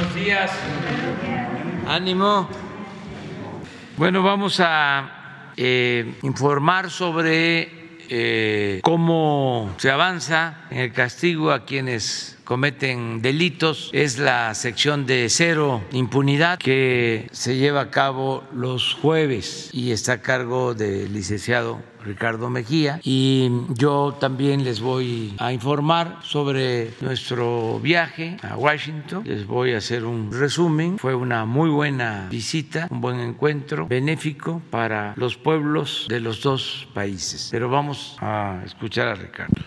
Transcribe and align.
Buenos 0.00 0.14
días. 0.14 0.50
Ánimo. 1.86 2.48
Bueno, 3.98 4.22
vamos 4.22 4.58
a 4.58 5.52
eh, 5.58 6.14
informar 6.22 6.88
sobre 6.88 7.98
eh, 8.08 8.80
cómo 8.82 9.74
se 9.76 9.90
avanza 9.90 10.62
en 10.70 10.78
el 10.78 10.92
castigo 10.94 11.52
a 11.52 11.66
quienes 11.66 12.38
cometen 12.44 13.22
delitos. 13.22 13.90
Es 13.92 14.18
la 14.18 14.54
sección 14.54 15.06
de 15.06 15.28
cero 15.28 15.82
impunidad 15.92 16.58
que 16.58 17.28
se 17.32 17.56
lleva 17.56 17.82
a 17.82 17.90
cabo 17.90 18.44
los 18.52 18.94
jueves 18.94 19.70
y 19.72 19.92
está 19.92 20.14
a 20.14 20.22
cargo 20.22 20.74
del 20.74 21.12
licenciado 21.12 21.80
Ricardo 22.04 22.48
Mejía 22.48 23.00
y 23.02 23.50
yo 23.74 24.16
también 24.18 24.64
les 24.64 24.80
voy 24.80 25.34
a 25.38 25.52
informar 25.52 26.18
sobre 26.22 26.90
nuestro 27.00 27.78
viaje 27.80 28.36
a 28.42 28.56
Washington. 28.56 29.22
Les 29.24 29.46
voy 29.46 29.74
a 29.74 29.78
hacer 29.78 30.04
un 30.04 30.32
resumen. 30.32 30.98
Fue 30.98 31.14
una 31.14 31.44
muy 31.44 31.70
buena 31.70 32.28
visita, 32.30 32.88
un 32.90 33.00
buen 33.00 33.20
encuentro 33.20 33.86
benéfico 33.86 34.62
para 34.70 35.14
los 35.16 35.36
pueblos 35.36 36.06
de 36.08 36.20
los 36.20 36.42
dos 36.42 36.88
países. 36.94 37.48
Pero 37.50 37.68
vamos 37.68 38.16
a 38.20 38.62
escuchar 38.64 39.08
a 39.08 39.14
Ricardo. 39.14 39.60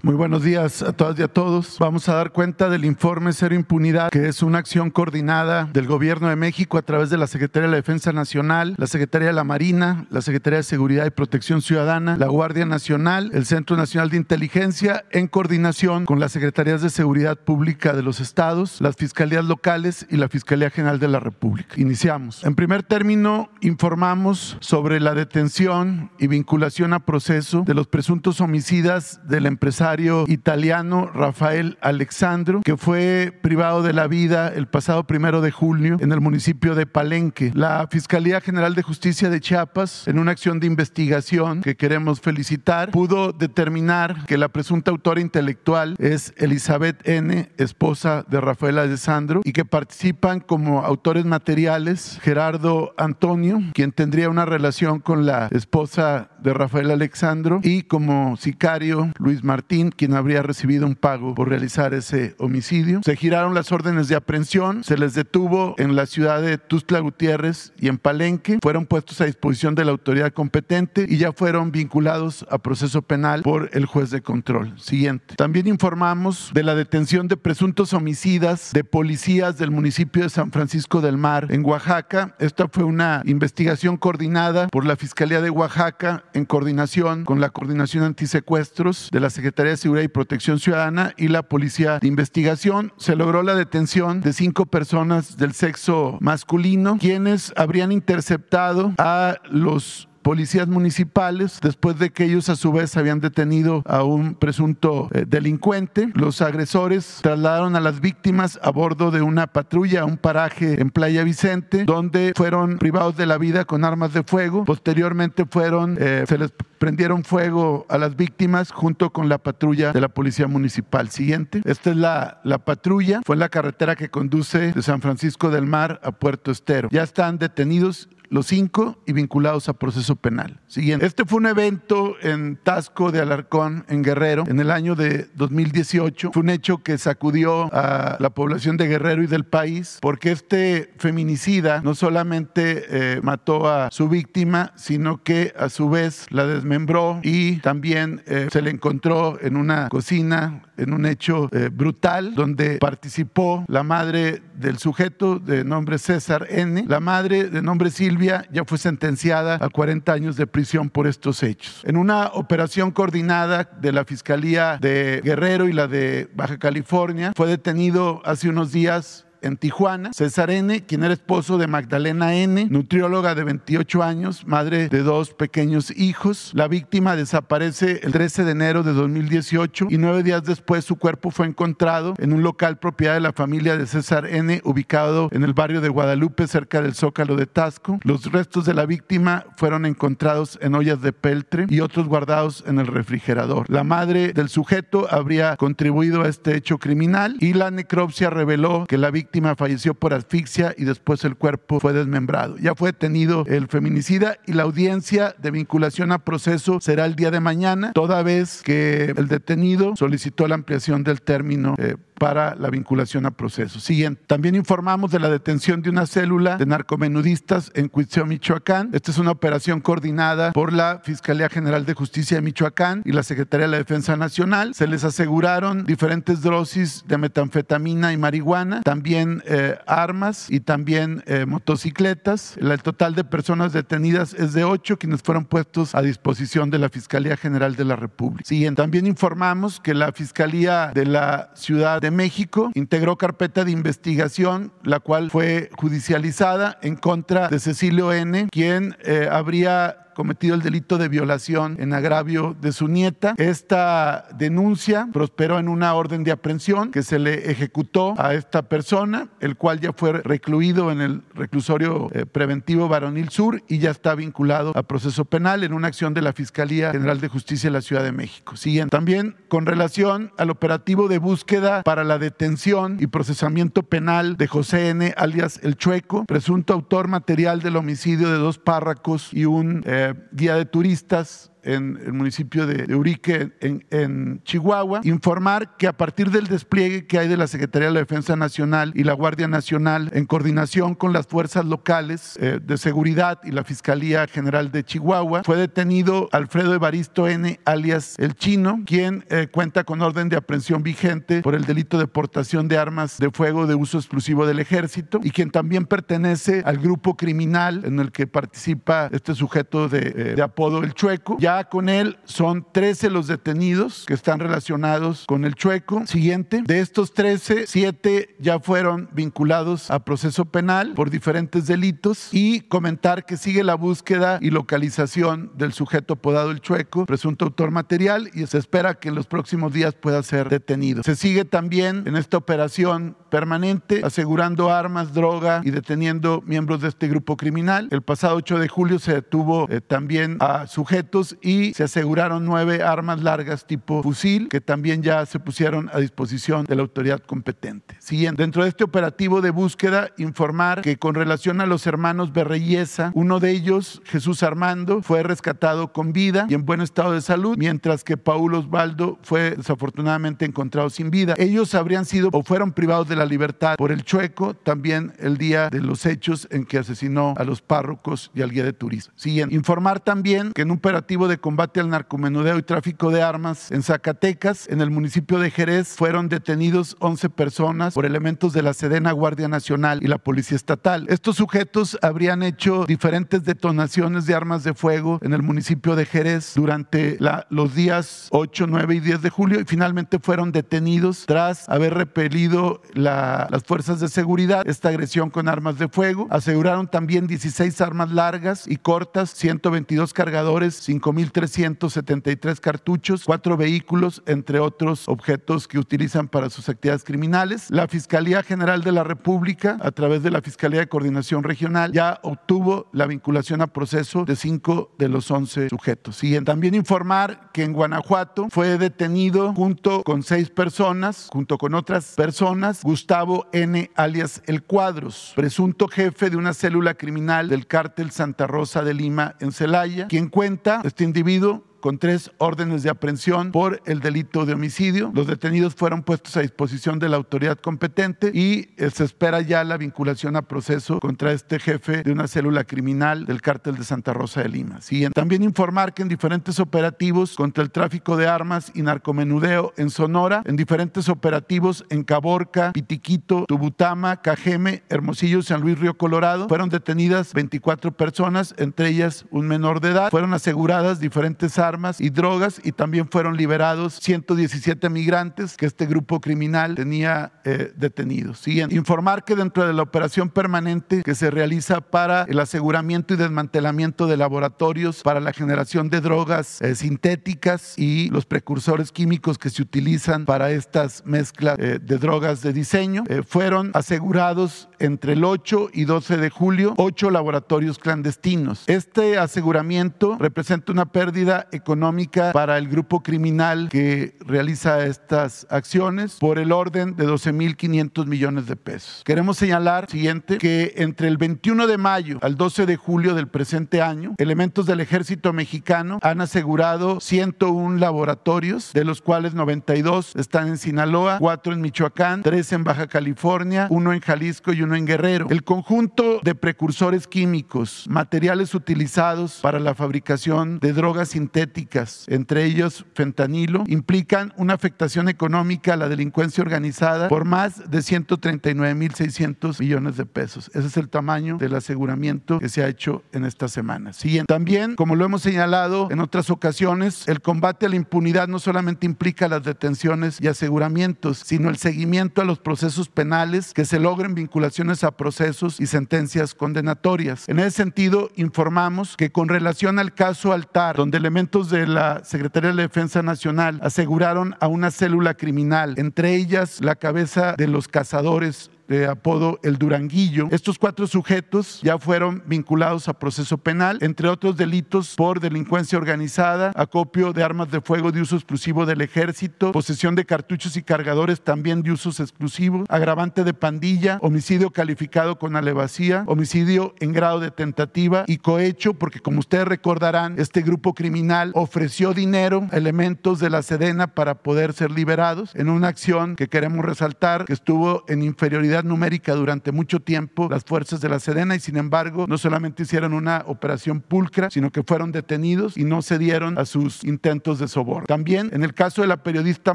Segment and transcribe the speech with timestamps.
[0.00, 1.76] Muy buenos días a todas y a todos.
[1.80, 6.28] Vamos a dar cuenta del informe Cero Impunidad, que es una acción coordinada del Gobierno
[6.28, 9.42] de México a través de la Secretaría de la Defensa Nacional, la Secretaría de la
[9.42, 14.18] Marina, la Secretaría de Seguridad y Protección Ciudadana, la Guardia Nacional, el Centro Nacional de
[14.18, 20.06] Inteligencia, en coordinación con las Secretarías de Seguridad Pública de los estados, las Fiscalías locales
[20.08, 21.74] y la Fiscalía General de la República.
[21.76, 22.44] Iniciamos.
[22.44, 29.20] En primer término, informamos sobre la detención y vinculación a proceso de los presuntos homicidas
[29.26, 29.87] del empresario
[30.26, 36.12] italiano Rafael Alexandro, que fue privado de la vida el pasado primero de julio en
[36.12, 37.52] el municipio de Palenque.
[37.54, 42.90] La Fiscalía General de Justicia de Chiapas, en una acción de investigación que queremos felicitar,
[42.90, 49.52] pudo determinar que la presunta autora intelectual es Elizabeth N., esposa de Rafael Alexandro, y
[49.52, 56.52] que participan como autores materiales Gerardo Antonio, quien tendría una relación con la esposa de
[56.52, 62.34] Rafael Alexandro, y como sicario Luis Martín quien habría recibido un pago por realizar ese
[62.38, 63.00] homicidio.
[63.04, 67.72] Se giraron las órdenes de aprehensión, se les detuvo en la ciudad de Tuzla Gutiérrez
[67.78, 72.46] y en Palenque, fueron puestos a disposición de la autoridad competente y ya fueron vinculados
[72.50, 74.78] a proceso penal por el juez de control.
[74.78, 75.36] Siguiente.
[75.36, 81.00] También informamos de la detención de presuntos homicidas de policías del municipio de San Francisco
[81.00, 82.34] del Mar en Oaxaca.
[82.38, 88.04] Esta fue una investigación coordinada por la Fiscalía de Oaxaca en coordinación con la Coordinación
[88.04, 92.92] Antisecuestros de la Secretaría de Seguridad y Protección Ciudadana y la Policía de Investigación.
[92.96, 100.08] Se logró la detención de cinco personas del sexo masculino, quienes habrían interceptado a los
[100.28, 105.24] policías municipales después de que ellos a su vez habían detenido a un presunto eh,
[105.26, 106.10] delincuente.
[106.12, 110.90] Los agresores trasladaron a las víctimas a bordo de una patrulla a un paraje en
[110.90, 114.66] Playa Vicente, donde fueron privados de la vida con armas de fuego.
[114.66, 120.00] Posteriormente fueron, eh, se les prendieron fuego a las víctimas junto con la patrulla de
[120.02, 121.08] la policía municipal.
[121.08, 121.62] Siguiente.
[121.64, 123.22] Esta es la, la patrulla.
[123.24, 126.90] Fue la carretera que conduce de San Francisco del Mar a Puerto Estero.
[126.92, 130.60] Ya están detenidos los cinco y vinculados a proceso penal.
[130.66, 131.06] Siguiente.
[131.06, 136.32] Este fue un evento en Tasco de Alarcón, en Guerrero, en el año de 2018.
[136.32, 140.92] Fue un hecho que sacudió a la población de Guerrero y del país, porque este
[140.98, 147.20] feminicida no solamente eh, mató a su víctima, sino que a su vez la desmembró
[147.22, 152.78] y también eh, se le encontró en una cocina en un hecho eh, brutal donde
[152.78, 156.84] participó la madre del sujeto de nombre César N.
[156.88, 161.42] La madre de nombre Silvia ya fue sentenciada a 40 años de prisión por estos
[161.42, 161.82] hechos.
[161.84, 167.46] En una operación coordinada de la Fiscalía de Guerrero y la de Baja California, fue
[167.46, 170.12] detenido hace unos días en Tijuana.
[170.12, 175.34] César N., quien era esposo de Magdalena N., nutrióloga de 28 años, madre de dos
[175.34, 176.52] pequeños hijos.
[176.54, 181.30] La víctima desaparece el 13 de enero de 2018 y nueve días después su cuerpo
[181.30, 185.54] fue encontrado en un local propiedad de la familia de César N., ubicado en el
[185.54, 188.00] barrio de Guadalupe, cerca del Zócalo de Tasco.
[188.02, 192.78] Los restos de la víctima fueron encontrados en ollas de peltre y otros guardados en
[192.78, 193.68] el refrigerador.
[193.68, 198.98] La madre del sujeto habría contribuido a este hecho criminal y la necropsia reveló que
[198.98, 202.56] la víctima víctima falleció por asfixia y después el cuerpo fue desmembrado.
[202.56, 207.30] Ya fue detenido el feminicida y la audiencia de vinculación a proceso será el día
[207.30, 212.70] de mañana, toda vez que el detenido solicitó la ampliación del término eh, para la
[212.70, 213.80] vinculación a proceso.
[213.80, 214.22] Siguiente.
[214.26, 218.90] También informamos de la detención de una célula de narcomenudistas en Cuitzeo, Michoacán.
[218.92, 223.22] Esta es una operación coordinada por la Fiscalía General de Justicia de Michoacán y la
[223.22, 224.74] Secretaría de la Defensa Nacional.
[224.74, 231.46] Se les aseguraron diferentes dosis de metanfetamina y marihuana, también eh, armas y también eh,
[231.46, 232.56] motocicletas.
[232.58, 236.88] El total de personas detenidas es de ocho, quienes fueron puestos a disposición de la
[236.88, 238.44] Fiscalía General de la República.
[238.44, 238.82] Siguiente.
[238.82, 245.00] También informamos que la Fiscalía de la Ciudad de México integró carpeta de investigación, la
[245.00, 251.06] cual fue judicializada en contra de Cecilio N., quien eh, habría cometido el delito de
[251.06, 253.36] violación en agravio de su nieta.
[253.38, 259.28] Esta denuncia prosperó en una orden de aprehensión que se le ejecutó a esta persona,
[259.38, 264.16] el cual ya fue recluido en el reclusorio eh, preventivo Varonil Sur y ya está
[264.16, 267.80] vinculado a proceso penal en una acción de la Fiscalía General de Justicia de la
[267.80, 268.56] Ciudad de México.
[268.56, 268.90] Siguiente.
[268.90, 274.88] También con relación al operativo de búsqueda para la detención y procesamiento penal de José
[274.88, 280.07] N., alias El Chueco, presunto autor material del homicidio de dos párracos y un eh,
[280.32, 286.46] guía de turistas en el municipio de, Urique, en, Chihuahua, informar que a partir del
[286.46, 290.24] despliegue que hay de la Secretaría de la Defensa Nacional y la Guardia Nacional, en
[290.24, 295.56] coordinación con las fuerzas locales eh, de seguridad y la Fiscalía General de Chihuahua, fue
[295.56, 301.42] detenido Alfredo Evaristo N., alias El Chino, quien eh, cuenta con orden de aprehensión vigente
[301.42, 305.30] por el delito de portación de armas de fuego de uso exclusivo del ejército y
[305.30, 310.42] quien también pertenece al grupo criminal en el que participa este sujeto de, eh, de
[310.42, 311.36] apodo El Chueco.
[311.38, 316.06] Ya con él son 13 los detenidos que están relacionados con el chueco.
[316.06, 322.60] Siguiente, de estos 13, 7 ya fueron vinculados a proceso penal por diferentes delitos y
[322.60, 328.30] comentar que sigue la búsqueda y localización del sujeto apodado el chueco, presunto autor material
[328.34, 331.02] y se espera que en los próximos días pueda ser detenido.
[331.02, 337.08] Se sigue también en esta operación permanente asegurando armas, droga y deteniendo miembros de este
[337.08, 337.88] grupo criminal.
[337.90, 342.82] El pasado 8 de julio se detuvo eh, también a sujetos y se aseguraron nueve
[342.82, 347.96] armas largas tipo fusil que también ya se pusieron a disposición de la autoridad competente.
[348.00, 353.12] Siguiente, dentro de este operativo de búsqueda, informar que con relación a los hermanos Berreyesa,
[353.14, 357.56] uno de ellos, Jesús Armando, fue rescatado con vida y en buen estado de salud,
[357.56, 361.34] mientras que Paulo Osvaldo fue desafortunadamente encontrado sin vida.
[361.38, 365.68] Ellos habrían sido o fueron privados de la libertad por el chueco también el día
[365.70, 369.12] de los hechos en que asesinó a los párrocos y al guía de turismo.
[369.16, 373.70] Siguiente, informar también que en un operativo de combate al narcomenudeo y tráfico de armas
[373.70, 378.74] en Zacatecas, en el municipio de Jerez, fueron detenidos 11 personas por elementos de la
[378.74, 381.06] Sedena Guardia Nacional y la Policía Estatal.
[381.08, 386.54] Estos sujetos habrían hecho diferentes detonaciones de armas de fuego en el municipio de Jerez
[386.54, 387.18] durante
[387.50, 392.82] los días 8, 9 y 10 de julio y finalmente fueron detenidos tras haber repelido
[392.94, 396.26] las fuerzas de seguridad esta agresión con armas de fuego.
[396.30, 404.60] Aseguraron también 16 armas largas y cortas, 122 cargadores, 5000 1.373 cartuchos, cuatro vehículos, entre
[404.60, 407.70] otros objetos que utilizan para sus actividades criminales.
[407.70, 412.20] La Fiscalía General de la República, a través de la Fiscalía de Coordinación Regional, ya
[412.22, 416.22] obtuvo la vinculación a proceso de cinco de los 11 sujetos.
[416.22, 422.14] Y también informar que en Guanajuato fue detenido junto con seis personas, junto con otras
[422.14, 423.90] personas, Gustavo N.
[423.94, 429.34] alias El Cuadros, presunto jefe de una célula criminal del cártel Santa Rosa de Lima
[429.40, 434.54] en Celaya, quien cuenta, este individuo con tres órdenes de aprehensión por el delito de
[434.54, 435.12] homicidio.
[435.14, 439.64] Los detenidos fueron puestos a disposición de la autoridad competente y eh, se espera ya
[439.64, 444.12] la vinculación a proceso contra este jefe de una célula criminal del cártel de Santa
[444.12, 444.80] Rosa de Lima.
[445.14, 450.42] También informar que en diferentes operativos contra el tráfico de armas y narcomenudeo en Sonora,
[450.44, 457.32] en diferentes operativos en Caborca, Pitiquito, Tubutama, Cajeme, Hermosillo, San Luis Río Colorado, fueron detenidas
[457.34, 460.10] 24 personas, entre ellas un menor de edad.
[460.10, 465.86] Fueron aseguradas diferentes armas armas y drogas y también fueron liberados 117 migrantes que este
[465.86, 468.38] grupo criminal tenía eh, detenidos.
[468.38, 473.16] Siguiente, informar que dentro de la operación permanente que se realiza para el aseguramiento y
[473.16, 479.50] desmantelamiento de laboratorios para la generación de drogas eh, sintéticas y los precursores químicos que
[479.50, 485.70] se utilizan para estas mezclas eh, de drogas de diseño, fueron asegurados entre el 8
[485.72, 488.64] y 12 de julio ocho laboratorios clandestinos.
[488.66, 496.38] Este aseguramiento representa una pérdida económica para el grupo criminal que realiza estas acciones por
[496.38, 499.02] el orden de 12.500 millones de pesos.
[499.04, 503.82] Queremos señalar, siguiente, que entre el 21 de mayo al 12 de julio del presente
[503.82, 510.58] año, elementos del ejército mexicano han asegurado 101 laboratorios, de los cuales 92 están en
[510.58, 515.26] Sinaloa, 4 en Michoacán, 3 en Baja California, 1 en Jalisco y 1 en Guerrero.
[515.30, 522.44] El conjunto de precursores químicos, materiales utilizados para la fabricación de drogas sintéticas, sintéticas, entre
[522.44, 529.96] ellos fentanilo, implican una afectación económica a la delincuencia organizada por más de 139.600 millones
[529.96, 530.50] de pesos.
[530.54, 533.92] Ese es el tamaño del aseguramiento que se ha hecho en esta semana.
[533.92, 534.26] Siguiente.
[534.32, 538.86] También, como lo hemos señalado en otras ocasiones, el combate a la impunidad no solamente
[538.86, 544.14] implica las detenciones y aseguramientos, sino el seguimiento a los procesos penales que se logren
[544.14, 547.28] vinculaciones a procesos y sentencias condenatorias.
[547.28, 552.52] En ese sentido, informamos que con relación al caso Altar, donde elementos de la Secretaría
[552.52, 558.50] de Defensa Nacional aseguraron a una célula criminal, entre ellas la cabeza de los cazadores
[558.68, 560.28] de apodo El Duranguillo.
[560.30, 566.52] Estos cuatro sujetos ya fueron vinculados a proceso penal, entre otros delitos por delincuencia organizada,
[566.54, 571.22] acopio de armas de fuego de uso exclusivo del ejército, posesión de cartuchos y cargadores
[571.22, 577.30] también de usos exclusivos, agravante de pandilla, homicidio calificado con alevacía, homicidio en grado de
[577.30, 583.30] tentativa y cohecho, porque como ustedes recordarán, este grupo criminal ofreció dinero a elementos de
[583.30, 588.02] la Sedena para poder ser liberados en una acción que queremos resaltar que estuvo en
[588.02, 592.62] inferioridad numérica durante mucho tiempo las fuerzas de la Sedena y sin embargo no solamente
[592.62, 597.48] hicieron una operación pulcra, sino que fueron detenidos y no cedieron a sus intentos de
[597.48, 597.86] soborno.
[597.86, 599.54] También en el caso de la periodista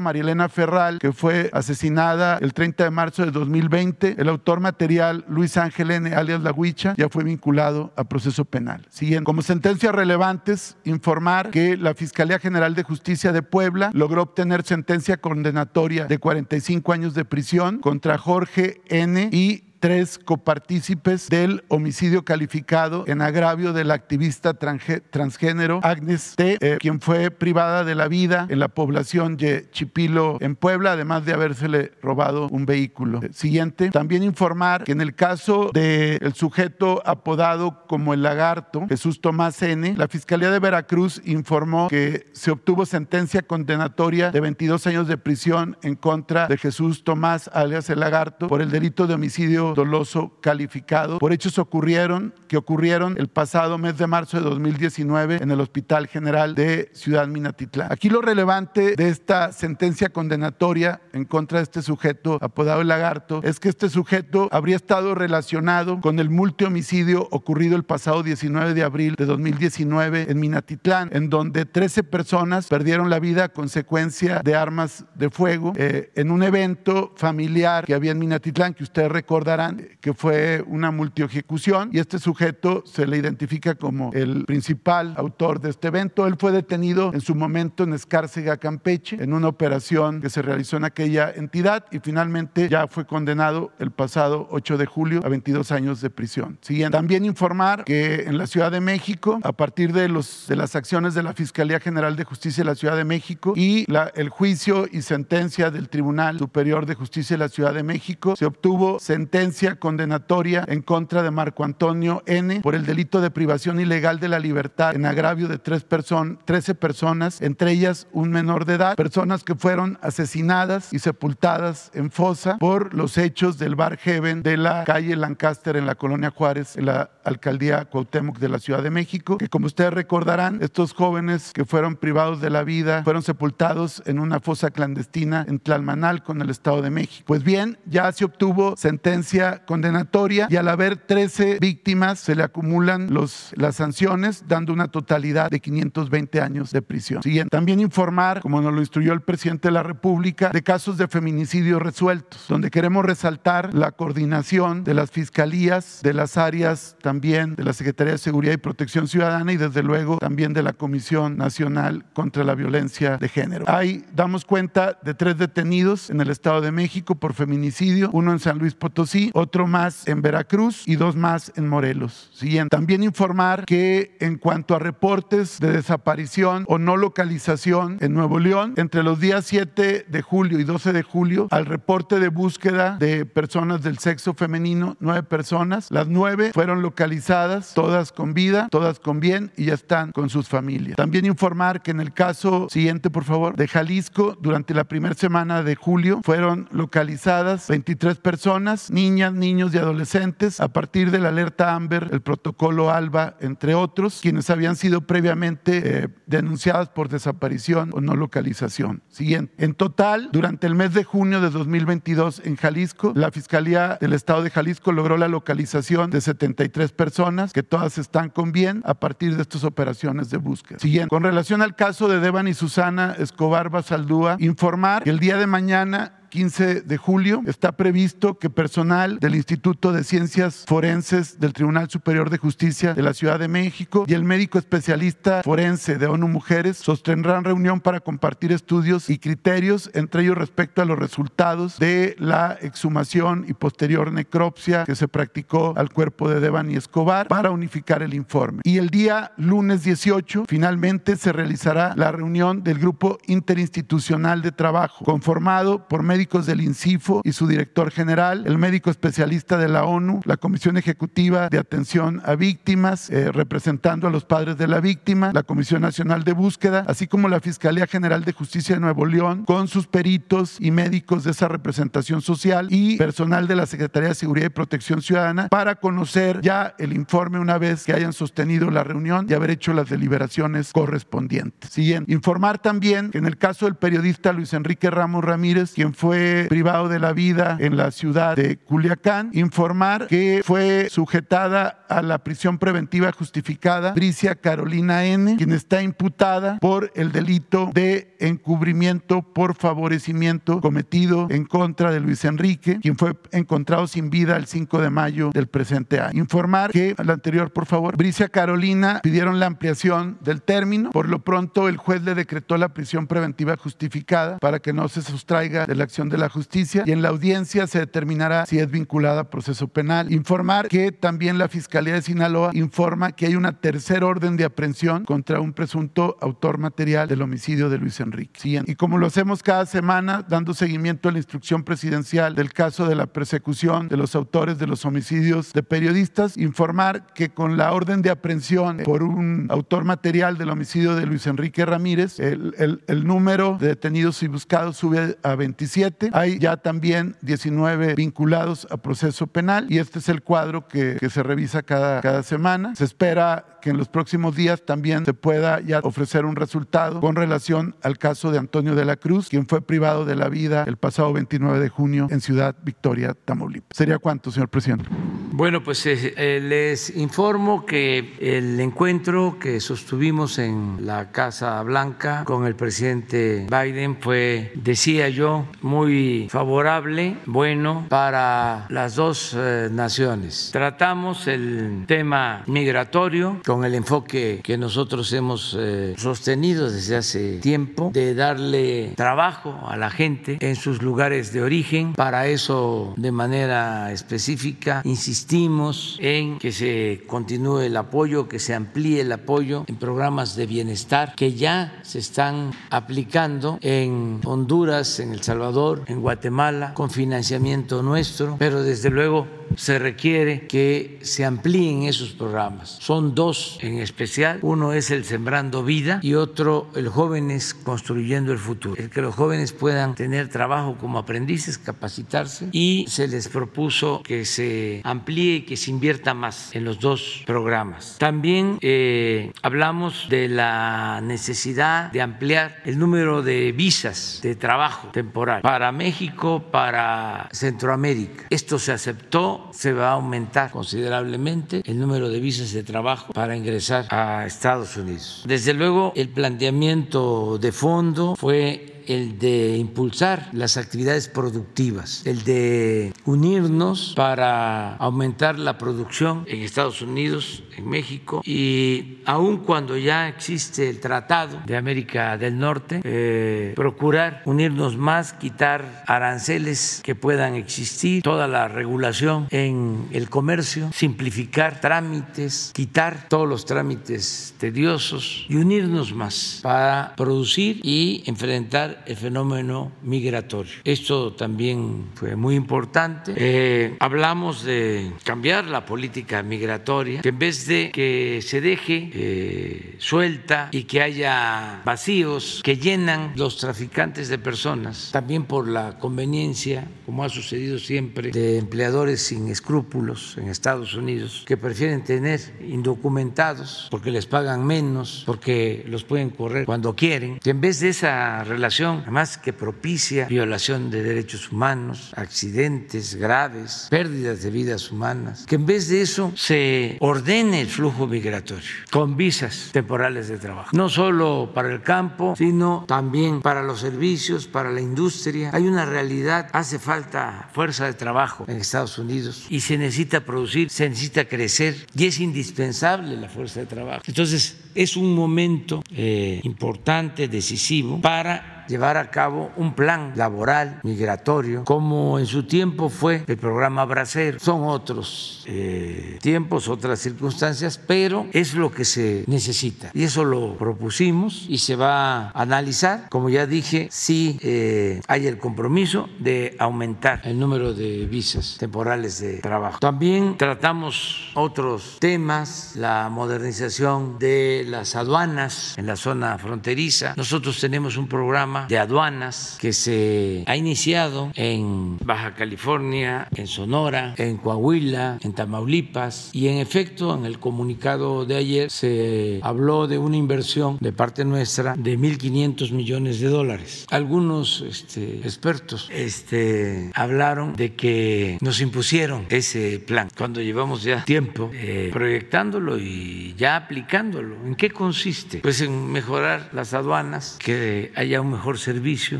[0.00, 5.56] Marielena Ferral, que fue asesinada el 30 de marzo de 2020, el autor material Luis
[5.56, 8.86] Ángel N., alias La Huicha, ya fue vinculado a proceso penal.
[8.90, 14.62] Siguiendo, como sentencias relevantes, informar que la Fiscalía General de Justicia de Puebla logró obtener
[14.62, 22.24] sentencia condenatoria de 45 años de prisión contra Jorge N y tres copartícipes del homicidio
[22.24, 28.08] calificado en agravio de la activista transgénero Agnes T., eh, quien fue privada de la
[28.08, 33.20] vida en la población de Chipilo, en Puebla, además de habérsele robado un vehículo.
[33.22, 39.20] Eh, siguiente, también informar que en el caso del sujeto apodado como el lagarto, Jesús
[39.20, 45.08] Tomás N., la Fiscalía de Veracruz informó que se obtuvo sentencia condenatoria de 22 años
[45.08, 49.73] de prisión en contra de Jesús Tomás, alias el lagarto, por el delito de homicidio
[49.74, 55.50] doloso calificado por hechos ocurrieron, que ocurrieron el pasado mes de marzo de 2019 en
[55.50, 57.90] el Hospital General de Ciudad Minatitlán.
[57.90, 63.40] Aquí lo relevante de esta sentencia condenatoria en contra de este sujeto apodado el lagarto
[63.42, 68.82] es que este sujeto habría estado relacionado con el multihomicidio ocurrido el pasado 19 de
[68.82, 74.54] abril de 2019 en Minatitlán, en donde 13 personas perdieron la vida a consecuencia de
[74.54, 79.53] armas de fuego eh, en un evento familiar que había en Minatitlán, que ustedes recordarán
[80.00, 85.70] que fue una multiejecución y este sujeto se le identifica como el principal autor de
[85.70, 86.26] este evento.
[86.26, 90.76] Él fue detenido en su momento en Escárcega, Campeche, en una operación que se realizó
[90.76, 95.72] en aquella entidad y finalmente ya fue condenado el pasado 8 de julio a 22
[95.72, 96.58] años de prisión.
[96.60, 96.96] Siguiente.
[96.96, 101.14] También informar que en la Ciudad de México, a partir de, los, de las acciones
[101.14, 105.02] de la Fiscalía General de Justicia de la Ciudad de México y el juicio y
[105.02, 109.43] sentencia del Tribunal Superior de Justicia de la Ciudad de México, se obtuvo sentencia
[109.78, 112.60] condenatoria en contra de Marco Antonio N.
[112.60, 117.40] por el delito de privación ilegal de la libertad en agravio de tres 13 personas,
[117.40, 122.94] entre ellas un menor de edad, personas que fueron asesinadas y sepultadas en fosa por
[122.94, 127.10] los hechos del Bar Heaven de la calle Lancaster en la colonia Juárez, en la
[127.24, 131.96] alcaldía Cuauhtémoc de la Ciudad de México, que como ustedes recordarán, estos jóvenes que fueron
[131.96, 136.82] privados de la vida fueron sepultados en una fosa clandestina en Tlalmanal con el Estado
[136.82, 137.24] de México.
[137.26, 139.33] Pues bien, ya se obtuvo sentencia
[139.66, 145.50] condenatoria y al haber 13 víctimas se le acumulan los, las sanciones, dando una totalidad
[145.50, 147.22] de 520 años de prisión.
[147.22, 147.50] Siguiente.
[147.50, 151.78] También informar, como nos lo instruyó el presidente de la República, de casos de feminicidio
[151.78, 157.72] resueltos, donde queremos resaltar la coordinación de las fiscalías, de las áreas también de la
[157.72, 162.44] Secretaría de Seguridad y Protección Ciudadana y desde luego también de la Comisión Nacional contra
[162.44, 163.64] la Violencia de Género.
[163.68, 168.38] Ahí damos cuenta de tres detenidos en el Estado de México por feminicidio, uno en
[168.38, 172.30] San Luis Potosí, otro más en Veracruz y dos más en Morelos.
[172.34, 172.76] Siguiente.
[172.76, 178.74] También informar que en cuanto a reportes de desaparición o no localización en Nuevo León,
[178.76, 183.26] entre los días 7 de julio y 12 de julio, al reporte de búsqueda de
[183.26, 189.20] personas del sexo femenino, nueve personas, las nueve fueron localizadas, todas con vida, todas con
[189.20, 190.96] bien y ya están con sus familias.
[190.96, 195.62] También informar que en el caso siguiente, por favor, de Jalisco, durante la primera semana
[195.62, 201.28] de julio fueron localizadas 23 personas, niños, niñas, niños y adolescentes a partir de la
[201.28, 207.90] alerta AMBER, el protocolo ALBA, entre otros, quienes habían sido previamente eh, denunciadas por desaparición
[207.92, 209.02] o no localización.
[209.08, 209.54] Siguiente.
[209.58, 214.42] En total, durante el mes de junio de 2022 en Jalisco, la Fiscalía del Estado
[214.42, 219.36] de Jalisco logró la localización de 73 personas, que todas están con bien a partir
[219.36, 220.80] de estas operaciones de búsqueda.
[220.80, 221.08] Siguiente.
[221.08, 225.46] Con relación al caso de Deban y Susana Escobar Basaldúa, informar que el día de
[225.46, 231.88] mañana 15 de julio está previsto que personal del Instituto de Ciencias Forenses del Tribunal
[231.88, 236.26] Superior de Justicia de la Ciudad de México y el médico especialista forense de ONU
[236.26, 242.16] Mujeres sostendrán reunión para compartir estudios y criterios, entre ellos respecto a los resultados de
[242.18, 248.02] la exhumación y posterior necropsia que se practicó al cuerpo de Devani Escobar para unificar
[248.02, 248.62] el informe.
[248.64, 255.04] Y el día lunes 18 finalmente se realizará la reunión del grupo interinstitucional de trabajo
[255.04, 260.22] conformado por médicos del INCIFO y su director general, el médico especialista de la ONU,
[260.24, 265.32] la Comisión Ejecutiva de Atención a Víctimas, eh, representando a los padres de la víctima,
[265.34, 269.44] la Comisión Nacional de Búsqueda, así como la Fiscalía General de Justicia de Nuevo León,
[269.44, 274.14] con sus peritos y médicos de esa representación social y personal de la Secretaría de
[274.14, 278.82] Seguridad y Protección Ciudadana para conocer ya el informe una vez que hayan sostenido la
[278.82, 281.70] reunión y haber hecho las deliberaciones correspondientes.
[281.70, 286.03] Siguiente, informar también que en el caso del periodista Luis Enrique Ramos Ramírez, quien fue
[286.48, 292.18] privado de la vida en la ciudad de Culiacán, informar que fue sujetada a la
[292.18, 299.54] prisión preventiva justificada Bricia Carolina N., quien está imputada por el delito de encubrimiento por
[299.54, 304.90] favorecimiento cometido en contra de Luis Enrique, quien fue encontrado sin vida el 5 de
[304.90, 306.18] mayo del presente año.
[306.18, 310.90] Informar que, al anterior, por favor, Bricia Carolina pidieron la ampliación del término.
[310.90, 315.02] Por lo pronto, el juez le decretó la prisión preventiva justificada para que no se
[315.02, 318.70] sustraiga de la acción de la justicia y en la audiencia se determinará si es
[318.70, 320.12] vinculada a proceso penal.
[320.12, 325.04] Informar que también la Fiscalía de Sinaloa informa que hay una tercera orden de aprehensión
[325.04, 328.62] contra un presunto autor material del homicidio de Luis Enrique.
[328.66, 332.94] Y como lo hacemos cada semana, dando seguimiento a la instrucción presidencial del caso de
[332.94, 338.02] la persecución de los autores de los homicidios de periodistas, informar que con la orden
[338.02, 343.06] de aprehensión por un autor material del homicidio de Luis Enrique Ramírez, el, el, el
[343.06, 349.26] número de detenidos y buscados sube a 27 hay ya también 19 vinculados a proceso
[349.26, 352.74] penal y este es el cuadro que, que se revisa cada, cada semana.
[352.74, 357.16] Se espera que en los próximos días también se pueda ya ofrecer un resultado con
[357.16, 360.76] relación al caso de Antonio de la Cruz, quien fue privado de la vida el
[360.76, 363.74] pasado 29 de junio en Ciudad Victoria, Tamaulipas.
[363.74, 364.84] ¿Sería cuánto, señor presidente?
[365.32, 372.24] Bueno, pues eh, eh, les informo que el encuentro que sostuvimos en la Casa Blanca
[372.24, 380.50] con el presidente Biden fue, decía yo, muy favorable, bueno para las dos eh, naciones.
[380.52, 381.53] Tratamos el
[381.86, 388.92] tema migratorio con el enfoque que nosotros hemos eh, sostenido desde hace tiempo de darle
[388.96, 391.94] trabajo a la gente en sus lugares de origen.
[391.94, 399.00] Para eso, de manera específica, insistimos en que se continúe el apoyo, que se amplíe
[399.00, 405.22] el apoyo en programas de bienestar que ya se están aplicando en Honduras, en El
[405.22, 412.12] Salvador, en Guatemala, con financiamiento nuestro, pero desde luego se requiere que se amplíen esos
[412.12, 412.78] programas.
[412.80, 414.38] Son dos en especial.
[414.40, 418.82] Uno es el Sembrando Vida y otro el Jóvenes Construyendo el Futuro.
[418.82, 424.24] El que los jóvenes puedan tener trabajo como aprendices, capacitarse y se les propuso que
[424.24, 427.96] se amplíe y que se invierta más en los dos programas.
[427.98, 435.42] También eh, hablamos de la necesidad de ampliar el número de visas de trabajo temporal
[435.42, 438.24] para México, para Centroamérica.
[438.30, 441.33] Esto se aceptó se va a aumentar considerablemente
[441.64, 445.24] el número de visas de trabajo para ingresar a Estados Unidos.
[445.26, 452.92] Desde luego, el planteamiento de fondo fue el de impulsar las actividades productivas, el de
[453.04, 460.68] unirnos para aumentar la producción en Estados Unidos, en México, y aun cuando ya existe
[460.68, 468.02] el Tratado de América del Norte, eh, procurar unirnos más, quitar aranceles que puedan existir,
[468.02, 475.92] toda la regulación en el comercio, simplificar trámites, quitar todos los trámites tediosos y unirnos
[475.92, 480.52] más para producir y enfrentar el fenómeno migratorio.
[480.64, 483.14] Esto también fue muy importante.
[483.16, 489.76] Eh, hablamos de cambiar la política migratoria, que en vez de que se deje eh,
[489.78, 496.66] suelta y que haya vacíos que llenan los traficantes de personas, también por la conveniencia,
[496.86, 503.68] como ha sucedido siempre, de empleadores sin escrúpulos en Estados Unidos, que prefieren tener indocumentados
[503.70, 508.24] porque les pagan menos, porque los pueden correr cuando quieren, que en vez de esa
[508.24, 515.36] relación, además que propicia violación de derechos humanos, accidentes graves, pérdidas de vidas humanas, que
[515.36, 520.68] en vez de eso se ordene el flujo migratorio con visas temporales de trabajo, no
[520.68, 525.30] solo para el campo, sino también para los servicios, para la industria.
[525.32, 530.50] Hay una realidad, hace falta fuerza de trabajo en Estados Unidos y se necesita producir,
[530.50, 533.82] se necesita crecer y es indispensable la fuerza de trabajo.
[533.86, 541.44] Entonces, es un momento eh, importante, decisivo, para llevar a cabo un plan laboral migratorio,
[541.44, 544.18] como en su tiempo fue el programa Bracero.
[544.20, 549.70] Son otros eh, tiempos, otras circunstancias, pero es lo que se necesita.
[549.74, 552.88] Y eso lo propusimos y se va a analizar.
[552.90, 559.00] Como ya dije, si eh, hay el compromiso de aumentar el número de visas temporales
[559.00, 559.58] de trabajo.
[559.60, 566.94] También tratamos otros temas, la modernización de las aduanas en la zona fronteriza.
[566.96, 573.94] Nosotros tenemos un programa de aduanas que se ha iniciado en Baja California, en Sonora,
[573.96, 579.78] en Coahuila, en Tamaulipas y en efecto en el comunicado de ayer se habló de
[579.78, 583.66] una inversión de parte nuestra de 1.500 millones de dólares.
[583.70, 591.30] Algunos este, expertos este, hablaron de que nos impusieron ese plan cuando llevamos ya tiempo
[591.34, 594.16] eh, proyectándolo y ya aplicándolo.
[594.34, 595.20] ¿En qué consiste?
[595.20, 598.98] Pues en mejorar las aduanas, que haya un mejor servicio,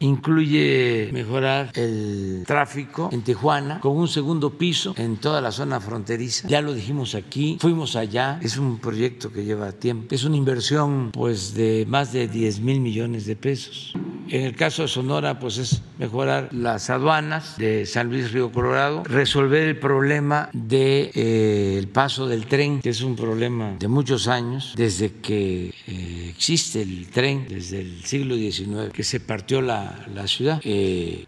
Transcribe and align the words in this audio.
incluye 0.00 1.08
mejorar 1.12 1.70
el 1.74 2.42
tráfico 2.44 3.10
en 3.12 3.22
Tijuana 3.22 3.78
con 3.78 3.96
un 3.96 4.08
segundo 4.08 4.58
piso 4.58 4.92
en 4.96 5.18
toda 5.18 5.40
la 5.40 5.52
zona 5.52 5.78
fronteriza. 5.78 6.48
Ya 6.48 6.60
lo 6.60 6.74
dijimos 6.74 7.14
aquí, 7.14 7.58
fuimos 7.60 7.94
allá, 7.94 8.40
es 8.42 8.56
un 8.56 8.80
proyecto 8.80 9.32
que 9.32 9.44
lleva 9.44 9.70
tiempo, 9.70 10.12
es 10.12 10.24
una 10.24 10.34
inversión 10.34 11.12
pues 11.12 11.54
de 11.54 11.86
más 11.88 12.12
de 12.12 12.26
10 12.26 12.58
mil 12.58 12.80
millones 12.80 13.24
de 13.24 13.36
pesos. 13.36 13.94
En 14.30 14.44
el 14.44 14.54
caso 14.54 14.82
de 14.82 14.88
Sonora, 14.88 15.40
pues 15.40 15.58
es 15.58 15.82
mejorar 15.98 16.50
las 16.52 16.88
aduanas 16.88 17.58
de 17.58 17.84
San 17.84 18.10
Luis 18.10 18.30
Río 18.30 18.52
Colorado, 18.52 19.02
resolver 19.04 19.64
el 19.64 19.76
problema 19.76 20.48
del 20.52 20.68
de, 20.68 21.10
eh, 21.14 21.86
paso 21.92 22.28
del 22.28 22.46
tren, 22.46 22.80
que 22.80 22.90
es 22.90 23.02
un 23.02 23.16
problema 23.16 23.76
de 23.78 23.88
muchos 23.88 24.28
años, 24.28 24.74
desde 24.76 25.14
que 25.14 25.74
eh, 25.88 26.28
existe 26.30 26.80
el 26.80 27.08
tren, 27.08 27.46
desde 27.48 27.80
el 27.80 28.04
siglo 28.04 28.36
XIX, 28.36 28.92
que 28.92 29.02
se 29.02 29.18
partió 29.18 29.60
la, 29.60 30.06
la 30.14 30.28
ciudad. 30.28 30.60
Eh, 30.64 31.24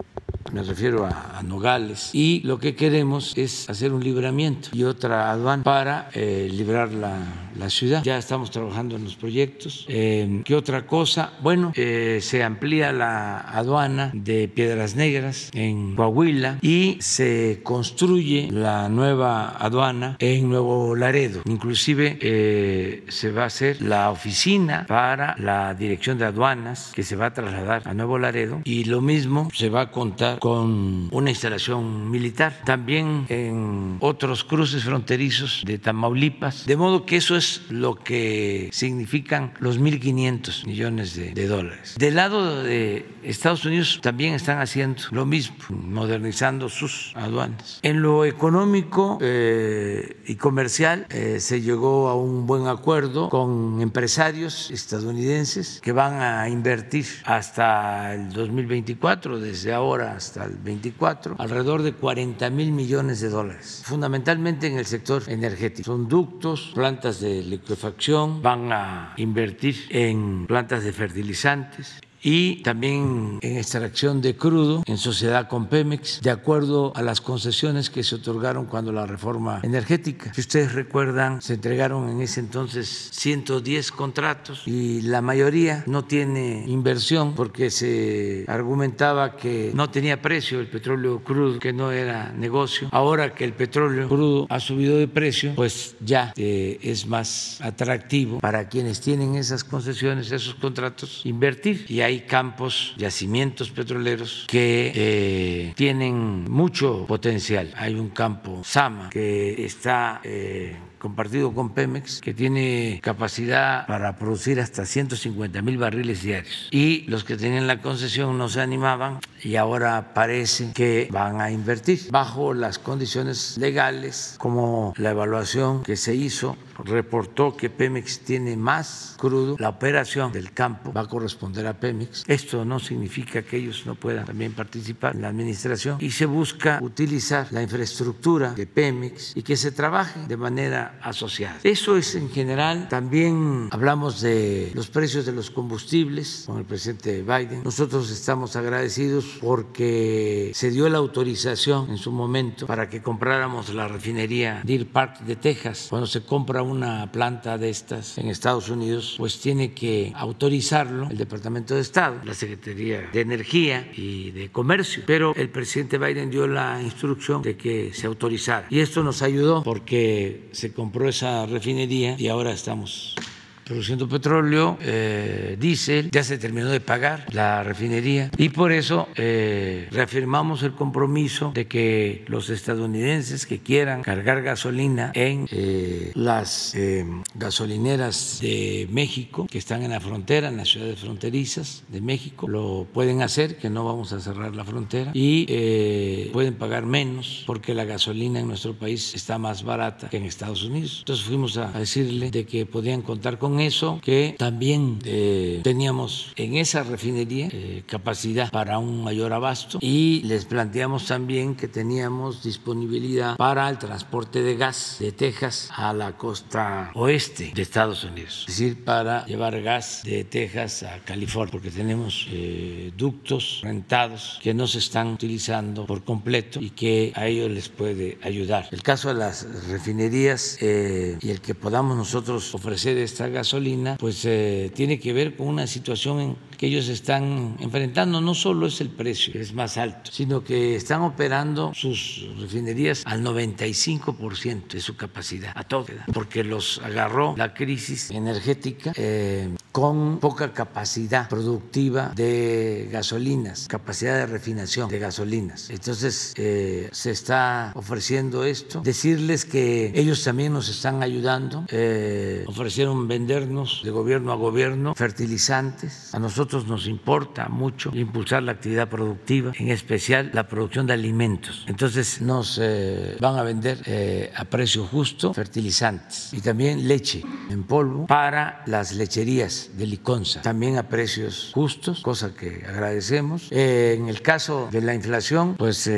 me 0.53 0.63
refiero 0.63 1.07
a, 1.07 1.43
Nogales, 1.43 2.11
y 2.13 2.41
lo 2.45 2.59
que 2.59 2.77
queremos 2.77 3.37
es 3.37 3.69
hacer 3.69 3.93
un 3.93 4.05
libramiento 4.05 4.69
y 4.73 4.85
otra 4.85 5.33
aduana 5.33 5.65
para 5.65 6.09
eh, 6.15 6.49
librar 6.53 6.93
la, 6.93 7.19
la, 7.59 7.69
ciudad. 7.69 8.05
Ya 8.05 8.17
estamos 8.17 8.51
trabajando 8.51 8.95
en 8.95 9.03
los 9.03 9.17
proyectos. 9.17 9.85
Eh, 9.89 10.43
¿Qué 10.45 10.55
otra 10.55 10.87
cosa? 10.87 11.33
Bueno, 11.43 11.73
eh, 11.75 12.21
se 12.23 12.45
amplía 12.45 12.93
la 12.93 13.41
aduana 13.41 14.13
de 14.15 14.47
Piedras 14.47 14.95
Negras 14.95 15.51
en 15.53 15.97
Coahuila 15.97 16.59
y 16.63 16.97
se 17.01 17.61
construye 17.65 18.49
la 18.53 18.89
nueva 18.89 19.57
aduana 19.59 20.17
en 20.21 20.49
Nuevo 20.49 20.95
Laredo. 20.95 21.43
Inclusive 21.47 22.19
eh, 22.21 23.05
se 23.09 23.33
va 23.33 23.45
a 23.45 23.47
hacer 23.47 23.83
la 23.83 24.11
oficina 24.11 24.87
para 24.87 25.35
la 25.39 25.75
dirección 25.75 26.19
de 26.19 26.27
aduanas 26.27 26.93
que 26.95 27.03
se 27.03 27.17
va 27.17 27.27
a 27.27 27.33
trasladar 27.35 27.83
a 27.85 27.95
Nuevo 27.95 28.19
Laredo 28.19 28.61
y 28.65 28.85
lo 28.85 29.01
mismo 29.01 29.49
se 29.53 29.69
va 29.69 29.83
a 29.83 29.91
contar 29.91 30.39
con 30.43 31.09
una 31.13 31.31
instalación 31.31 32.11
militar, 32.11 32.63
también 32.65 33.27
en 33.29 33.99
otros 34.01 34.43
cruces 34.43 34.83
fronterizos 34.83 35.63
de 35.65 35.79
Tamaulipas, 35.79 36.67
de 36.67 36.77
modo 36.77 37.07
que 37.07 37.19
eso 37.19 37.37
es 37.37 37.63
lo 37.71 37.95
que 37.95 38.69
significan 38.73 39.55
los 39.61 39.79
1.500 39.79 40.67
millones 40.67 41.15
de, 41.15 41.33
de 41.33 41.47
dólares. 41.47 41.95
Del 41.97 42.17
lado 42.17 42.65
de 42.65 43.07
Estados 43.23 43.65
Unidos 43.65 44.01
también 44.03 44.35
están 44.35 44.59
haciendo 44.59 45.03
lo 45.13 45.27
mismo, 45.27 45.55
modernizando 45.71 46.69
sus 46.69 47.13
aduanas. 47.15 47.79
En 47.83 48.03
lo 48.03 48.25
económico 48.25 49.19
eh, 49.21 50.17
y 50.27 50.35
comercial 50.35 51.07
eh, 51.11 51.39
se 51.39 51.61
llegó 51.61 52.09
a 52.09 52.17
un 52.17 52.49
buen 52.49 52.67
acuerdo 52.67 53.29
con 53.29 53.81
empresarios 53.81 54.73
estadounidenses 54.73 55.79
que 55.81 55.93
van 55.93 56.21
a 56.21 56.49
invertir 56.49 57.07
hasta 57.27 58.15
el 58.15 58.33
2024, 58.33 59.39
desde 59.39 59.73
ahora 59.73 60.17
hasta 60.17 60.32
hasta 60.33 60.45
el 60.47 60.57
24, 60.57 61.37
alrededor 61.39 61.83
de 61.83 61.93
40 61.93 62.49
mil 62.51 62.73
millones 62.73 63.21
de 63.21 63.29
dólares, 63.29 63.83
fundamentalmente 63.85 64.67
en 64.67 64.79
el 64.79 64.87
sector 64.87 65.23
energético. 65.29 65.85
Son 65.85 66.09
ductos, 66.09 66.73
plantas 66.75 67.21
de 67.21 67.43
liquefacción, 67.43 68.41
van 68.41 68.73
a 68.73 69.13
invertir 69.19 69.77
en 69.91 70.47
plantas 70.47 70.85
de 70.85 70.93
fertilizantes 70.93 72.01
y 72.23 72.63
también 72.63 73.39
en 73.41 73.57
extracción 73.57 74.21
de 74.21 74.37
crudo 74.37 74.83
en 74.87 74.97
sociedad 74.97 75.49
con 75.49 75.67
Pemex, 75.67 76.21
de 76.23 76.31
acuerdo 76.31 76.93
a 76.95 77.03
las 77.03 77.21
concesiones 77.21 77.91
que 77.91 78.05
se 78.05 78.17
otorgaron 78.17 78.67
cuando 78.67 78.93
la 78.93 79.07
reforma 79.07 79.61
energética. 79.63 80.33
Si 80.35 80.41
ustedes 80.41 80.73
recuerdan, 80.73 81.43
se 81.43 81.55
entregaron 81.55 82.09
en 82.09 82.21
ese 82.21 82.41
entonces 82.41 83.09
110 83.13 83.93
contratos 83.93 84.63
y 84.67 85.03
la 85.03 85.21
mayoría 85.21 85.85
no 85.87 86.05
tiene 86.05 86.65
inversión 86.67 87.35
porque 87.35 87.71
se 87.71 88.45
argumentaba 88.49 89.37
que 89.37 89.73
no 89.75 89.91
tenía 89.91 90.23
precio 90.23 90.61
el 90.61 90.69
petróleo 90.69 91.23
crudo, 91.25 91.59
que 91.59 91.73
no 91.73 91.91
era 91.91 92.33
negocio. 92.33 92.89
Ahora 92.93 93.35
que 93.35 93.45
el 93.45 93.53
petróleo 93.53 94.09
crudo 94.09 94.47
ha 94.49 94.61
subido 94.61 94.97
de 94.97 95.09
precio, 95.09 95.55
pues 95.55 95.97
ya 96.01 96.33
eh, 96.37 96.79
es 96.83 97.07
más 97.07 97.61
atractivo 97.61 98.39
para 98.39 98.69
quienes 98.69 99.01
tienen 99.01 99.35
esas 99.35 99.65
concesiones, 99.65 100.31
esos 100.31 100.55
contratos, 100.55 101.23
invertir. 101.25 101.87
Y 101.89 102.01
hay 102.01 102.12
hay 102.13 102.21
campos, 102.21 102.93
yacimientos 102.99 103.71
petroleros 103.71 104.45
que 104.47 104.93
eh, 104.95 105.73
tienen 105.77 106.45
mucho 106.51 107.07
potencial. 107.07 107.73
Hay 107.77 107.95
un 107.95 108.11
campo 108.11 108.63
Sama 108.65 109.09
que 109.09 109.65
está 109.65 110.21
eh, 110.23 110.77
compartido 111.03 111.53
con 111.53 111.71
Pemex, 111.71 112.21
que 112.21 112.33
tiene 112.33 113.01
capacidad 113.03 113.89
para 113.89 114.15
producir 114.15 114.61
hasta 114.61 114.87
150 114.87 115.61
mil 115.61 115.77
barriles 115.77 116.23
diarios. 116.23 116.69
Y 116.71 117.03
los 117.09 117.25
que 117.25 117.37
tenían 117.37 117.67
la 117.67 117.83
concesión 117.83 118.39
no 118.39 118.49
se 118.49 118.61
animaban 118.61 119.19
y 119.43 119.57
ahora 119.57 120.15
parece 120.15 120.73
que 120.73 121.09
van 121.11 121.41
a 121.41 121.51
invertir 121.51 122.07
bajo 122.13 122.55
las 122.55 122.79
condiciones 122.79 123.59
legales, 123.59 124.37
como 124.39 124.95
la 124.97 125.11
evaluación 125.11 125.83
que 125.83 125.97
se 125.97 126.15
hizo 126.15 126.57
reportó 126.85 127.57
que 127.57 127.71
Pemex 127.71 128.21
tiene 128.21 128.57
más 128.57 129.15
crudo, 129.19 129.57
la 129.59 129.69
operación 129.69 130.33
del 130.33 130.53
campo 130.53 130.93
va 130.93 131.03
a 131.03 131.07
corresponder 131.07 131.67
a 131.67 131.79
Pemex. 131.79 132.25
Esto 132.27 132.65
no 132.65 132.79
significa 132.79 133.43
que 133.43 133.57
ellos 133.57 133.85
no 133.87 133.95
puedan 133.95 134.25
también 134.25 134.53
participar 134.53 135.15
en 135.15 135.23
la 135.23 135.29
administración 135.29 135.99
y 136.01 136.11
se 136.11 136.27
busca 136.27 136.79
utilizar 136.83 137.49
la 137.51 137.63
infraestructura 137.63 138.53
de 138.53 138.67
Pemex 138.67 139.37
y 139.37 139.43
que 139.43 139.57
se 139.57 139.73
trabaje 139.73 140.21
de 140.27 140.37
manera 140.37 140.92
asociada. 141.01 141.59
Eso 141.65 141.97
es 141.97 142.15
en 142.15 142.31
general. 142.31 142.89
También 142.89 143.69
hablamos 143.71 144.21
de 144.21 144.71
los 144.75 144.89
precios 144.89 145.27
de 145.27 145.33
los 145.33 145.51
combustibles 145.51 146.45
con 146.47 146.59
el 146.59 146.65
presidente 146.65 147.23
Biden. 147.23 147.63
Nosotros 147.65 148.11
estamos 148.11 148.57
agradecidos 148.57 149.39
porque 149.41 150.53
se 150.55 150.71
dio 150.71 150.89
la 150.89 150.99
autorización 150.99 151.91
en 151.91 151.99
su 151.99 152.13
momento 152.13 152.67
para 152.67 152.89
que 152.89 153.03
compráramos 153.03 153.73
la 153.75 153.89
refinería 153.89 154.63
Deer 154.65 154.87
Park 154.87 155.21
de 155.21 155.37
Texas. 155.37 155.87
Cuando 155.91 156.07
se 156.07 156.25
compra 156.25 156.63
una 156.63 157.11
planta 157.11 157.59
de 157.59 157.71
estas 157.71 158.19
en 158.19 158.29
Estados 158.29 158.69
Unidos, 158.69 159.15
pues 159.19 159.41
tiene 159.41 159.73
que 159.73 160.13
autorizarlo 160.15 161.09
el 161.11 161.19
Departamento 161.19 161.75
de 161.75 161.81
Estado, 161.81 162.21
la 162.25 162.35
Secretaría 162.35 163.09
de 163.13 163.21
Energía 163.21 163.91
y 163.95 164.31
de 164.31 164.51
Comercio. 164.51 165.03
Pero 165.07 165.35
el 165.35 165.49
presidente 165.51 165.99
Biden 165.99 166.31
dio 166.31 166.47
la 166.47 166.81
instrucción 166.83 167.43
de 167.43 167.57
que 167.57 167.93
se 167.93 168.07
autorizara. 168.07 168.67
Y 168.71 168.81
esto 168.81 169.03
nos 169.03 169.23
ayudó 169.23 169.63
porque 169.63 170.49
se 170.53 170.73
compró 170.83 171.09
esa 171.09 171.47
refinería 171.47 172.17
y 172.19 172.27
ahora 172.27 172.51
estamos 172.51 173.15
produciendo 173.73 174.07
petróleo, 174.07 174.77
eh, 174.83 175.57
diésel, 175.59 176.11
ya 176.11 176.23
se 176.23 176.37
terminó 176.37 176.69
de 176.69 176.81
pagar 176.81 177.25
la 177.33 177.63
refinería 177.63 178.31
y 178.37 178.51
por 178.51 178.71
eso 178.71 179.09
eh, 179.17 179.89
reafirmamos 179.91 180.63
el 180.63 180.73
compromiso 180.73 181.53
de 181.55 181.67
que 181.67 182.25
los 182.29 182.51
estadounidenses 182.51 183.47
que 183.47 183.61
quieran 183.61 184.03
cargar 184.03 184.43
gasolina 184.43 185.11
en 185.15 185.49
eh, 185.51 186.13
las 186.15 186.75
eh, 186.75 187.07
gasolineras 187.35 188.41
de 188.43 188.87
México, 188.91 189.47
que 189.51 189.57
están 189.57 189.83
en 189.83 189.93
la 189.93 190.01
frontera, 190.01 190.49
en 190.49 190.59
las 190.59 190.69
ciudades 190.69 190.99
fronterizas 190.99 191.85
de 191.89 192.03
México, 192.03 192.49
lo 192.49 192.87
pueden 192.93 193.23
hacer, 193.23 193.57
que 193.57 193.71
no 193.71 193.87
vamos 193.87 194.13
a 194.13 194.21
cerrar 194.21 194.55
la 194.55 194.65
frontera 194.65 195.13
y 195.15 195.47
eh, 195.49 196.29
pueden 196.33 196.55
pagar 196.55 196.85
menos 196.85 197.45
porque 197.47 197.73
la 197.73 197.85
gasolina 197.85 198.41
en 198.41 198.49
nuestro 198.49 198.75
país 198.75 199.15
está 199.15 199.39
más 199.39 199.63
barata 199.63 200.11
que 200.11 200.19
en 200.19 200.25
Estados 200.25 200.63
Unidos. 200.63 200.99
Entonces 201.01 201.25
fuimos 201.25 201.57
a 201.57 201.73
decirle 201.73 202.31
de 202.31 202.45
que 202.45 202.67
podían 202.67 203.01
contar 203.01 203.39
con 203.39 203.62
eso, 203.67 204.01
que 204.03 204.35
también 204.39 204.99
eh, 205.05 205.61
teníamos 205.63 206.33
en 206.37 206.57
esa 206.57 206.83
refinería 206.83 207.49
eh, 207.51 207.83
capacidad 207.87 208.51
para 208.51 208.79
un 208.79 209.03
mayor 209.03 209.33
abasto 209.33 209.79
y 209.81 210.23
les 210.25 210.45
planteamos 210.45 211.07
también 211.07 211.55
que 211.55 211.69
teníamos 211.69 212.43
disponibilidad 212.43 213.37
para 213.37 213.69
el 213.69 213.79
transporte 213.79 214.43
de 214.43 214.57
gas 214.57 214.97
de 215.01 215.13
Texas 215.13 215.71
a 215.77 215.93
la 215.93 216.17
costa 216.17 216.91
oeste 216.95 217.53
de 217.55 217.63
Estados 217.63 218.05
Unidos, 218.05 218.45
es 218.49 218.59
decir, 218.59 218.85
para 218.85 219.25
llevar 219.27 219.61
gas 219.63 220.03
de 220.05 220.25
Texas 220.25 220.83
a 220.83 220.99
California, 221.01 221.51
porque 221.51 221.71
tenemos 221.71 222.27
eh, 222.31 222.93
ductos 222.97 223.61
rentados 223.63 224.39
que 224.43 224.55
no 224.55 224.67
se 224.67 224.79
están 224.79 225.09
utilizando 225.09 225.87
por 225.87 226.05
completo 226.05 226.61
y 226.61 226.71
que 226.71 227.13
a 227.15 227.27
ellos 227.27 227.51
les 227.51 227.69
puede 227.69 228.19
ayudar. 228.23 228.69
El 228.71 228.83
caso 228.83 229.09
de 229.09 229.15
las 229.15 229.47
refinerías 229.69 230.59
eh, 230.61 231.19
y 231.21 231.31
el 231.31 231.41
que 231.41 231.55
podamos 231.55 231.97
nosotros 231.97 232.55
ofrecer 232.55 232.97
esta 232.99 233.29
gasolina, 233.43 233.97
pues 233.99 234.25
eh, 234.25 234.71
tiene 234.75 235.01
que 235.01 235.13
ver 235.13 235.37
con 235.37 235.49
una 235.49 235.67
situación 235.67 236.21
en 236.21 236.37
ellos 236.67 236.89
están 236.89 237.57
enfrentando. 237.61 238.21
No 238.21 238.35
solo 238.35 238.67
es 238.67 238.81
el 238.81 238.91
precio, 238.91 239.33
que 239.33 239.41
es 239.41 239.53
más 239.53 239.77
alto, 239.77 240.11
sino 240.13 240.45
que 240.45 240.77
están 240.77 241.03
operando 241.03 241.73
sus 241.75 242.29
refinerías 242.39 243.03
al 243.07 243.23
95% 243.23 244.69
de 244.69 244.81
su 244.81 244.97
capacidad, 244.97 245.53
a 245.55 245.65
todo, 245.65 245.87
porque 246.13 246.45
los 246.45 246.81
agarró 246.85 247.35
la 247.37 247.55
crisis 247.55 248.11
energética 248.11 248.93
eh, 248.97 249.49
con 249.73 250.19
poca 250.19 250.53
capacidad 250.53 251.29
productiva 251.29 252.13
de 252.15 252.89
gasolinas, 252.93 253.69
capacidad 253.69 254.17
de 254.17 254.27
refinación 254.27 254.89
de 254.89 254.99
gasolinas. 254.99 255.71
Entonces 255.71 256.35
eh, 256.37 256.89
se 256.93 257.11
está 257.11 257.73
ofreciendo 257.75 258.45
esto. 258.45 258.81
Decirles 258.81 259.45
que 259.45 259.93
ellos 259.95 260.23
también 260.23 260.53
nos 260.53 260.69
están 260.69 261.03
ayudando. 261.03 261.65
Eh, 261.69 262.45
ofrecieron 262.47 263.09
vendernos 263.09 263.81
de 263.83 263.91
gobierno 263.91 264.33
a 264.33 264.37
gobierno 264.37 264.95
fertilizantes. 264.95 266.15
A 266.15 266.19
nosotros 266.19 266.52
nos 266.53 266.87
importa 266.87 267.49
mucho 267.49 267.91
impulsar 267.95 268.43
la 268.43 268.53
actividad 268.53 268.89
productiva, 268.89 269.53
en 269.59 269.71
especial 269.71 270.31
la 270.33 270.47
producción 270.49 270.87
de 270.87 270.93
alimentos. 270.93 271.65
Entonces 271.67 272.21
nos 272.21 272.59
eh, 272.63 273.17
van 273.21 273.37
a 273.37 273.43
vender 273.43 273.79
eh, 273.87 274.31
a 274.37 274.45
precio 274.45 274.85
justo 274.85 275.33
fertilizantes 275.33 276.33
y 276.33 276.41
también 276.41 276.87
leche 276.87 277.23
en 277.51 277.63
polvo 277.65 278.07
para 278.07 278.63
las 278.67 278.93
lecherías 278.93 279.71
de 279.77 279.87
Liconza, 279.87 280.43
también 280.43 280.77
a 280.77 280.89
precios 280.89 281.51
justos, 281.55 282.01
cosa 282.03 282.35
que 282.35 282.65
agradecemos. 282.69 283.49
Eh, 283.51 283.97
en 283.99 284.09
el 284.09 284.21
caso 284.21 284.69
de 284.71 284.83
la 284.83 284.95
inflación, 284.95 285.55
pues 285.57 285.91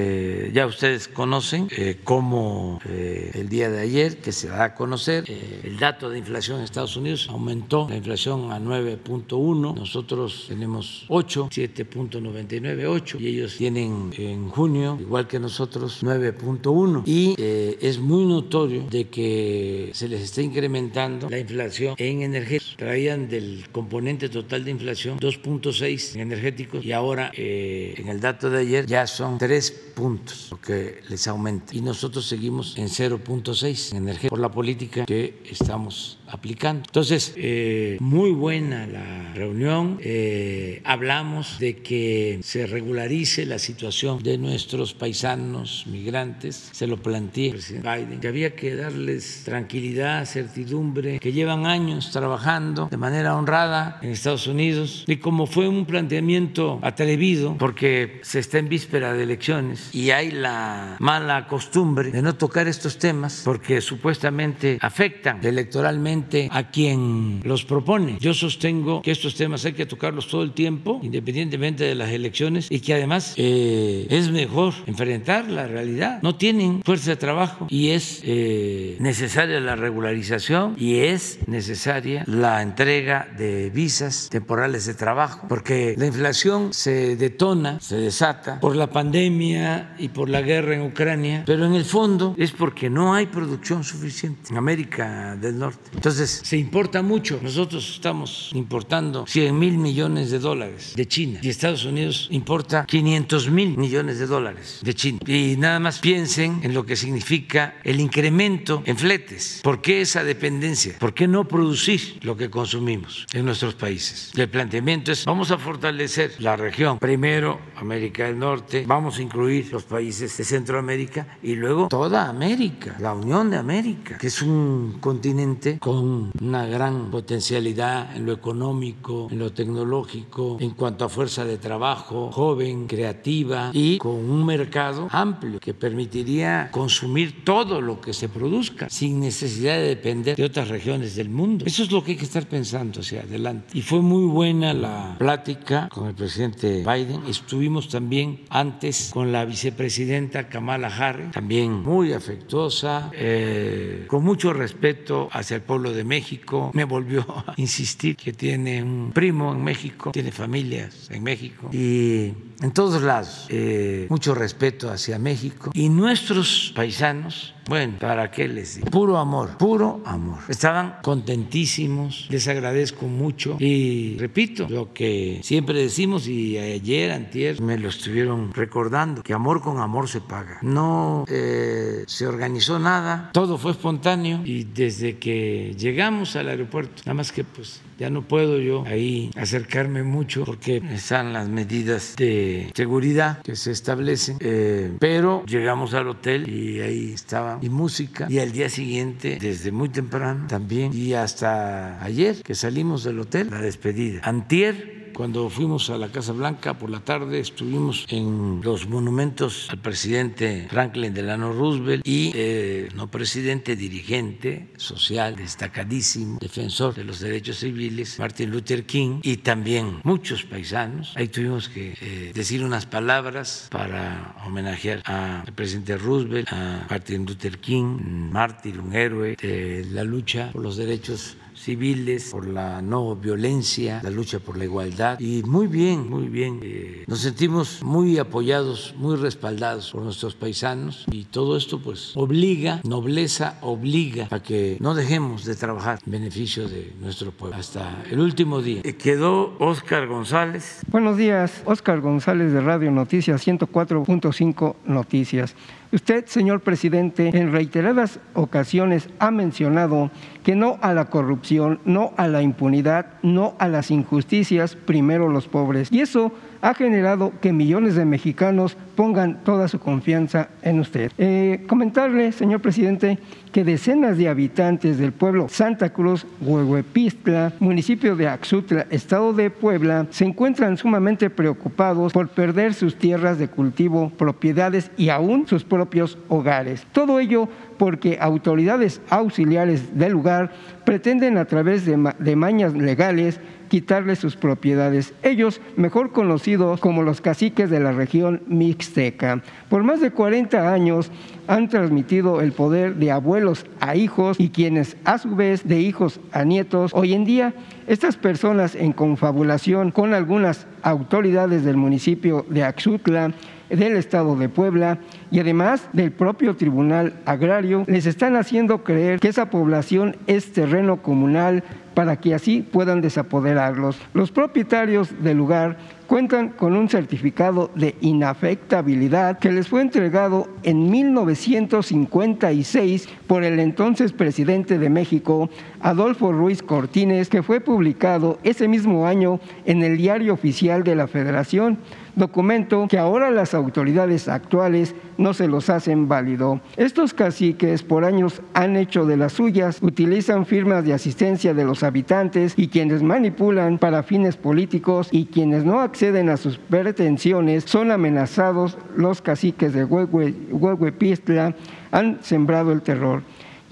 ya 0.53 0.67
ustedes 0.67 1.09
conocen 1.09 1.69
cómo 2.05 2.81
el 2.85 3.49
día 3.49 3.71
de 3.71 3.81
ayer, 3.81 4.19
que 4.19 4.33
se 4.33 4.49
da 4.49 4.65
a 4.65 4.75
conocer, 4.75 5.25
el 5.29 5.79
dato 5.79 6.11
de 6.11 6.19
inflación 6.19 6.59
en 6.59 6.65
Estados 6.65 6.97
Unidos 6.97 7.29
aumentó 7.29 7.87
la 7.89 7.97
inflación 7.97 8.53
a 8.53 8.61
9.1, 8.61 9.75
nosotros 9.75 10.44
tenemos 10.49 11.05
8, 11.09 11.49
7.99, 11.51 12.87
8, 12.89 13.19
y 13.21 13.27
ellos 13.29 13.57
tienen 13.57 14.11
en 14.17 14.49
junio, 14.49 14.99
igual 15.01 15.27
que 15.27 15.39
nosotros, 15.39 16.03
9.1. 16.03 17.03
Y 17.07 17.35
eh, 17.39 17.79
es 17.81 17.99
muy 17.99 18.25
notorio 18.27 18.87
de 18.91 19.09
que 19.09 19.91
se 19.93 20.09
les 20.09 20.23
está 20.23 20.43
incrementando 20.43 21.29
la 21.29 21.39
inflación 21.39 21.95
en 21.99 22.23
energéticos. 22.23 22.77
Traían 22.77 23.29
del 23.29 23.67
componente 23.73 24.29
total 24.29 24.65
de 24.65 24.71
inflación 24.71 25.19
2.6 25.19 26.15
en 26.15 26.21
energéticos 26.21 26.85
y 26.85 26.93
ahora 26.93 27.31
eh, 27.35 27.95
en 27.97 28.09
el 28.09 28.21
dato 28.21 28.51
de 28.51 28.61
ayer 28.61 28.87
ya 28.87 29.07
son 29.07 29.39
3 29.39 29.71
puntos 29.95 30.49
lo 30.51 30.61
que 30.61 31.01
les 31.09 31.27
aumenta. 31.29 31.75
Y 31.75 31.81
nosotros 31.81 32.27
seguimos 32.27 32.77
en 32.77 32.89
0.6 32.89 33.93
en 33.93 33.97
energéticos 33.99 34.31
por 34.31 34.41
la 34.41 34.51
política 34.51 35.05
que 35.05 35.43
estamos 35.51 36.19
aplicando. 36.35 36.83
Entonces, 36.87 37.33
eh, 37.37 37.97
muy 38.01 38.31
buena 38.31 38.87
la 38.87 39.33
reunión. 39.35 39.99
Eh, 40.03 40.83
hablamos 40.85 41.59
de 41.59 41.77
que 41.77 42.41
se 42.43 42.67
regularice 42.67 43.47
la 43.47 43.59
situación 43.59 44.23
de 44.23 44.39
nuestros 44.39 44.95
paisanos 44.95 45.87
migrantes. 45.87 46.71
Se 46.73 46.87
lo 46.87 47.01
planteé 47.03 47.47
al 47.47 47.53
presidente 47.53 47.97
Biden, 47.97 48.21
que 48.21 48.29
había 48.29 48.55
que 48.55 48.75
darles 48.75 49.43
tranquilidad, 49.45 50.27
certidumbre, 50.27 51.19
que 51.21 51.33
llevan 51.33 51.67
años 51.67 52.11
trabajando 52.11 52.89
de 52.91 52.97
manera 52.97 53.37
honrada 53.37 53.99
en 54.03 54.11
Estados 54.11 54.47
Unidos. 54.47 55.05
Y 55.07 55.17
como 55.17 55.47
fue 55.47 55.69
un 55.69 55.87
planteamiento 55.87 56.79
atrevido, 56.83 57.57
porque 57.59 58.21
se 58.23 58.41
está 58.41 58.59
en 58.59 58.69
víspera 58.69 59.13
de 59.13 59.23
elecciones 59.23 59.95
y 59.95 60.11
hay 60.11 60.31
la 60.31 60.97
mala 60.99 61.47
costumbre 61.47 62.11
de 62.11 62.23
no 62.23 62.35
tocar 62.35 62.67
estos 62.69 62.99
temas 62.99 63.43
porque 63.45 63.81
supuestamente 63.81 64.79
afectan 64.81 65.45
electoralmente 65.45 66.24
a 66.51 66.71
quien 66.71 67.41
los 67.45 67.65
propone. 67.65 68.17
Yo 68.21 68.35
sostengo 68.35 69.03
que 69.03 69.11
estos 69.11 69.35
temas 69.35 69.65
hay 69.65 69.73
que 69.73 69.87
tocarlos 69.87 70.29
todo 70.29 70.43
el 70.43 70.53
tiempo, 70.53 71.01
independientemente 71.03 71.85
de 71.85 71.95
las 71.95 72.11
elecciones, 72.11 72.69
y 72.71 72.81
que 72.81 72.95
además 72.95 73.35
eh, 73.37 74.07
es 74.11 74.31
mejor 74.31 74.75
enfrentar 74.87 75.49
la 75.51 75.67
realidad. 75.67 76.21
No 76.23 76.37
tienen 76.37 76.83
fuerza 76.83 77.11
de 77.11 77.17
trabajo 77.17 77.67
y 77.69 77.91
es 77.91 78.21
eh, 78.25 78.97
necesaria 79.01 79.61
la 79.61 79.77
regularización 79.77 80.77
y 80.79 80.97
es 80.99 81.39
necesaria 81.47 82.25
la 82.27 82.63
entrega 82.63 83.29
de 83.37 83.71
visas 83.71 84.29
temporales 84.31 84.87
de 84.87 84.95
trabajo, 84.95 85.47
porque 85.49 85.95
la 85.97 86.07
inflación 86.07 86.73
se 86.73 87.17
detona, 87.17 87.81
se 87.81 87.97
desata 87.97 88.61
por 88.61 88.77
la 88.77 88.91
pandemia 88.91 89.95
y 89.99 90.09
por 90.09 90.29
la 90.29 90.43
guerra 90.43 90.75
en 90.75 90.83
Ucrania, 90.83 91.43
pero 91.47 91.67
en 91.67 91.75
el 91.75 91.85
fondo 91.85 92.35
es 92.39 92.53
porque 92.53 92.91
no 92.91 93.15
hay 93.15 93.27
producción 93.27 93.85
suficiente 93.85 94.51
en 94.51 94.57
América 94.57 95.37
del 95.41 95.59
Norte. 95.59 95.91
Entonces, 96.05 96.43
se 96.45 96.59
importa 96.59 97.01
mucho. 97.01 97.41
Nosotros 97.41 97.95
estamos 97.95 98.51
importando 98.53 99.25
100 99.27 99.59
mil 99.59 99.79
millones 99.79 100.31
de 100.31 100.39
dólares 100.39 100.93
de 100.95 101.09
China 101.09 101.41
y 101.41 101.49
Estados 101.49 101.87
Unidos 101.87 102.29
importa 102.31 102.85
500 102.85 103.49
mil 103.49 103.79
millones 103.79 104.19
de 104.19 104.27
dólares 104.27 104.81
de 104.83 104.93
China. 104.93 105.21
Y 105.27 105.57
nada 105.57 105.81
más 105.81 106.01
piensen 106.01 106.61
en 106.63 106.75
lo 106.75 106.85
que 106.85 106.97
significa 106.97 107.77
el 107.85 108.01
incremento 108.01 108.83
en 108.85 108.99
fletes. 108.99 109.61
¿Por 109.63 109.81
qué 109.81 110.03
esa 110.03 110.23
dependencia? 110.23 110.95
¿Por 110.99 111.15
qué 111.15 111.27
no 111.27 111.49
producir 111.49 112.19
lo 112.21 112.37
que 112.37 112.51
consumimos 112.51 113.25
en 113.33 113.47
nuestros 113.47 113.73
países? 113.75 114.31
El 114.37 114.51
planteamiento 114.51 115.11
es, 115.11 115.25
vamos 115.25 115.53
a 115.53 115.57
fortalecer 115.57 116.35
la 116.39 116.55
región. 116.55 116.99
Primero, 116.99 117.59
América 117.77 118.27
del 118.27 118.39
Norte, 118.39 118.85
vamos 118.87 119.17
a 119.17 119.23
incluir 119.23 119.73
los 119.73 119.85
países 119.85 120.37
de 120.37 120.45
Centroamérica 120.45 121.39
y 121.43 121.55
luego 121.55 121.89
toda 121.89 122.29
América, 122.29 122.95
la 123.01 123.15
Unión 123.15 123.49
de 123.49 123.57
América, 123.57 124.19
que 124.19 124.27
es 124.27 124.43
un 124.43 124.99
continente 125.01 125.79
con 125.79 125.94
una 126.01 126.67
gran 126.67 127.11
potencialidad 127.11 128.17
en 128.17 128.27
lo 128.27 128.33
económico, 128.33 129.29
en 129.31 129.39
lo 129.39 129.53
tecnológico, 129.53 130.59
en 130.61 130.71
cuanto 130.71 131.05
a 131.05 131.09
fuerza 131.09 131.45
de 131.45 131.59
trabajo, 131.59 132.31
joven, 132.31 132.87
creativa 132.87 133.71
y 133.73 133.99
con 133.99 134.15
un 134.15 134.45
mercado 134.45 135.09
amplio 135.11 135.61
que 135.61 135.75
permitiría 135.75 136.69
consumir 136.71 137.45
todo 137.45 137.81
lo 137.81 138.01
que 138.01 138.13
se 138.13 138.29
produzca 138.29 138.89
sin 138.89 139.21
necesidad 139.21 139.77
de 139.77 139.89
depender 139.89 140.37
de 140.37 140.45
otras 140.45 140.69
regiones 140.69 141.17
del 141.17 141.29
mundo. 141.29 141.65
Eso 141.67 141.83
es 141.83 141.91
lo 141.91 142.03
que 142.03 142.13
hay 142.13 142.17
que 142.17 142.25
estar 142.25 142.47
pensando 142.49 143.01
hacia 143.01 143.23
adelante. 143.23 143.67
Y 143.77 143.83
fue 143.83 144.01
muy 144.01 144.27
buena 144.27 144.75
la 144.75 145.17
plática 145.19 145.89
con 145.89 146.09
el 146.09 146.15
presidente 146.15 146.85
Biden. 146.85 147.23
Estuvimos 147.29 147.89
también 147.89 148.45
antes 148.51 149.11
con 149.13 149.33
la 149.33 149.45
vicepresidenta 149.45 150.49
Kamala 150.49 150.89
Harris, 150.89 151.33
también 151.33 151.83
muy 151.83 152.13
afectuosa, 152.13 153.11
eh, 153.15 154.05
con 154.09 154.25
mucho 154.25 154.53
respeto 154.53 155.29
hacia 155.33 155.57
el 155.57 155.63
pueblo 155.63 155.84
de 155.93 156.05
México. 156.05 156.71
Me 156.75 156.85
volvió 156.85 157.23
a 157.47 157.55
insistir 157.57 158.17
que 158.17 158.33
tiene 158.33 158.83
un 158.83 159.13
primo 159.13 159.53
en 159.53 159.63
México, 159.63 160.11
tiene 160.13 160.33
familias 160.33 161.09
en 161.11 161.23
México 161.23 161.69
y 161.73 162.33
en 162.61 162.73
todos 162.73 163.03
lados 163.03 163.47
eh, 163.49 164.07
mucho 164.09 164.35
respeto 164.35 164.91
hacia 164.91 165.19
México 165.19 165.71
y 165.75 165.89
nuestros 165.89 166.73
paisanos 166.75 167.54
bueno, 167.69 167.95
¿para 167.99 168.31
qué 168.31 168.49
les 168.49 168.77
digo? 168.77 168.91
Puro 168.91 169.19
amor, 169.19 169.57
puro 169.59 170.03
amor. 170.05 170.41
Estaban 170.49 170.97
contentísimos, 171.03 172.27
les 172.31 172.47
agradezco 172.49 173.07
mucho 173.07 173.57
y 173.59 174.17
repito 174.19 174.67
lo 174.69 174.93
que 174.93 175.41
siempre 175.43 175.81
decimos 175.81 176.29
y 176.29 176.59
ayer, 176.59 177.13
antier, 177.13 177.61
me 177.61 177.79
lo 177.79 177.89
estuvieron 177.89 178.53
recordando, 178.53 179.23
que 179.23 179.33
amor 179.33 179.63
con 179.63 179.81
amor 179.81 180.09
se 180.09 180.21
paga. 180.21 180.59
No 180.63 181.25
eh, 181.29 182.05
se 182.07 182.27
organizó 182.27 182.79
nada, 182.79 183.31
todo 183.33 183.59
fue 183.59 183.73
espontáneo 183.73 184.41
y 184.45 184.65
desde 184.65 185.19
que 185.19 185.75
llegamos 185.79 186.37
al 186.37 186.49
aeropuerto, 186.49 187.03
nada 187.05 187.15
más 187.15 187.33
que 187.33 187.45
pues 187.45 187.81
ya 187.99 188.11
no 188.11 188.23
puedo 188.23 188.59
yo 188.59 188.85
ahí 188.87 189.31
acercarme 189.37 190.03
mucho 190.03 190.45
porque 190.45 190.83
están 190.93 191.33
las 191.33 191.49
medidas 191.49 192.17
de 192.17 192.71
seguridad 192.75 193.41
que 193.43 193.57
se 193.57 193.71
establecen, 193.71 194.37
eh, 194.41 194.97
pero 194.99 195.45
llegamos 195.47 195.95
al 195.95 196.09
hotel 196.09 196.49
y 196.49 196.81
ahí 196.81 197.13
estaba 197.13 197.54
y 197.63 197.69
música. 197.69 198.27
Y 198.31 198.39
al 198.39 198.53
día 198.53 198.69
siguiente 198.69 199.39
desde 199.41 199.73
muy 199.73 199.89
temprano 199.89 200.47
también. 200.49 200.93
y 200.95 201.15
hasta 201.15 202.03
ayer 202.03 202.43
que 202.43 202.55
salimos 202.55 203.05
del 203.05 203.21
hotel 203.21 203.49
la 203.51 203.61
despedida. 203.61 204.21
Antier 204.23 205.04
cuando 205.15 205.49
fuimos 205.49 205.91
a 205.91 205.97
la 205.97 206.09
Casa 206.09 206.33
Blanca 206.33 206.75
por 206.75 206.91
la 206.91 207.01
tarde 207.01 207.39
estuvimos 207.39 208.07
en 208.09 208.61
los 208.63 208.89
monumentos 208.89 209.69
al 209.71 209.79
presidente 209.79 210.67
Franklin 210.69 211.15
Delano 211.15 211.53
Roosevelt 211.53 212.07
y 212.07 212.33
eh, 212.35 212.89
no 212.95 213.11
presidente, 213.11 213.77
dirigente 213.77 214.69
social 214.77 215.37
destacadísimo, 215.37 216.39
defensor 216.41 216.95
de 216.95 217.05
los 217.05 217.21
derechos 217.21 217.59
civiles, 217.59 218.19
Martin 218.19 218.51
Luther 218.51 218.85
King 218.85 219.21
y 219.23 219.39
también 219.39 220.01
muchos 220.03 220.45
paisanos. 220.45 221.13
Ahí 221.17 221.29
tuvimos 221.29 221.69
que 221.69 221.95
eh, 222.01 222.33
decir 222.35 222.65
unas 222.65 222.87
palabras 222.87 223.69
para 223.71 224.35
homenajear 224.45 225.03
al 225.05 225.53
presidente 225.55 225.97
Roosevelt, 225.97 226.49
a 226.51 226.87
Martin 226.91 227.25
Luther 227.25 227.59
King, 227.59 228.31
Martin, 228.33 228.81
un 228.81 228.95
héroe 228.95 229.37
de 229.41 229.87
la 229.91 230.05
lucha 230.05 230.51
por 230.53 230.63
los 230.63 230.77
derechos 230.77 231.37
civiles, 231.65 232.31
por 232.31 232.47
la 232.47 232.83
no 232.83 233.17
violencia, 233.17 234.01
la 234.03 234.11
lucha 234.11 234.39
por 234.39 234.59
la 234.59 234.65
igualdad. 234.65 235.19
Y 235.19 235.43
muy 235.45 235.67
bien, 235.67 236.09
muy 236.11 236.29
bien. 236.29 236.61
Eh, 236.63 237.05
nos 237.07 237.21
sentimos 237.21 237.83
muy 237.83 238.19
apoyados, 238.19 238.95
muy 238.99 239.17
respaldados 239.17 239.91
por 239.91 240.03
nuestros 240.03 240.35
paisanos 240.35 241.07
y 241.11 241.25
todo 241.25 241.57
esto 241.57 241.81
pues 241.81 242.13
obliga, 242.17 242.81
nobleza 242.85 243.59
obliga 243.63 244.29
a 244.31 244.41
que 244.41 244.77
no 244.81 244.95
dejemos 244.95 245.45
de 245.45 245.57
trabajar 245.57 245.99
en 246.05 246.13
beneficio 246.13 246.69
de 246.69 246.93
nuestro 247.01 247.33
pueblo. 247.33 247.57
Hasta 247.57 248.05
el 248.11 248.21
último 248.21 248.61
día. 248.61 248.83
Eh, 248.85 248.97
quedó 248.97 249.57
Oscar 249.59 250.07
González. 250.07 250.81
Buenos 250.89 251.17
días, 251.17 251.63
Oscar 251.65 252.01
González 252.01 252.53
de 252.53 252.61
Radio 252.61 252.91
Noticias 252.91 253.47
104.5 253.47 254.77
Noticias. 254.85 255.55
Usted, 255.95 256.27
señor 256.27 256.63
presidente, 256.63 257.31
en 257.33 257.53
reiteradas 257.53 258.19
ocasiones 258.33 259.09
ha 259.21 259.31
mencionado 259.31 260.11
que 260.43 260.57
no 260.57 260.77
a 260.83 260.93
la 260.93 261.05
corrupción, 261.05 261.79
no 261.85 262.13
a 262.17 262.27
la 262.27 262.43
impunidad, 262.43 263.07
no 263.23 263.55
a 263.61 263.69
las 263.69 263.93
injusticias, 263.93 264.75
primero 264.75 265.29
los 265.29 265.47
pobres. 265.47 265.93
Y 265.93 266.01
eso 266.01 266.33
ha 266.65 266.73
generado 266.73 267.31
que 267.43 267.53
millones 267.53 267.95
de 267.95 268.07
mexicanos 268.07 268.79
pongan 268.97 269.45
toda 269.45 269.69
su 269.69 269.79
confianza 269.79 270.49
en 270.63 270.81
usted. 270.81 271.13
Eh, 271.19 271.63
comentarle, 271.67 272.33
señor 272.33 272.63
presidente, 272.63 273.19
que 273.53 273.65
decenas 273.65 274.17
de 274.17 274.31
habitantes 274.31 274.97
del 274.97 275.13
pueblo 275.13 275.47
Santa 275.51 275.91
Cruz, 275.91 276.27
Huehuepistla, 276.41 277.53
municipio 277.61 278.17
de 278.17 278.29
Axutla, 278.29 278.87
estado 278.89 279.35
de 279.35 279.51
Puebla, 279.51 280.07
se 280.09 280.25
encuentran 280.25 280.79
sumamente 280.79 281.29
preocupados 281.29 282.15
por 282.15 282.29
perder 282.29 282.73
sus 282.73 282.97
tierras 282.97 283.39
de 283.39 283.49
cultivo, 283.49 284.11
propiedades 284.17 284.91
y 284.97 285.11
aún 285.11 285.47
sus 285.47 285.65
propios 285.65 286.17
hogares. 286.29 286.87
Todo 286.93 287.21
ello 287.21 287.47
porque 287.77 288.17
autoridades 288.19 289.03
auxiliares 289.11 289.99
del 289.99 290.13
lugar 290.13 290.51
pretenden 290.87 291.37
a 291.37 291.45
través 291.45 291.85
de, 291.85 292.13
de 292.19 292.37
mañas 292.37 292.73
legales 292.73 293.39
quitarle 293.75 294.15
sus 294.15 294.37
propiedades, 294.37 295.15
ellos 295.25 295.61
mejor 295.75 296.13
conocidos 296.13 296.79
como 296.79 297.03
los 297.03 297.21
caciques 297.21 297.71
de 297.71 297.81
la 297.81 297.91
región 297.91 298.41
mixteca. 298.47 299.43
Por 299.69 299.83
más 299.83 300.01
de 300.01 300.13
40 300.13 300.73
años 300.73 301.11
han 301.49 301.69
transmitido 301.69 302.41
el 302.41 302.53
poder 302.53 302.95
de 302.95 303.11
abuelos 303.11 303.67
a 303.81 303.97
hijos 303.97 304.39
y 304.39 304.51
quienes 304.51 304.97
a 305.05 305.19
su 305.19 305.35
vez 305.35 305.67
de 305.67 305.81
hijos 305.81 306.21
a 306.31 306.45
nietos. 306.45 306.93
Hoy 306.95 307.15
en 307.15 307.25
día, 307.25 307.53
estas 307.89 308.17
personas 308.17 308.77
en 308.77 308.93
confabulación 308.93 309.91
con 309.91 310.15
algunas 310.15 310.69
autoridades 310.83 311.65
del 311.65 311.77
municipio 311.77 312.47
de 312.49 312.63
Axutla, 312.63 313.33
del 313.69 313.97
Estado 313.97 314.37
de 314.37 314.49
Puebla 314.49 314.99
y 315.31 315.41
además 315.41 315.89
del 315.93 316.13
propio 316.13 316.57
Tribunal 316.57 317.15
Agrario, 317.25 317.85
les 317.87 318.07
están 318.07 318.37
haciendo 318.37 318.85
creer 318.85 319.21
que 319.21 319.29
esa 319.29 319.51
población 319.51 320.17
es 320.27 320.53
terreno 320.53 321.03
comunal 321.03 321.65
para 321.95 322.17
que 322.17 322.35
así 322.35 322.61
puedan 322.61 323.01
desapoderarlos. 323.01 323.97
Los 324.13 324.33
propietarios 324.33 325.09
del 325.23 325.39
lugar 325.39 325.79
cuentan 326.07 326.51
con 326.51 326.77
un 326.77 326.89
certificado 326.89 327.71
de 327.75 327.97
inafectabilidad 328.01 329.39
que 329.39 329.51
les 329.53 329.69
fue 329.69 329.81
entregado 329.81 330.49
en 330.63 330.91
1956 330.91 333.09
por 333.27 333.43
el 333.45 333.59
entonces 333.59 334.13
presidente 334.13 334.79
de 334.79 334.91
México, 334.91 335.49
Adolfo 335.81 336.31
Ruiz 336.33 336.63
Cortines, 336.63 337.31
que 337.31 337.43
fue 337.43 337.61
publicado 337.61 338.39
ese 338.43 338.69
mismo 338.69 339.07
año 339.07 339.41
en 339.65 339.83
el 339.83 339.97
Diario 339.97 340.35
Oficial 340.35 340.85
de 340.85 340.97
la 340.97 341.07
Federación 341.07 341.79
documento 342.17 342.87
que 342.89 342.99
ahora 342.99 343.31
las 343.31 343.55
autoridades 343.55 344.29
actuales 344.29 344.95
no 345.19 345.35
se 345.35 345.49
los 345.49 345.71
hacen 345.71 346.09
válido. 346.09 346.61
Estos 346.77 347.15
caciques 347.15 347.83
por 347.83 348.05
años 348.05 348.43
han 348.53 348.77
hecho 348.77 349.07
de 349.07 349.17
las 349.17 349.33
suyas, 349.33 349.79
utilizan 349.83 350.47
firmas 350.47 350.85
de 350.85 350.93
asistencia 350.93 351.55
de 351.55 351.65
los 351.65 351.83
habitantes 351.83 352.55
y 352.57 352.69
quienes 352.69 353.03
manipulan 353.03 353.79
para 353.79 354.03
fines 354.03 354.37
políticos 354.37 355.09
y 355.11 355.27
quienes 355.27 355.65
no 355.65 355.81
acceden 355.81 356.29
a 356.29 356.37
sus 356.37 356.59
pretensiones 356.59 357.65
son 357.65 357.91
amenazados. 357.91 358.79
Los 358.97 359.23
caciques 359.23 359.73
de 359.73 359.85
Huehuepistla 359.85 361.55
han 361.91 362.23
sembrado 362.23 362.73
el 362.73 362.83
terror 362.83 363.23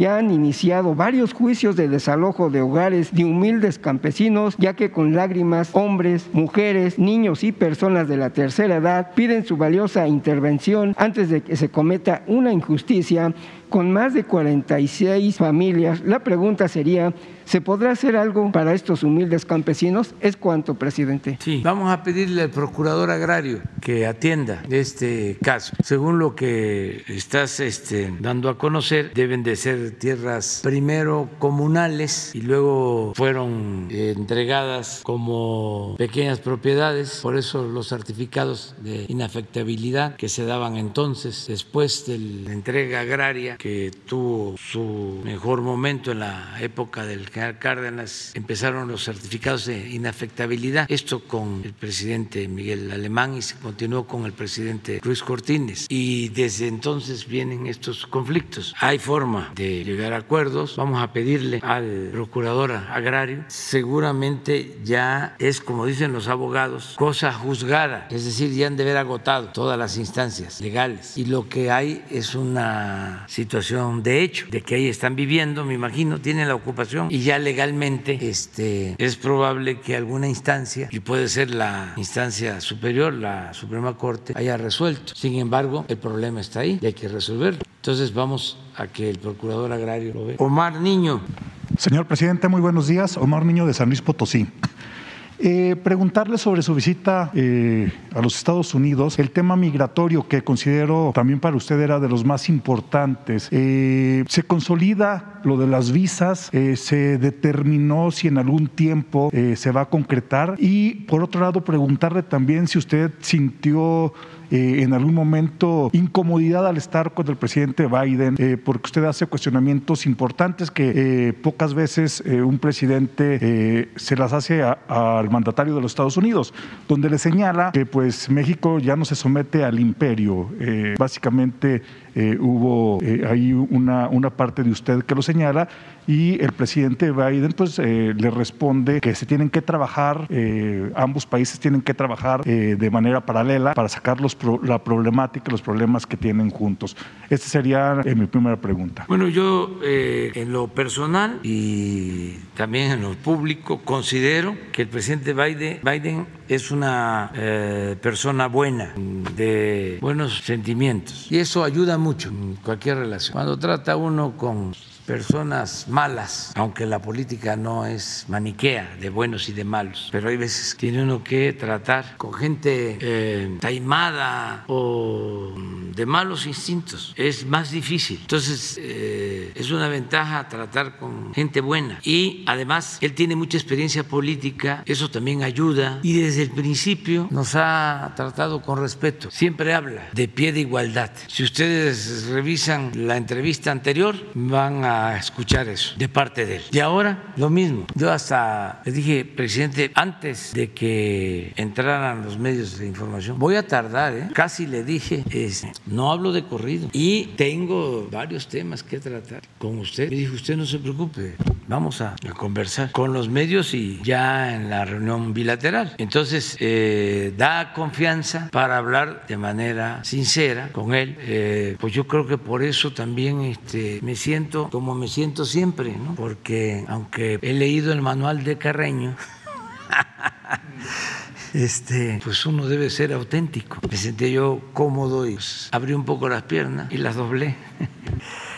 ya 0.02 0.16
han 0.16 0.32
iniciado 0.32 0.96
varios 0.96 1.32
juicios 1.32 1.76
de 1.76 1.86
desalojo 1.86 2.50
de 2.50 2.60
hogares 2.60 3.14
de 3.14 3.24
humildes 3.24 3.78
campesinos, 3.78 4.56
ya 4.58 4.74
que 4.74 4.90
con 4.90 5.14
lágrimas 5.14 5.70
hombres, 5.74 6.28
mujeres, 6.32 6.98
niños 6.98 7.44
y 7.44 7.52
personas 7.52 8.08
de 8.08 8.16
la 8.16 8.30
tercera 8.30 8.78
edad 8.78 9.12
piden 9.14 9.46
su 9.46 9.56
valiosa 9.56 10.08
intervención 10.08 10.96
antes 10.98 11.30
de 11.30 11.42
que 11.42 11.54
se 11.54 11.68
cometa 11.68 12.24
una 12.26 12.52
injusticia 12.52 13.32
con 13.68 13.92
más 13.92 14.12
de 14.12 14.24
46 14.24 15.36
familias. 15.36 16.00
La 16.04 16.18
pregunta 16.18 16.66
sería, 16.66 17.14
¿se 17.52 17.60
podrá 17.60 17.90
hacer 17.90 18.16
algo 18.16 18.50
para 18.50 18.72
estos 18.72 19.02
humildes 19.02 19.44
campesinos? 19.44 20.14
¿Es 20.22 20.38
cuanto, 20.38 20.76
presidente? 20.76 21.36
Sí, 21.38 21.60
vamos 21.62 21.92
a 21.92 22.02
pedirle 22.02 22.40
al 22.40 22.48
procurador 22.50 23.10
agrario 23.10 23.60
que 23.82 24.06
atienda 24.06 24.62
este 24.70 25.36
caso. 25.42 25.76
Según 25.84 26.18
lo 26.18 26.34
que 26.34 27.04
estás 27.08 27.60
este, 27.60 28.10
dando 28.20 28.48
a 28.48 28.56
conocer, 28.56 29.12
deben 29.12 29.42
de 29.42 29.56
ser 29.56 29.90
tierras 29.98 30.60
primero 30.62 31.28
comunales 31.38 32.34
y 32.34 32.40
luego 32.40 33.12
fueron 33.14 33.88
eh, 33.90 34.14
entregadas 34.16 35.02
como 35.02 35.94
pequeñas 35.98 36.38
propiedades, 36.38 37.20
por 37.20 37.36
eso 37.36 37.68
los 37.68 37.86
certificados 37.86 38.74
de 38.80 39.04
inafectabilidad 39.08 40.16
que 40.16 40.30
se 40.30 40.46
daban 40.46 40.78
entonces 40.78 41.44
después 41.48 42.06
de 42.06 42.18
la 42.18 42.52
entrega 42.54 43.00
agraria 43.00 43.58
que 43.58 43.90
tuvo 44.06 44.56
su 44.56 45.20
mejor 45.22 45.60
momento 45.60 46.12
en 46.12 46.20
la 46.20 46.56
época 46.62 47.04
del 47.04 47.28
general 47.42 47.58
Cárdenas, 47.58 48.32
empezaron 48.34 48.88
los 48.88 49.04
certificados 49.04 49.66
de 49.66 49.90
inafectabilidad. 49.90 50.86
Esto 50.88 51.20
con 51.20 51.62
el 51.64 51.72
presidente 51.72 52.46
Miguel 52.48 52.90
Alemán 52.92 53.36
y 53.36 53.42
se 53.42 53.56
continuó 53.56 54.06
con 54.06 54.26
el 54.26 54.32
presidente 54.32 55.00
Ruiz 55.02 55.22
Cortines. 55.22 55.86
Y 55.88 56.28
desde 56.28 56.68
entonces 56.68 57.26
vienen 57.26 57.66
estos 57.66 58.06
conflictos. 58.06 58.74
Hay 58.80 58.98
forma 58.98 59.50
de 59.54 59.84
llegar 59.84 60.12
a 60.12 60.18
acuerdos. 60.18 60.76
Vamos 60.76 61.02
a 61.02 61.12
pedirle 61.12 61.60
al 61.62 62.10
procurador 62.12 62.72
agrario, 62.72 63.44
seguramente 63.48 64.78
ya 64.84 65.36
es, 65.38 65.60
como 65.60 65.86
dicen 65.86 66.12
los 66.12 66.28
abogados, 66.28 66.94
cosa 66.96 67.32
juzgada. 67.32 68.06
Es 68.10 68.24
decir, 68.24 68.52
ya 68.52 68.66
han 68.66 68.76
de 68.76 68.84
haber 68.84 68.96
agotado 68.96 69.48
todas 69.48 69.78
las 69.78 69.96
instancias 69.96 70.60
legales. 70.60 71.16
Y 71.16 71.24
lo 71.26 71.48
que 71.48 71.70
hay 71.70 72.04
es 72.10 72.34
una 72.34 73.24
situación 73.28 74.02
de 74.02 74.22
hecho, 74.22 74.46
de 74.50 74.62
que 74.62 74.76
ahí 74.76 74.88
están 74.88 75.16
viviendo, 75.16 75.64
me 75.64 75.74
imagino, 75.74 76.20
tienen 76.20 76.48
la 76.48 76.54
ocupación 76.54 77.08
y 77.10 77.21
ya 77.22 77.38
legalmente 77.38 78.18
este, 78.20 78.94
es 78.98 79.16
probable 79.16 79.80
que 79.80 79.96
alguna 79.96 80.28
instancia, 80.28 80.88
y 80.90 81.00
puede 81.00 81.28
ser 81.28 81.54
la 81.54 81.92
instancia 81.96 82.60
superior, 82.60 83.12
la 83.12 83.54
Suprema 83.54 83.96
Corte, 83.96 84.32
haya 84.36 84.56
resuelto. 84.56 85.14
Sin 85.14 85.34
embargo, 85.38 85.84
el 85.88 85.98
problema 85.98 86.40
está 86.40 86.60
ahí 86.60 86.78
y 86.80 86.86
hay 86.86 86.92
que 86.92 87.08
resolverlo. 87.08 87.60
Entonces 87.76 88.14
vamos 88.14 88.58
a 88.76 88.86
que 88.86 89.10
el 89.10 89.18
procurador 89.18 89.72
agrario 89.72 90.14
lo 90.14 90.26
vea. 90.26 90.36
Omar 90.38 90.80
Niño. 90.80 91.20
Señor 91.78 92.06
presidente, 92.06 92.48
muy 92.48 92.60
buenos 92.60 92.86
días. 92.86 93.16
Omar 93.16 93.44
Niño 93.44 93.66
de 93.66 93.74
San 93.74 93.88
Luis 93.88 94.02
Potosí. 94.02 94.46
Eh, 95.44 95.74
preguntarle 95.74 96.38
sobre 96.38 96.62
su 96.62 96.72
visita 96.72 97.32
eh, 97.34 97.90
a 98.14 98.22
los 98.22 98.36
Estados 98.36 98.74
Unidos, 98.74 99.18
el 99.18 99.32
tema 99.32 99.56
migratorio 99.56 100.28
que 100.28 100.44
considero 100.44 101.10
también 101.12 101.40
para 101.40 101.56
usted 101.56 101.80
era 101.80 101.98
de 101.98 102.08
los 102.08 102.24
más 102.24 102.48
importantes. 102.48 103.48
Eh, 103.50 104.22
¿Se 104.28 104.44
consolida 104.44 105.40
lo 105.42 105.56
de 105.56 105.66
las 105.66 105.90
visas? 105.90 106.48
¿Se 106.76 107.18
determinó 107.18 108.12
si 108.12 108.28
en 108.28 108.38
algún 108.38 108.68
tiempo 108.68 109.32
se 109.32 109.72
va 109.72 109.80
a 109.80 109.86
concretar? 109.86 110.54
Y 110.58 110.94
por 111.06 111.24
otro 111.24 111.40
lado, 111.40 111.64
preguntarle 111.64 112.22
también 112.22 112.68
si 112.68 112.78
usted 112.78 113.10
sintió 113.18 114.14
eh, 114.52 114.82
en 114.82 114.92
algún 114.92 115.14
momento 115.14 115.88
incomodidad 115.94 116.66
al 116.66 116.76
estar 116.76 117.14
con 117.14 117.26
el 117.28 117.36
presidente 117.36 117.86
Biden, 117.86 118.36
eh, 118.38 118.58
porque 118.62 118.88
usted 118.88 119.04
hace 119.04 119.26
cuestionamientos 119.26 120.04
importantes 120.04 120.70
que 120.70 121.28
eh, 121.28 121.32
pocas 121.32 121.72
veces 121.72 122.22
un 122.26 122.58
presidente 122.58 123.88
se 123.96 124.16
las 124.16 124.34
hace 124.34 124.62
al 124.62 125.30
mandatario 125.30 125.74
de 125.74 125.80
los 125.80 125.92
Estados 125.92 126.18
Unidos, 126.18 126.52
donde 126.86 127.08
le 127.08 127.16
señala 127.16 127.72
que 127.72 127.86
pues 127.86 128.28
México 128.28 128.78
ya 128.78 128.94
no 128.94 129.06
se 129.06 129.14
somete 129.14 129.64
al 129.64 129.80
imperio. 129.80 130.50
básicamente 130.98 131.82
hubo 132.14 133.00
ahí 133.28 133.52
una, 133.52 134.08
una 134.08 134.30
parte 134.30 134.62
de 134.62 134.70
usted 134.70 135.02
que 135.02 135.14
lo 135.14 135.22
señala 135.22 135.68
y 136.06 136.40
el 136.42 136.52
presidente 136.52 137.10
Biden 137.10 137.52
pues 137.52 137.78
le 137.78 138.30
responde 138.30 139.00
que 139.00 139.14
se 139.14 139.24
tienen 139.26 139.50
que 139.50 139.62
trabajar, 139.62 140.26
ambos 140.94 141.26
países 141.26 141.60
tienen 141.60 141.80
que 141.80 141.94
trabajar 141.94 142.44
de 142.44 142.90
manera 142.90 143.24
paralela 143.24 143.74
para 143.74 143.88
sacar 143.88 144.20
los 144.20 144.36
la 144.62 144.82
problemática, 144.82 145.50
los 145.50 145.62
problemas 145.62 146.06
que 146.06 146.16
tienen 146.16 146.50
juntos. 146.50 146.96
Esta 147.30 147.48
sería 147.48 148.00
eh, 148.04 148.14
mi 148.14 148.26
primera 148.26 148.56
pregunta. 148.56 149.04
Bueno, 149.08 149.28
yo 149.28 149.78
eh, 149.82 150.32
en 150.34 150.52
lo 150.52 150.68
personal 150.68 151.40
y 151.42 152.36
también 152.54 152.92
en 152.92 153.02
lo 153.02 153.12
público 153.14 153.80
considero 153.84 154.56
que 154.72 154.82
el 154.82 154.88
presidente 154.88 155.34
Biden 155.34 156.26
es 156.54 156.70
una 156.70 157.30
eh, 157.34 157.96
persona 158.00 158.48
buena, 158.48 158.92
de 158.96 159.98
buenos 160.00 160.38
sentimientos. 160.38 161.30
Y 161.30 161.38
eso 161.38 161.64
ayuda 161.64 161.98
mucho 161.98 162.28
en 162.28 162.56
cualquier 162.56 162.98
relación. 162.98 163.32
Cuando 163.32 163.58
trata 163.58 163.96
uno 163.96 164.36
con 164.36 164.74
personas 165.06 165.86
malas, 165.88 166.52
aunque 166.54 166.86
la 166.86 167.00
política 167.00 167.56
no 167.56 167.86
es 167.86 168.24
maniquea 168.28 168.96
de 169.00 169.10
buenos 169.10 169.48
y 169.48 169.52
de 169.52 169.64
malos, 169.64 170.08
pero 170.12 170.28
hay 170.28 170.36
veces 170.36 170.76
tiene 170.78 171.02
uno 171.02 171.22
que 171.22 171.52
tratar 171.52 172.16
con 172.16 172.32
gente 172.32 172.98
eh, 173.00 173.58
taimada 173.60 174.64
o 174.68 175.54
de 175.94 176.06
malos 176.06 176.46
instintos. 176.46 177.14
Es 177.16 177.44
más 177.46 177.70
difícil. 177.70 178.18
Entonces, 178.22 178.78
eh, 178.80 179.52
es 179.54 179.70
una 179.70 179.88
ventaja 179.88 180.48
tratar 180.48 180.98
con 180.98 181.34
gente 181.34 181.60
buena. 181.60 181.98
Y 182.02 182.44
además, 182.46 182.98
él 183.00 183.14
tiene 183.14 183.36
mucha 183.36 183.58
experiencia 183.58 184.04
política, 184.04 184.82
eso 184.86 185.10
también 185.10 185.42
ayuda. 185.42 185.98
Y 186.02 186.14
desde 186.14 186.42
el 186.42 186.50
principio 186.50 187.28
nos 187.30 187.54
ha 187.54 188.12
tratado 188.16 188.62
con 188.62 188.78
respeto. 188.78 189.30
Siempre 189.30 189.74
habla 189.74 190.08
de 190.12 190.28
pie 190.28 190.52
de 190.52 190.60
igualdad. 190.60 191.10
Si 191.26 191.42
ustedes 191.42 192.26
revisan 192.26 192.92
la 192.94 193.16
entrevista 193.16 193.70
anterior, 193.70 194.16
van 194.34 194.84
a 194.84 194.91
escuchar 195.18 195.68
eso 195.68 195.94
de 195.96 196.08
parte 196.08 196.46
de 196.46 196.56
él. 196.56 196.62
Y 196.72 196.78
ahora 196.78 197.32
lo 197.36 197.50
mismo. 197.50 197.86
Yo 197.94 198.10
hasta 198.10 198.80
le 198.84 198.92
dije, 198.92 199.24
presidente, 199.24 199.90
antes 199.94 200.52
de 200.52 200.72
que 200.72 201.52
entraran 201.56 202.24
los 202.24 202.38
medios 202.38 202.78
de 202.78 202.86
información, 202.86 203.38
voy 203.38 203.56
a 203.56 203.66
tardar, 203.66 204.12
¿eh? 204.14 204.28
casi 204.32 204.66
le 204.66 204.84
dije, 204.84 205.24
no 205.86 206.12
hablo 206.12 206.32
de 206.32 206.44
corrido 206.44 206.88
y 206.92 207.26
tengo 207.36 208.08
varios 208.10 208.48
temas 208.48 208.82
que 208.82 208.98
tratar 209.00 209.42
con 209.58 209.78
usted. 209.78 210.10
Me 210.10 210.16
dijo, 210.16 210.34
usted 210.34 210.56
no 210.56 210.66
se 210.66 210.78
preocupe, 210.78 211.36
vamos 211.68 212.00
a, 212.00 212.16
conversar 212.36 212.90
con 212.92 213.12
los 213.12 213.28
medios 213.28 213.74
y 213.74 214.00
ya 214.02 214.54
en 214.54 214.70
la 214.70 214.84
reunión 214.84 215.32
bilateral. 215.32 215.94
Entonces, 215.98 216.56
eh, 216.60 217.32
da 217.36 217.72
confianza 217.72 218.48
para 218.50 218.78
hablar 218.78 219.26
de 219.28 219.36
manera 219.36 220.02
sincera 220.02 220.70
con 220.72 220.94
él. 220.94 221.16
Eh, 221.20 221.76
pues 221.78 221.92
yo 221.92 222.06
creo 222.06 222.26
que 222.26 222.38
por 222.38 222.62
eso 222.62 222.92
también 222.92 223.42
este, 223.42 224.00
me 224.02 224.16
siento 224.16 224.68
como 224.70 224.81
como 224.82 224.96
me 224.96 225.06
siento 225.06 225.44
siempre, 225.44 225.96
¿no? 225.96 226.16
porque 226.16 226.84
aunque 226.88 227.38
he 227.40 227.52
leído 227.52 227.92
el 227.92 228.02
manual 228.02 228.42
de 228.42 228.58
Carreño, 228.58 229.14
este, 231.54 232.20
pues 232.24 232.44
uno 232.46 232.66
debe 232.66 232.90
ser 232.90 233.12
auténtico. 233.12 233.78
Me 233.88 233.96
sentí 233.96 234.32
yo 234.32 234.60
cómodo 234.72 235.24
y 235.28 235.34
pues, 235.34 235.68
abrí 235.70 235.92
un 235.92 236.04
poco 236.04 236.28
las 236.28 236.42
piernas 236.42 236.90
y 236.90 236.96
las 236.96 237.14
doblé 237.14 237.54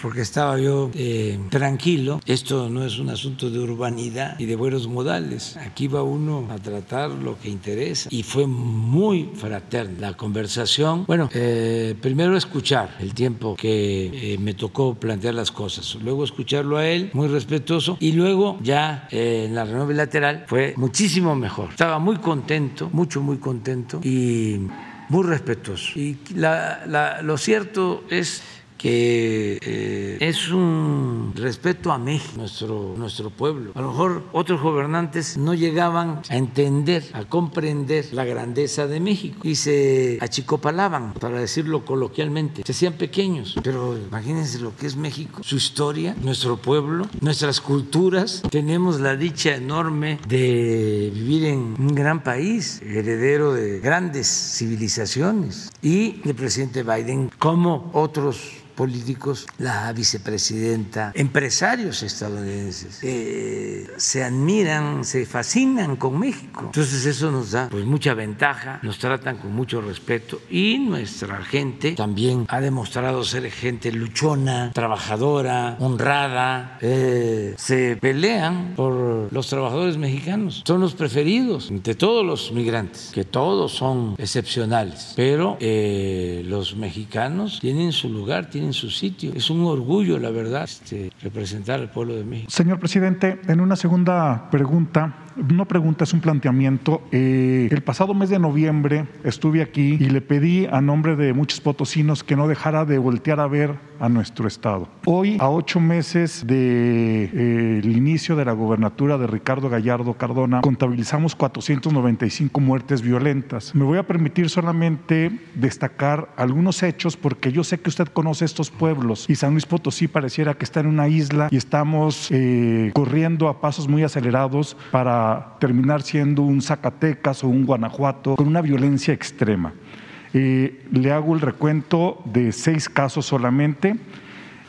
porque 0.00 0.20
estaba 0.22 0.58
yo 0.58 0.90
eh, 0.94 1.38
tranquilo. 1.50 2.20
Esto 2.26 2.68
no 2.68 2.84
es 2.84 2.98
un 2.98 3.10
asunto 3.10 3.50
de 3.50 3.58
urbanidad 3.58 4.38
y 4.38 4.46
de 4.46 4.56
buenos 4.56 4.88
modales. 4.88 5.56
Aquí 5.56 5.88
va 5.88 6.02
uno 6.02 6.46
a 6.50 6.56
tratar 6.56 7.10
lo 7.10 7.38
que 7.38 7.48
interesa. 7.48 8.08
Y 8.12 8.22
fue 8.22 8.46
muy 8.46 9.30
fraterna 9.34 10.08
la 10.10 10.16
conversación. 10.16 11.04
Bueno, 11.06 11.28
eh, 11.32 11.94
primero 12.00 12.36
escuchar 12.36 12.96
el 13.00 13.14
tiempo 13.14 13.56
que 13.56 14.34
eh, 14.34 14.38
me 14.38 14.54
tocó 14.54 14.94
plantear 14.94 15.34
las 15.34 15.50
cosas. 15.50 15.96
Luego 16.02 16.24
escucharlo 16.24 16.76
a 16.76 16.86
él, 16.86 17.10
muy 17.12 17.28
respetuoso. 17.28 17.96
Y 18.00 18.12
luego 18.12 18.58
ya 18.62 19.08
en 19.10 19.54
la 19.54 19.64
reunión 19.64 19.88
bilateral 19.88 20.44
fue 20.46 20.74
muchísimo 20.76 21.34
mejor. 21.34 21.70
Estaba 21.70 21.98
muy 21.98 22.16
contento, 22.16 22.90
mucho, 22.92 23.20
muy 23.20 23.38
contento 23.38 24.00
y 24.02 24.60
muy 25.08 25.24
respetuoso. 25.24 25.98
Y 25.98 26.18
lo 26.34 27.38
cierto 27.38 28.04
es 28.10 28.42
que 28.78 29.58
eh, 29.60 30.18
es 30.20 30.48
un 30.50 31.32
respeto 31.34 31.92
a 31.92 31.98
México, 31.98 32.34
nuestro, 32.36 32.94
nuestro 32.96 33.30
pueblo. 33.30 33.72
A 33.74 33.82
lo 33.82 33.90
mejor 33.90 34.22
otros 34.32 34.62
gobernantes 34.62 35.36
no 35.36 35.52
llegaban 35.52 36.22
a 36.30 36.36
entender, 36.36 37.04
a 37.12 37.24
comprender 37.24 38.06
la 38.12 38.24
grandeza 38.24 38.86
de 38.86 39.00
México 39.00 39.40
y 39.42 39.56
se 39.56 40.18
achicopalaban, 40.20 41.14
para 41.14 41.40
decirlo 41.40 41.84
coloquialmente, 41.84 42.62
se 42.64 42.72
hacían 42.72 42.94
pequeños. 42.94 43.56
Pero 43.62 43.98
imagínense 43.98 44.60
lo 44.60 44.74
que 44.76 44.86
es 44.86 44.96
México, 44.96 45.42
su 45.42 45.56
historia, 45.56 46.16
nuestro 46.22 46.56
pueblo, 46.56 47.06
nuestras 47.20 47.60
culturas. 47.60 48.42
Tenemos 48.50 49.00
la 49.00 49.16
dicha 49.16 49.56
enorme 49.56 50.20
de 50.28 51.10
vivir 51.12 51.46
en 51.46 51.74
un 51.78 51.94
gran 51.94 52.22
país, 52.22 52.80
heredero 52.82 53.52
de 53.52 53.80
grandes 53.80 54.28
civilizaciones. 54.28 55.72
Y 55.82 56.20
el 56.24 56.34
presidente 56.34 56.84
Biden, 56.84 57.30
como 57.38 57.90
otros 57.92 58.58
políticos, 58.78 59.44
la 59.58 59.92
vicepresidenta, 59.92 61.10
empresarios 61.16 62.04
estadounidenses, 62.04 63.00
eh, 63.02 63.88
se 63.96 64.22
admiran, 64.22 65.04
se 65.04 65.26
fascinan 65.26 65.96
con 65.96 66.16
México. 66.16 66.62
Entonces 66.66 67.04
eso 67.04 67.32
nos 67.32 67.50
da 67.50 67.68
pues 67.70 67.84
mucha 67.84 68.14
ventaja, 68.14 68.78
nos 68.84 68.98
tratan 69.00 69.38
con 69.38 69.52
mucho 69.52 69.80
respeto 69.80 70.40
y 70.48 70.78
nuestra 70.78 71.42
gente 71.42 71.96
también 71.96 72.46
ha 72.48 72.60
demostrado 72.60 73.24
ser 73.24 73.50
gente 73.50 73.90
luchona, 73.90 74.70
trabajadora, 74.72 75.76
honrada, 75.80 76.78
eh, 76.80 77.56
se 77.58 77.96
pelean 77.96 78.74
por 78.76 79.32
los 79.32 79.48
trabajadores 79.48 79.96
mexicanos, 79.96 80.62
son 80.64 80.80
los 80.80 80.94
preferidos 80.94 81.72
de 81.72 81.96
todos 81.96 82.24
los 82.24 82.52
migrantes, 82.52 83.10
que 83.12 83.24
todos 83.24 83.72
son 83.72 84.14
excepcionales, 84.18 85.14
pero 85.16 85.56
eh, 85.58 86.44
los 86.46 86.76
mexicanos 86.76 87.58
tienen 87.58 87.90
su 87.90 88.08
lugar, 88.08 88.48
tienen 88.48 88.67
en 88.68 88.72
su 88.72 88.90
sitio. 88.90 89.32
Es 89.34 89.50
un 89.50 89.64
orgullo, 89.64 90.18
la 90.18 90.30
verdad, 90.30 90.64
este, 90.64 91.10
representar 91.22 91.80
al 91.80 91.90
pueblo 91.90 92.14
de 92.14 92.24
México. 92.24 92.50
Señor 92.50 92.78
presidente, 92.78 93.40
en 93.48 93.60
una 93.60 93.76
segunda 93.76 94.48
pregunta, 94.50 95.27
no 95.38 95.66
pregunta, 95.66 96.04
es 96.04 96.12
un 96.12 96.20
planteamiento. 96.20 97.02
Eh, 97.12 97.68
el 97.70 97.82
pasado 97.82 98.14
mes 98.14 98.30
de 98.30 98.38
noviembre 98.38 99.06
estuve 99.24 99.62
aquí 99.62 99.96
y 99.98 100.10
le 100.10 100.20
pedí 100.20 100.66
a 100.66 100.80
nombre 100.80 101.16
de 101.16 101.32
muchos 101.32 101.60
potosinos 101.60 102.24
que 102.24 102.36
no 102.36 102.48
dejara 102.48 102.84
de 102.84 102.98
voltear 102.98 103.40
a 103.40 103.46
ver 103.46 103.74
a 104.00 104.08
nuestro 104.08 104.46
estado. 104.46 104.88
Hoy, 105.06 105.36
a 105.40 105.48
ocho 105.48 105.80
meses 105.80 106.46
del 106.46 107.30
de, 107.32 107.78
eh, 107.78 107.82
inicio 107.84 108.36
de 108.36 108.44
la 108.44 108.52
gobernatura 108.52 109.18
de 109.18 109.26
Ricardo 109.26 109.68
Gallardo 109.68 110.14
Cardona, 110.14 110.60
contabilizamos 110.60 111.34
495 111.34 112.60
muertes 112.60 113.02
violentas. 113.02 113.74
Me 113.74 113.84
voy 113.84 113.98
a 113.98 114.06
permitir 114.06 114.50
solamente 114.50 115.32
destacar 115.54 116.28
algunos 116.36 116.82
hechos 116.82 117.16
porque 117.16 117.52
yo 117.52 117.64
sé 117.64 117.80
que 117.80 117.88
usted 117.88 118.08
conoce 118.08 118.44
estos 118.44 118.70
pueblos 118.70 119.26
y 119.28 119.34
San 119.34 119.52
Luis 119.52 119.66
Potosí 119.66 120.08
pareciera 120.08 120.54
que 120.54 120.64
está 120.64 120.80
en 120.80 120.86
una 120.86 121.08
isla 121.08 121.48
y 121.50 121.56
estamos 121.56 122.28
eh, 122.30 122.90
corriendo 122.94 123.48
a 123.48 123.60
pasos 123.60 123.88
muy 123.88 124.02
acelerados 124.02 124.76
para 124.90 125.27
terminar 125.58 126.02
siendo 126.02 126.42
un 126.42 126.60
Zacatecas 126.62 127.44
o 127.44 127.48
un 127.48 127.64
Guanajuato 127.66 128.36
con 128.36 128.46
una 128.46 128.60
violencia 128.60 129.14
extrema. 129.14 129.72
Eh, 130.34 130.86
le 130.92 131.12
hago 131.12 131.34
el 131.34 131.40
recuento 131.40 132.20
de 132.24 132.52
seis 132.52 132.88
casos 132.88 133.26
solamente. 133.26 133.96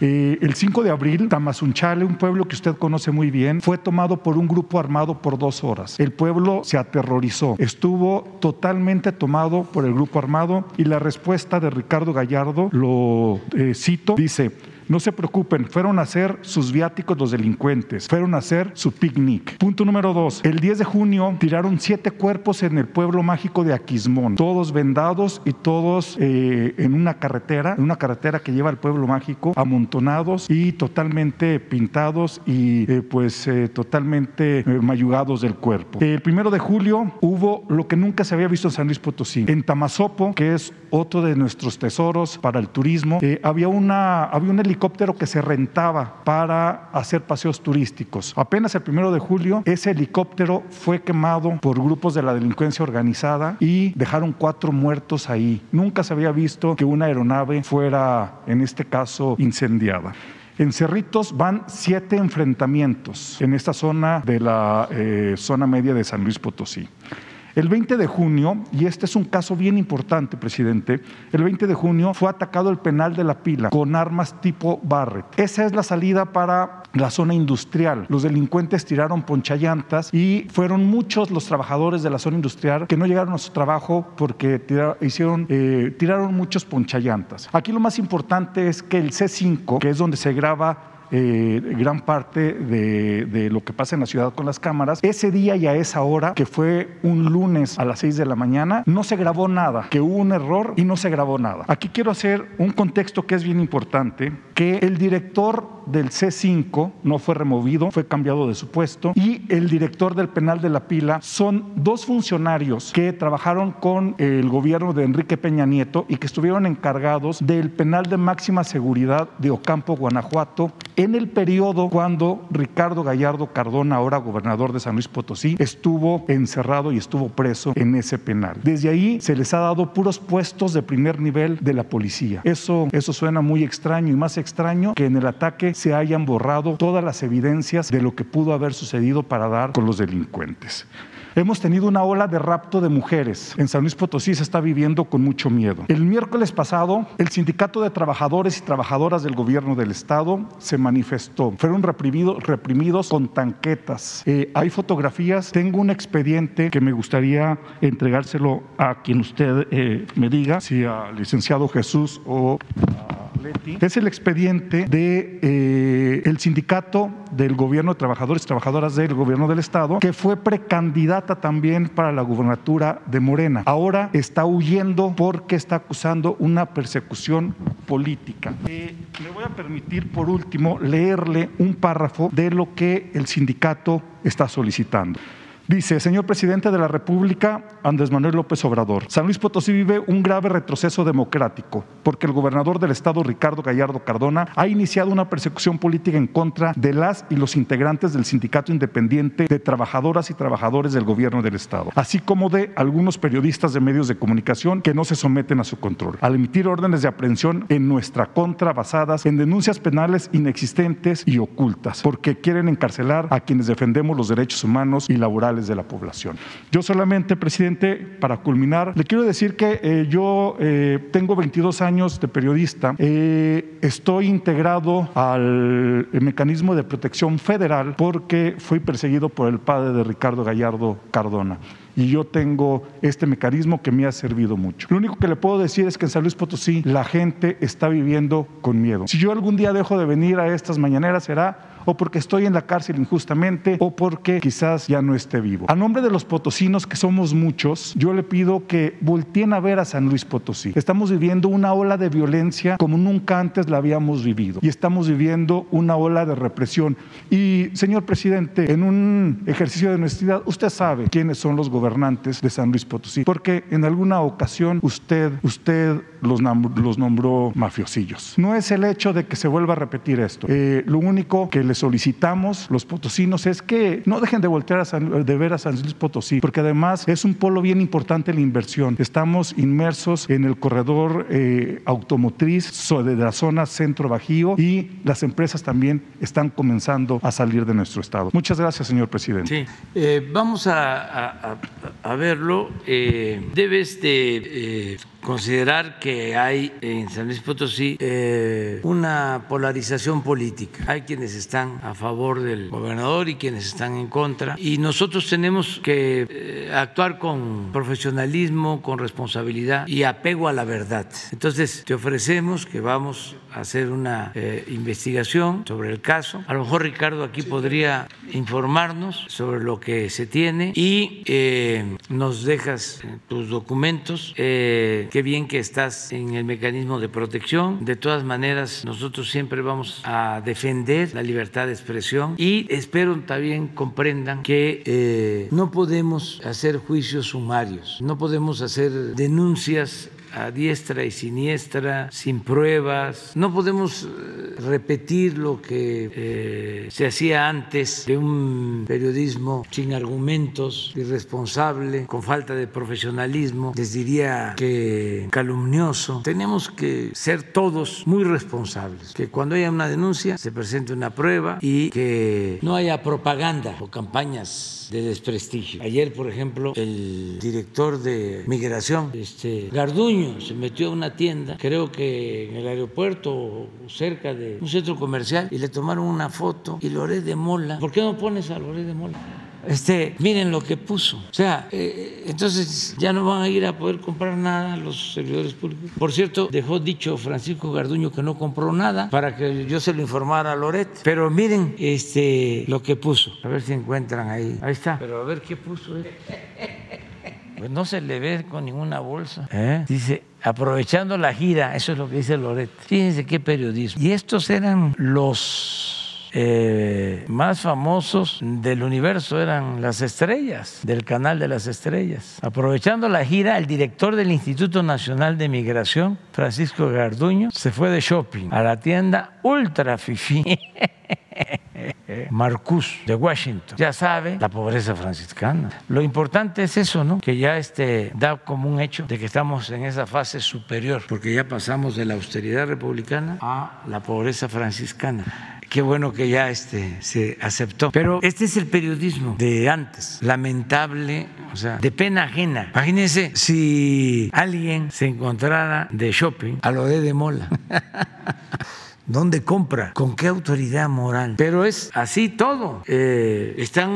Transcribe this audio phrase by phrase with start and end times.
[0.01, 4.24] Eh, el 5 de abril, Tamazunchale, un pueblo que usted conoce muy bien, fue tomado
[4.24, 5.99] por un grupo armado por dos horas.
[5.99, 11.70] El pueblo se aterrorizó, estuvo totalmente tomado por el grupo armado y la respuesta de
[11.70, 14.51] Ricardo Gallardo, lo eh, cito, dice,
[14.89, 19.57] no se preocupen, fueron a hacer sus viáticos los delincuentes, fueron a hacer su picnic.
[19.59, 23.73] Punto número dos, el 10 de junio tiraron siete cuerpos en el pueblo mágico de
[23.73, 28.79] Aquismón, todos vendados y todos eh, en una carretera, en una carretera que lleva al
[28.79, 35.99] pueblo mágico, amontonados y totalmente pintados y eh, pues eh, totalmente mayugados del cuerpo.
[36.01, 39.45] El primero de julio hubo lo que nunca se había visto en San Luis Potosí.
[39.47, 44.59] En Tamazopo, que es otro de nuestros tesoros para el turismo, había, una, había un
[44.59, 48.34] helicóptero helicóptero que se rentaba para hacer paseos turísticos.
[48.38, 53.57] Apenas el primero de julio, ese helicóptero fue quemado por grupos de la delincuencia organizada
[53.59, 55.61] y dejaron cuatro muertos ahí.
[55.73, 60.13] Nunca se había visto que una aeronave fuera, en este caso, incendiada.
[60.57, 66.23] En Cerritos van siete enfrentamientos en esta zona de la eh, zona media de San
[66.23, 66.88] Luis Potosí.
[67.60, 71.01] El 20 de junio, y este es un caso bien importante, presidente,
[71.34, 75.26] el 20 de junio fue atacado el penal de la pila con armas tipo Barrett.
[75.36, 78.05] Esa es la salida para la zona industrial.
[78.07, 83.05] Los delincuentes tiraron ponchallantas y fueron muchos los trabajadores de la zona industrial que no
[83.05, 84.66] llegaron a su trabajo porque
[85.01, 87.49] hicieron, eh, tiraron muchos ponchallantas.
[87.51, 92.01] Aquí lo más importante es que el C5, que es donde se graba eh, gran
[92.01, 94.99] parte de, lo que pasa en la ciudad con las cámaras.
[95.01, 98.36] Ese día y a esa hora, que fue un lunes a las 6 de la
[98.36, 101.66] mañana, no se grabó nada, que hubo un error y no se grabó nada.
[101.68, 107.20] Aquí quiero hacer un contexto que es bien importante, que el director del C5 no
[107.20, 111.20] fue removido, fue cambiado de su puesto y el director del penal de la pila
[111.22, 116.66] son dos funcionarios que trabajaron con el gobierno de Enrique Peña Nieto y que estuvieron
[116.66, 123.53] encargados del penal de máxima seguridad de Ocampo, Guanajuato, en el periodo cuando Ricardo Gallardo
[123.53, 128.57] Cardona, ahora gobernador de San Luis Potosí, estuvo encerrado y estuvo preso en ese penal.
[128.63, 132.41] Desde ahí se les ha dado puros puestos de primer nivel de la policía.
[132.43, 136.75] Eso, eso suena muy extraño y más extraño que en el ataque se hayan borrado
[136.75, 140.85] todas las evidencias de lo que pudo haber sucedido para dar con los delincuentes.
[141.39, 143.55] Hemos tenido una ola de rapto de mujeres.
[143.57, 145.85] En San Luis Potosí se está viviendo con mucho miedo.
[145.87, 151.53] El miércoles pasado, el Sindicato de Trabajadores y Trabajadoras del Gobierno del Estado se manifestó.
[151.57, 154.21] Fueron reprimidos, con tanquetas.
[154.25, 155.53] Eh, hay fotografías.
[155.53, 161.15] Tengo un expediente que me gustaría entregárselo a quien usted eh, me diga, si al
[161.15, 162.59] licenciado Jesús o
[162.97, 163.77] a Leti.
[163.79, 169.47] Es el expediente de eh, el sindicato del gobierno de trabajadores y trabajadoras del gobierno
[169.47, 173.63] del estado que fue precandidato también para la gubernatura de Morena.
[173.65, 177.55] Ahora está huyendo porque está acusando una persecución
[177.86, 178.53] política.
[178.67, 184.01] Eh, me voy a permitir, por último, leerle un párrafo de lo que el sindicato
[184.23, 185.19] está solicitando.
[185.70, 190.24] Dice, señor presidente de la República, Andrés Manuel López Obrador, San Luis Potosí vive un
[190.24, 195.78] grave retroceso democrático porque el gobernador del estado, Ricardo Gallardo Cardona, ha iniciado una persecución
[195.78, 200.91] política en contra de las y los integrantes del Sindicato Independiente de Trabajadoras y Trabajadores
[200.93, 205.05] del gobierno del estado, así como de algunos periodistas de medios de comunicación que no
[205.05, 209.38] se someten a su control, al emitir órdenes de aprehensión en nuestra contra basadas en
[209.38, 215.17] denuncias penales inexistentes y ocultas, porque quieren encarcelar a quienes defendemos los derechos humanos y
[215.17, 216.38] laborales de la población.
[216.72, 222.20] Yo solamente, presidente, para culminar, le quiero decir que eh, yo eh, tengo 22 años
[222.20, 229.60] de periodista, eh, estoy integrado al mecanismo de protección federal porque fui perseguido por el
[229.60, 231.60] padre de Ricardo Gallardo Cardona
[231.99, 234.88] y yo tengo este mecanismo que me ha servido mucho.
[234.89, 237.89] Lo único que le puedo decir es que en San Luis Potosí la gente está
[237.89, 239.05] viviendo con miedo.
[239.07, 242.53] Si yo algún día dejo de venir a estas mañaneras será o porque estoy en
[242.53, 245.65] la cárcel injustamente o porque quizás ya no esté vivo.
[245.69, 249.80] A nombre de los potosinos, que somos muchos, yo le pido que volteen a ver
[249.80, 250.71] a San Luis Potosí.
[250.75, 255.67] Estamos viviendo una ola de violencia como nunca antes la habíamos vivido y estamos viviendo
[255.71, 256.97] una ola de represión.
[257.30, 262.49] Y, señor presidente, en un ejercicio de honestidad, usted sabe quiénes son los gobernantes de
[262.49, 268.34] San Luis Potosí, porque en alguna ocasión usted, usted los, los nombró mafiosillos.
[268.38, 270.47] No es el hecho de que se vuelva a repetir esto.
[270.49, 274.99] Eh, lo único que le solicitamos los potosinos es que no dejen de voltear a
[274.99, 278.95] de ver a San Luis Potosí, porque además es un polo bien importante la inversión.
[278.97, 285.61] Estamos inmersos en el corredor eh, automotriz de la zona centro bajío y las empresas
[285.61, 288.32] también están comenzando a salir de nuestro estado.
[288.34, 289.65] Muchas gracias, señor presidente.
[289.65, 291.57] Sí, eh, vamos a,
[292.03, 292.70] a, verlo.
[292.86, 300.86] debes de considerar que hay en San Luis Potosí eh, una polarización política.
[300.88, 304.55] Hay quienes están a favor del gobernador y quienes están en contra.
[304.57, 311.07] Y nosotros tenemos que eh, actuar con profesionalismo, con responsabilidad y apego a la verdad.
[311.32, 316.43] Entonces, te ofrecemos que vamos a hacer una eh, investigación sobre el caso.
[316.47, 321.24] A lo mejor Ricardo aquí podría informarnos sobre lo que se tiene y
[322.09, 324.34] nos dejas tus documentos
[325.10, 327.84] qué bien que estás en el mecanismo de protección.
[327.86, 333.70] De todas maneras, nosotros siempre vamos a defender la libertad de expresión y espero también
[333.70, 341.11] comprendan que eh, no podemos hacer juicios sumarios, no podemos hacer denuncias a diestra y
[341.11, 343.32] siniestra, sin pruebas.
[343.36, 350.93] No podemos eh, repetir lo que eh, se hacía antes de un periodismo sin argumentos,
[350.95, 356.21] irresponsable, con falta de profesionalismo, les diría que calumnioso.
[356.23, 361.59] Tenemos que ser todos muy responsables, que cuando haya una denuncia se presente una prueba
[361.61, 365.82] y que no haya propaganda o campañas de desprestigio.
[365.84, 371.91] Ayer, por ejemplo, el director de migración, este Garduño, se metió a una tienda, creo
[371.91, 376.80] que en el aeropuerto o cerca de un centro comercial, y le tomaron una foto
[376.82, 377.80] y Loré de Mola.
[377.80, 379.17] ¿Por qué no pones a Loré de Mola?
[379.67, 381.17] este, miren lo que puso.
[381.17, 385.53] O sea, eh, entonces ya no van a ir a poder comprar nada los servidores
[385.53, 385.91] públicos.
[385.97, 390.01] Por cierto, dejó dicho Francisco Garduño que no compró nada para que yo se lo
[390.01, 391.01] informara a Loret.
[391.03, 393.34] Pero miren este, lo que puso.
[393.43, 394.57] A ver si encuentran ahí.
[394.61, 394.97] Ahí está.
[394.99, 395.93] Pero a ver qué puso.
[397.60, 399.47] Pues no se le ve con ninguna bolsa.
[399.51, 399.86] ¿Eh?
[399.88, 402.70] Dice, aprovechando la gira, eso es lo que dice Loret.
[402.80, 404.01] Fíjense qué periodismo.
[404.01, 405.99] Y estos eran los
[406.32, 412.38] eh, más famosos del universo eran las estrellas, del canal de las estrellas.
[412.41, 417.99] Aprovechando la gira, el director del Instituto Nacional de Migración, Francisco Garduño, se fue de
[417.99, 420.43] shopping a la tienda Ultra Fifi.
[422.29, 423.77] Marcus de Washington.
[423.77, 425.69] Ya sabe la pobreza franciscana.
[425.87, 427.19] Lo importante es eso, ¿no?
[427.19, 431.33] Que ya este, da como un hecho de que estamos en esa fase superior, porque
[431.33, 436.97] ya pasamos de la austeridad republicana a la pobreza franciscana qué bueno que ya este,
[437.01, 437.91] se aceptó.
[437.91, 442.69] Pero este es el periodismo de antes, lamentable, o sea, de pena ajena.
[442.73, 447.47] Imagínense si alguien se encontrara de shopping a lo de de Mola.
[449.10, 449.91] ¿Dónde compra?
[449.95, 451.34] ¿Con qué autoridad moral?
[451.36, 452.84] Pero es así todo.
[452.86, 453.89] Eh, están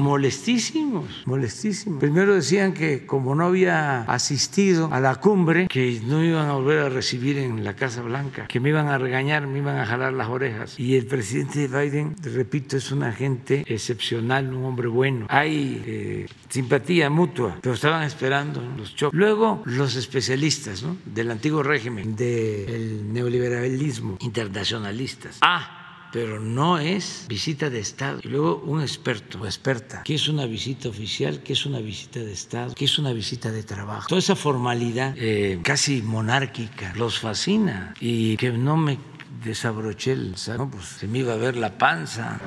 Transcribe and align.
molestísimos, 0.00 1.22
molestísimos. 1.24 2.00
Primero 2.00 2.34
decían 2.34 2.74
que 2.74 3.06
como 3.06 3.36
no 3.36 3.44
había 3.44 4.00
asistido 4.02 4.88
a 4.92 4.98
la 4.98 5.14
cumbre, 5.14 5.68
que 5.68 6.00
no 6.04 6.24
iban 6.24 6.48
a 6.48 6.54
volver 6.54 6.80
a 6.80 6.88
recibir 6.88 7.38
en 7.38 7.62
la 7.62 7.76
Casa 7.76 8.02
Blanca, 8.02 8.48
que 8.48 8.58
me 8.58 8.70
iban 8.70 8.88
a 8.88 8.98
regañar, 8.98 9.46
me 9.46 9.60
iban 9.60 9.78
a 9.78 9.86
jalar 9.86 10.12
las 10.12 10.28
orejas. 10.28 10.80
Y 10.80 10.96
el 10.96 11.06
presidente 11.06 11.68
Biden, 11.68 12.16
repito, 12.20 12.76
es 12.76 12.90
un 12.90 13.04
agente 13.04 13.62
excepcional, 13.68 14.52
un 14.52 14.64
hombre 14.64 14.88
bueno. 14.88 15.26
Hay 15.28 15.80
eh, 15.86 16.26
simpatía 16.48 17.08
mutua, 17.08 17.56
pero 17.62 17.76
estaban 17.76 18.02
esperando 18.02 18.60
los 18.76 18.96
choques. 18.96 19.16
Luego 19.16 19.62
los 19.64 19.94
especialistas 19.94 20.84
del 21.04 21.30
antiguo 21.30 21.62
régimen, 21.62 22.16
del 22.16 23.12
neoliberalismo 23.12 24.16
internacional 24.18 24.55
nacionalistas. 24.56 25.38
Ah, 25.42 26.08
pero 26.12 26.40
no 26.40 26.78
es 26.78 27.26
visita 27.28 27.68
de 27.68 27.80
Estado. 27.80 28.20
Y 28.22 28.28
luego 28.28 28.62
un 28.64 28.80
experto 28.80 29.40
o 29.40 29.46
experta, 29.46 30.02
¿qué 30.04 30.14
es 30.14 30.28
una 30.28 30.46
visita 30.46 30.88
oficial? 30.88 31.42
¿Qué 31.42 31.52
es 31.52 31.66
una 31.66 31.78
visita 31.78 32.20
de 32.20 32.32
Estado? 32.32 32.74
¿Qué 32.74 32.86
es 32.86 32.98
una 32.98 33.12
visita 33.12 33.50
de 33.50 33.62
trabajo? 33.62 34.08
Toda 34.08 34.18
esa 34.18 34.36
formalidad 34.36 35.14
eh, 35.16 35.60
casi 35.62 36.02
monárquica 36.02 36.92
los 36.96 37.18
fascina 37.18 37.94
y 38.00 38.36
que 38.36 38.50
no 38.50 38.76
me 38.76 38.98
desabroché 39.44 40.12
el 40.12 40.34
no, 40.56 40.70
pues 40.70 40.86
se 40.86 41.06
me 41.06 41.18
iba 41.18 41.34
a 41.34 41.36
ver 41.36 41.56
la 41.56 41.76
panza. 41.76 42.40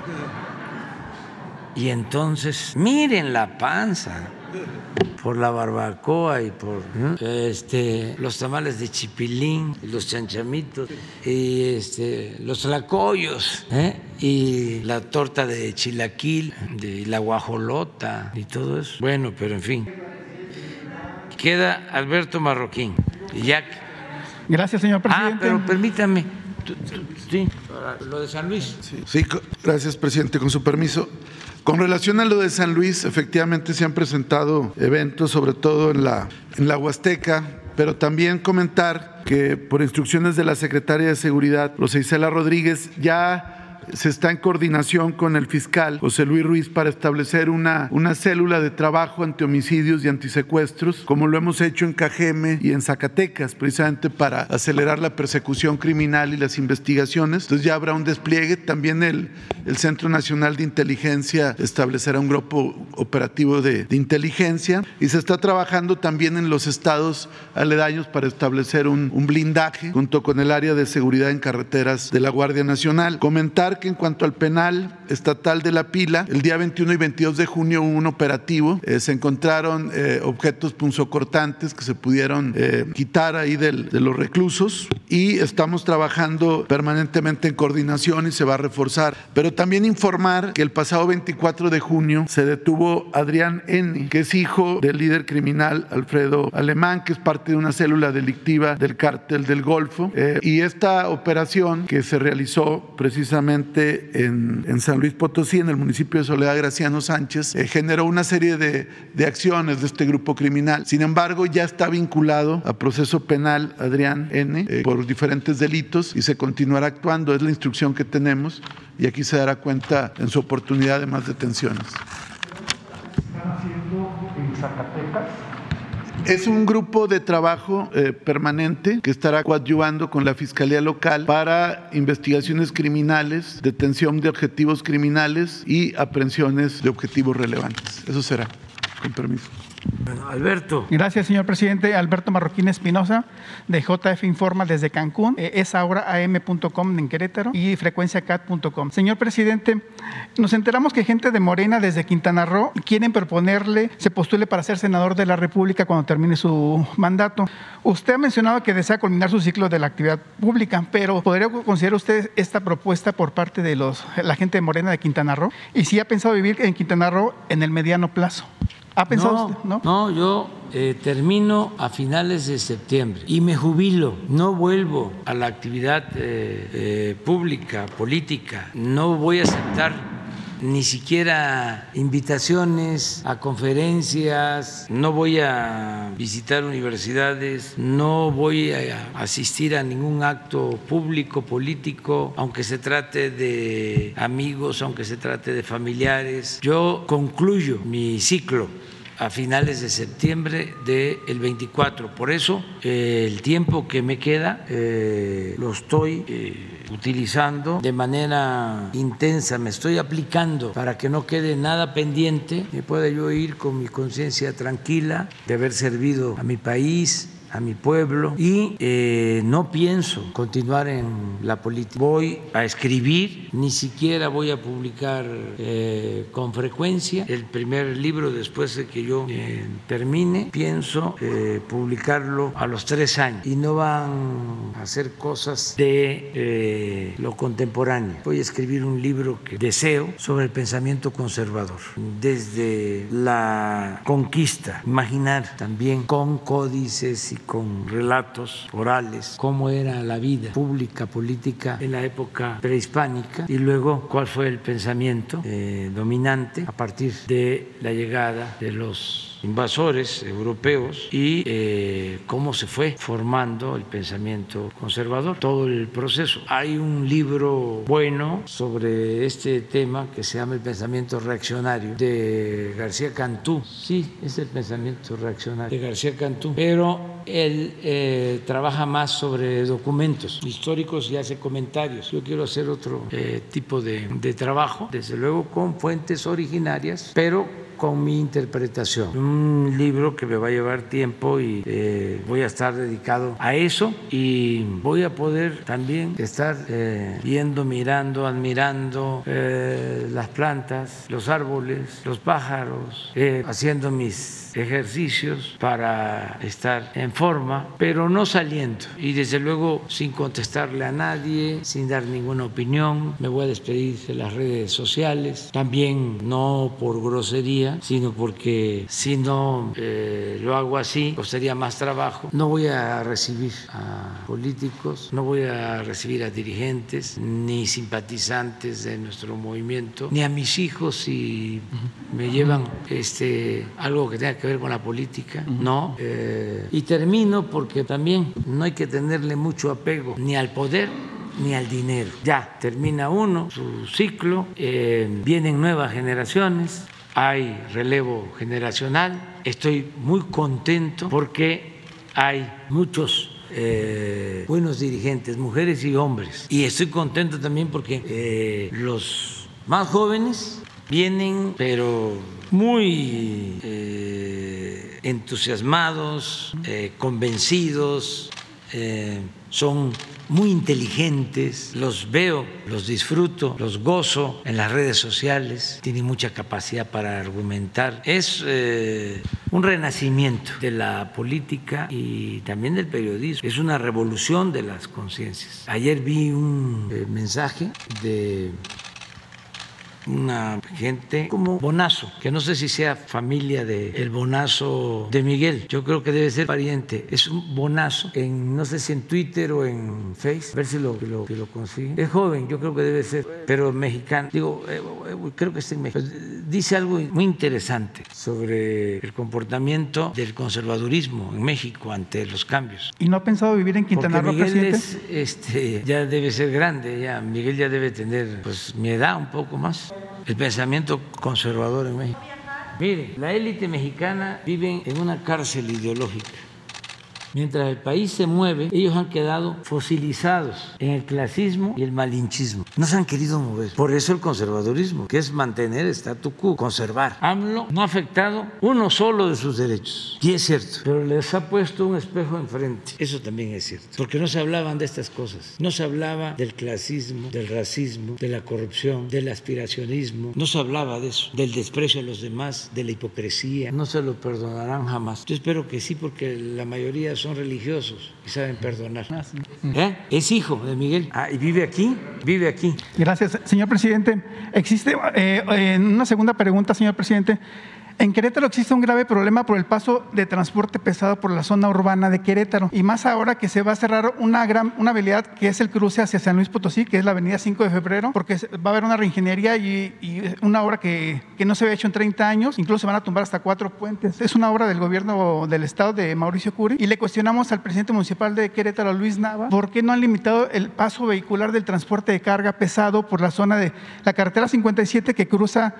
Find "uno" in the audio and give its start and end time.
343.09-343.49, 438.61-438.89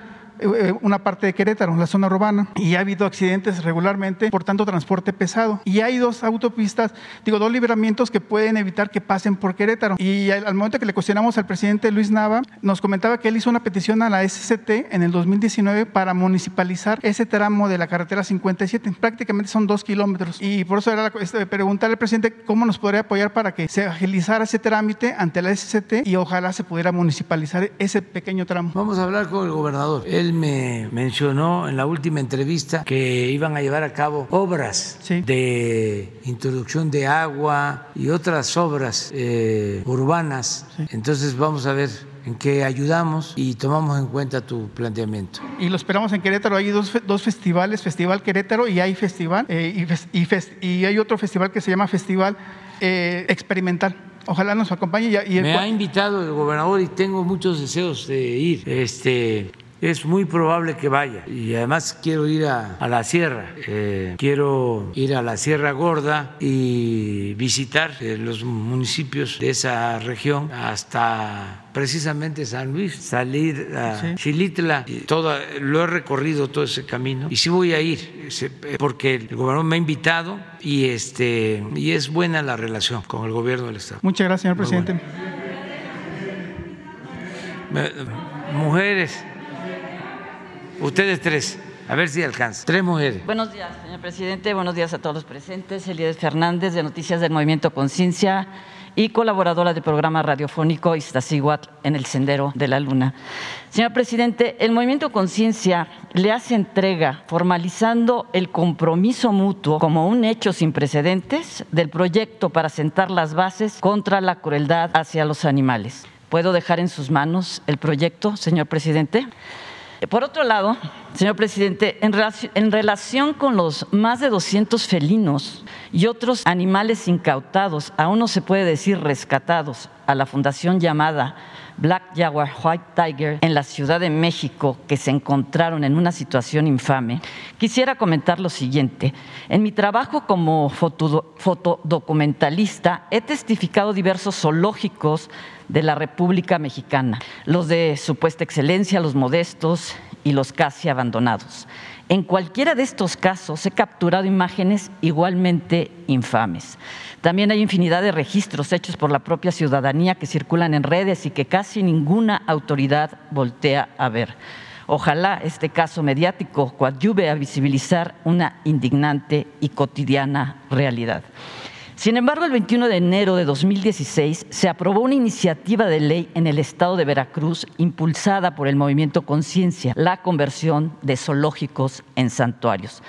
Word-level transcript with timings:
una 0.81 0.99
parte 0.99 1.27
de 1.27 1.33
Querétaro, 1.33 1.75
la 1.75 1.87
zona 1.87 2.07
urbana, 2.07 2.49
y 2.55 2.75
ha 2.75 2.81
habido 2.81 3.05
accidentes 3.05 3.63
regularmente 3.63 4.29
por 4.29 4.43
tanto 4.43 4.65
transporte 4.65 5.13
pesado. 5.13 5.61
Y 5.65 5.81
hay 5.81 5.97
dos 5.97 6.23
autopistas, 6.23 6.93
digo, 7.25 7.39
dos 7.39 7.51
libramientos 7.51 8.11
que 8.11 8.21
pueden 8.21 8.57
evitar 8.57 8.89
que 8.89 9.01
pasen 9.01 9.35
por 9.35 9.55
Querétaro. 9.55 9.95
Y 9.97 10.31
al, 10.31 10.53
momento 10.53 10.79
que 10.79 10.85
le 10.85 10.93
cuestionamos 10.93 11.37
al 11.37 11.45
presidente 11.45 11.91
Luis 11.91 12.11
Nava, 12.11 12.41
nos 12.61 12.81
comentaba 12.81 13.19
que 13.19 13.29
él 13.29 13.37
hizo 13.37 13.49
una 13.49 13.63
petición 13.63 14.01
a 14.01 14.09
la 14.09 14.27
SCT 14.27 14.69
en 14.91 15.03
el 15.03 15.11
2019 15.11 15.85
para 15.85 16.13
municipalizar 16.13 16.99
ese 17.01 17.25
tramo 17.25 17.67
de 17.69 17.77
la 17.77 17.87
carretera 17.87 18.23
57. 18.23 18.93
Prácticamente 18.99 19.51
son 19.51 19.67
dos 19.67 19.83
kilómetros. 19.83 20.41
Y 20.41 20.63
por 20.65 20.79
eso 20.79 20.91
era 20.91 21.03
la, 21.03 21.11
este, 21.21 21.45
preguntarle 21.45 21.93
al 21.93 21.97
presidente 21.97 22.33
cómo 22.45 22.65
nos 22.65 22.77
podría 22.77 23.01
apoyar 23.01 23.33
para 23.33 23.53
que 23.53 23.67
se 23.67 23.85
agilizara 23.85 24.43
ese 24.43 24.59
trámite 24.59 25.15
ante 25.17 25.41
la 25.41 25.55
SCT 25.55 26.05
y 26.05 26.15
ojalá 26.15 26.53
se 26.53 26.63
pudiera 26.63 26.91
municipalizar 26.91 27.71
ese 27.79 28.01
pequeño 28.01 28.45
tramo. 28.45 28.71
Vamos 28.73 28.99
a 28.99 29.03
hablar 29.03 29.29
con 29.29 29.45
el 29.45 29.51
gobernador. 29.51 30.03
Él 30.29 30.35
me 30.35 30.87
mencionó 30.91 31.67
en 31.67 31.75
la 31.75 31.87
última 31.87 32.19
entrevista 32.19 32.83
que 32.83 33.31
iban 33.31 33.57
a 33.57 33.63
llevar 33.63 33.81
a 33.81 33.93
cabo 33.93 34.27
obras 34.29 34.99
de 35.09 36.19
introducción 36.23 36.91
de 36.91 37.07
agua 37.07 37.87
y 37.95 38.09
otras 38.09 38.55
obras 38.55 39.09
eh, 39.11 39.81
urbanas. 39.87 40.67
Entonces 40.91 41.35
vamos 41.35 41.65
a 41.65 41.73
ver 41.73 41.89
en 42.27 42.35
qué 42.35 42.63
ayudamos 42.63 43.33
y 43.37 43.55
tomamos 43.55 43.97
en 43.97 44.05
cuenta 44.05 44.41
tu 44.41 44.69
planteamiento. 44.69 45.39
Y 45.57 45.67
lo 45.67 45.75
esperamos 45.75 46.13
en 46.13 46.21
Querétaro. 46.21 46.57
Hay 46.57 46.69
dos, 46.69 46.93
dos 47.07 47.23
festivales, 47.23 47.81
Festival 47.81 48.21
Querétaro 48.21 48.67
y 48.67 48.79
hay 48.79 48.93
festival, 48.93 49.47
eh, 49.49 49.87
y, 50.13 50.67
y, 50.67 50.85
hay 50.85 50.99
otro 50.99 51.17
festival 51.17 51.49
que 51.49 51.59
se 51.59 51.71
llama 51.71 51.87
Festival 51.87 52.37
eh, 52.81 53.25
Experimental. 53.29 53.95
Ojalá 54.27 54.53
nos 54.53 54.71
acompañe. 54.71 55.07
Y, 55.25 55.41
Me 55.41 55.57
ha 55.57 55.67
invitado 55.67 56.23
el 56.23 56.31
gobernador 56.33 56.79
y 56.81 56.85
tengo 56.85 57.23
muchos 57.23 57.59
deseos 57.59 58.05
de 58.05 58.21
ir. 58.21 58.69
Este, 58.69 59.51
es 59.81 60.05
muy 60.05 60.25
probable 60.25 60.75
que 60.77 60.89
vaya. 60.89 61.23
Y 61.27 61.55
además 61.55 61.97
quiero 62.01 62.27
ir 62.27 62.45
a, 62.45 62.77
la 62.87 63.03
sierra, 63.03 63.53
eh, 63.67 64.15
quiero 64.17 64.91
ir 64.95 65.15
a 65.15 65.21
la 65.21 65.37
Sierra 65.37 65.71
Gorda 65.71 66.35
y 66.39 67.33
visitar 67.35 67.91
eh, 68.01 68.17
los 68.17 68.43
municipios 68.43 69.39
de 69.39 69.51
esa 69.51 69.99
región 69.99 70.51
hasta 70.51 71.65
precisamente 71.71 72.45
San 72.45 72.73
Luis, 72.73 72.95
salir 72.95 73.75
a 73.75 74.15
Chilitla, 74.15 74.85
todo, 75.05 75.37
lo 75.61 75.83
he 75.83 75.87
recorrido 75.87 76.49
todo 76.49 76.63
ese 76.63 76.85
camino 76.85 77.27
y 77.29 77.35
sí 77.37 77.49
voy 77.49 77.73
a 77.73 77.79
ir 77.79 78.29
porque 78.77 79.15
el 79.15 79.27
gobernador 79.27 79.65
me 79.65 79.75
ha 79.75 79.77
invitado 79.77 80.39
y 80.61 80.85
este 80.85 81.63
y 81.75 81.91
es 81.91 82.09
buena 82.09 82.41
la 82.41 82.57
relación 82.57 83.01
con 83.03 83.25
el 83.25 83.31
gobierno 83.31 83.67
del 83.67 83.77
estado. 83.77 83.99
Muchas 84.03 84.27
gracias, 84.27 84.41
señor 84.41 84.57
presidente. 84.57 84.99
Mujeres 88.53 89.23
Ustedes 90.81 91.19
tres. 91.19 91.59
A 91.89 91.95
ver 91.95 92.07
si 92.07 92.23
alcanza. 92.23 92.65
Tres 92.65 92.83
mujeres. 92.83 93.25
Buenos 93.25 93.51
días, 93.51 93.69
señor 93.83 93.99
presidente. 93.99 94.53
Buenos 94.53 94.75
días 94.75 94.93
a 94.93 94.99
todos 94.99 95.15
los 95.15 95.23
presentes. 95.25 95.87
Elías 95.87 96.17
Fernández, 96.17 96.73
de 96.73 96.83
Noticias 96.83 97.19
del 97.19 97.31
Movimiento 97.31 97.71
Conciencia 97.71 98.47
y 98.95 99.09
colaboradora 99.09 99.73
del 99.73 99.83
programa 99.83 100.21
radiofónico 100.21 100.95
Iztaccíhuatl 100.95 101.69
en 101.83 101.95
el 101.95 102.05
Sendero 102.05 102.53
de 102.55 102.67
la 102.67 102.79
Luna. 102.79 103.13
Señor 103.69 103.91
presidente, 103.91 104.55
el 104.59 104.71
Movimiento 104.71 105.11
Conciencia 105.11 105.87
le 106.13 106.31
hace 106.31 106.55
entrega, 106.55 107.23
formalizando 107.27 108.27
el 108.31 108.49
compromiso 108.49 109.33
mutuo 109.33 109.79
como 109.79 110.07
un 110.07 110.23
hecho 110.23 110.53
sin 110.53 110.71
precedentes 110.71 111.65
del 111.71 111.89
proyecto 111.89 112.49
para 112.49 112.69
sentar 112.69 113.11
las 113.11 113.33
bases 113.33 113.79
contra 113.81 114.21
la 114.21 114.35
crueldad 114.35 114.91
hacia 114.93 115.25
los 115.25 115.43
animales. 115.43 116.05
¿Puedo 116.29 116.53
dejar 116.53 116.79
en 116.79 116.87
sus 116.87 117.09
manos 117.09 117.61
el 117.67 117.77
proyecto, 117.77 118.37
señor 118.37 118.67
presidente? 118.67 119.27
Por 120.07 120.23
otro 120.23 120.45
lado, 120.45 120.77
señor 121.13 121.35
presidente, 121.35 121.99
en 122.01 122.71
relación, 122.71 123.33
con 123.33 123.57
los 123.57 123.85
más 123.91 124.21
de 124.21 124.29
200 124.29 124.87
felinos 124.87 125.65
y 125.91 126.05
otros 126.07 126.43
animales 126.45 127.09
incautados, 127.09 127.91
aún 127.97 128.17
no 128.17 128.29
se 128.29 128.41
puede 128.41 128.63
decir 128.63 129.01
rescatados, 129.01 129.89
a 130.07 130.15
la 130.15 130.25
fundación 130.25 130.79
llamada 130.79 131.35
Black 131.81 132.03
Jaguar, 132.13 132.51
White 132.61 132.83
Tiger 132.93 133.39
en 133.41 133.53
la 133.53 133.63
Ciudad 133.63 134.01
de 134.01 134.09
México 134.09 134.75
que 134.87 134.97
se 134.97 135.11
encontraron 135.11 135.85
en 135.85 135.95
una 135.95 136.11
situación 136.11 136.67
infame, 136.67 137.21
quisiera 137.57 137.95
comentar 137.95 138.41
lo 138.41 138.49
siguiente. 138.49 139.13
En 139.47 139.63
mi 139.63 139.71
trabajo 139.71 140.25
como 140.27 140.67
fotodocumentalista 140.69 143.07
he 143.11 143.21
testificado 143.21 143.93
diversos 143.93 144.35
zoológicos 144.35 145.29
de 145.69 145.83
la 145.83 145.95
República 145.95 146.59
Mexicana, 146.59 147.19
los 147.45 147.69
de 147.69 147.95
supuesta 147.95 148.43
excelencia, 148.43 148.99
los 148.99 149.15
modestos 149.15 149.95
y 150.25 150.33
los 150.33 150.51
casi 150.51 150.89
abandonados. 150.89 151.65
En 152.11 152.23
cualquiera 152.23 152.73
de 152.73 152.81
estos 152.81 153.15
casos 153.15 153.63
he 153.67 153.71
capturado 153.71 154.25
imágenes 154.25 154.89
igualmente 154.99 155.91
infames. 156.07 156.79
También 157.21 157.51
hay 157.51 157.61
infinidad 157.61 158.01
de 158.01 158.11
registros 158.11 158.73
hechos 158.73 158.97
por 158.97 159.11
la 159.11 159.19
propia 159.19 159.51
ciudadanía 159.51 160.15
que 160.15 160.25
circulan 160.25 160.73
en 160.73 160.81
redes 160.81 161.27
y 161.27 161.29
que 161.29 161.45
casi 161.45 161.83
ninguna 161.83 162.41
autoridad 162.47 163.11
voltea 163.29 163.89
a 163.99 164.09
ver. 164.09 164.35
Ojalá 164.87 165.39
este 165.43 165.69
caso 165.69 166.01
mediático 166.01 166.75
coadyuve 166.75 167.29
a 167.29 167.35
visibilizar 167.35 168.15
una 168.25 168.59
indignante 168.63 169.45
y 169.59 169.69
cotidiana 169.69 170.63
realidad. 170.71 171.21
Sin 171.99 172.15
embargo, 172.15 172.45
el 172.45 172.51
21 172.53 172.87
de 172.87 172.95
enero 172.95 173.35
de 173.35 173.43
2016 173.43 174.45
se 174.49 174.69
aprobó 174.69 175.01
una 175.01 175.15
iniciativa 175.15 175.85
de 175.87 175.99
ley 175.99 176.29
en 176.33 176.47
el 176.47 176.57
estado 176.57 176.95
de 176.95 177.03
Veracruz 177.03 177.65
impulsada 177.75 178.55
por 178.55 178.69
el 178.69 178.77
movimiento 178.77 179.23
Conciencia, 179.23 179.91
la 179.97 180.21
conversión 180.21 180.93
de 181.01 181.17
zoológicos 181.17 182.05
en 182.15 182.29
santuarios. 182.29 183.03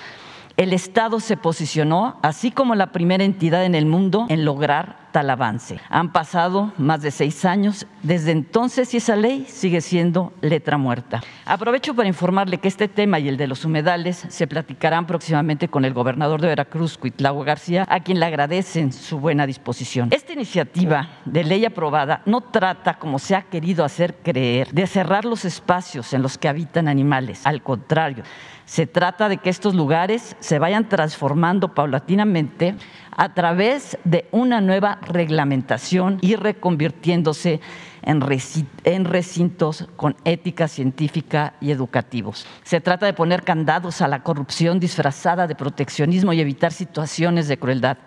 El 0.61 0.75
Estado 0.75 1.21
se 1.21 1.39
posicionó, 1.39 2.19
así 2.21 2.51
como 2.51 2.75
la 2.75 2.93
primera 2.93 3.25
entidad 3.25 3.65
en 3.65 3.75
el 3.75 3.87
mundo, 3.87 4.27
en 4.29 4.45
lograr 4.45 5.09
tal 5.11 5.31
avance. 5.31 5.81
Han 5.89 6.13
pasado 6.13 6.73
más 6.77 7.01
de 7.01 7.11
seis 7.11 7.47
años 7.47 7.87
desde 8.03 8.33
entonces 8.33 8.93
y 8.93 8.99
esa 8.99 9.17
ley 9.17 9.47
sigue 9.49 9.81
siendo 9.81 10.35
letra 10.43 10.77
muerta. 10.77 11.23
Aprovecho 11.47 11.95
para 11.95 12.09
informarle 12.09 12.59
que 12.59 12.69
este 12.69 12.89
tema 12.89 13.19
y 13.19 13.29
el 13.29 13.39
de 13.39 13.47
los 13.47 13.65
humedales 13.65 14.27
se 14.29 14.47
platicarán 14.47 15.07
próximamente 15.07 15.69
con 15.69 15.87
el 15.87 15.95
gobernador 15.95 16.43
de 16.43 16.49
Veracruz, 16.49 16.99
Cuitlagua 16.99 17.45
García, 17.45 17.87
a 17.89 18.01
quien 18.01 18.21
le 18.21 18.27
agradecen 18.27 18.93
su 18.93 19.19
buena 19.19 19.47
disposición. 19.47 20.11
Esta 20.13 20.35
iniciativa 20.35 21.09
de 21.25 21.43
ley 21.43 21.65
aprobada 21.65 22.21
no 22.27 22.43
trata, 22.43 22.99
como 22.99 23.19
se 23.19 23.35
ha 23.35 23.43
querido 23.43 23.83
hacer 23.83 24.17
creer, 24.23 24.69
de 24.73 24.87
cerrar 24.87 25.25
los 25.25 25.47
espacios 25.47 26.13
en 26.13 26.21
los 26.21 26.37
que 26.37 26.49
habitan 26.49 26.87
animales. 26.87 27.47
Al 27.47 27.63
contrario, 27.63 28.25
se 28.71 28.87
trata 28.87 29.29
de 29.29 29.39
que 29.39 29.51
estos 29.51 29.75
lugares 29.75 30.37
se 30.39 30.61
vayan 30.61 30.89
transformando 30.89 31.75
paulatinamente 31.75 32.77
a 33.17 33.35
través 33.35 33.99
de 34.05 34.29
una 34.31 34.61
nueva 34.61 35.01
reglamentación 35.03 36.19
y 36.21 36.37
reconvirtiéndose 36.37 37.61
en 38.05 39.05
recintos 39.05 39.89
con 39.97 40.15
ética 40.25 40.69
científica 40.69 41.55
y 41.61 41.73
educativos. 41.73 42.47
Se 42.63 42.81
trata 42.81 43.07
de 43.07 43.13
poner 43.13 43.43
candados 43.43 44.03
a 44.03 44.09
la 44.09 44.23
corrupción 44.23 44.79
disfrazada 44.79 45.49
de 45.49 45.57
proteccionismo 45.57 46.33
y 46.33 46.41
evitar 46.41 46.73
situaciones 46.73 47.49
de 47.49 47.59
crueldad. 47.59 47.99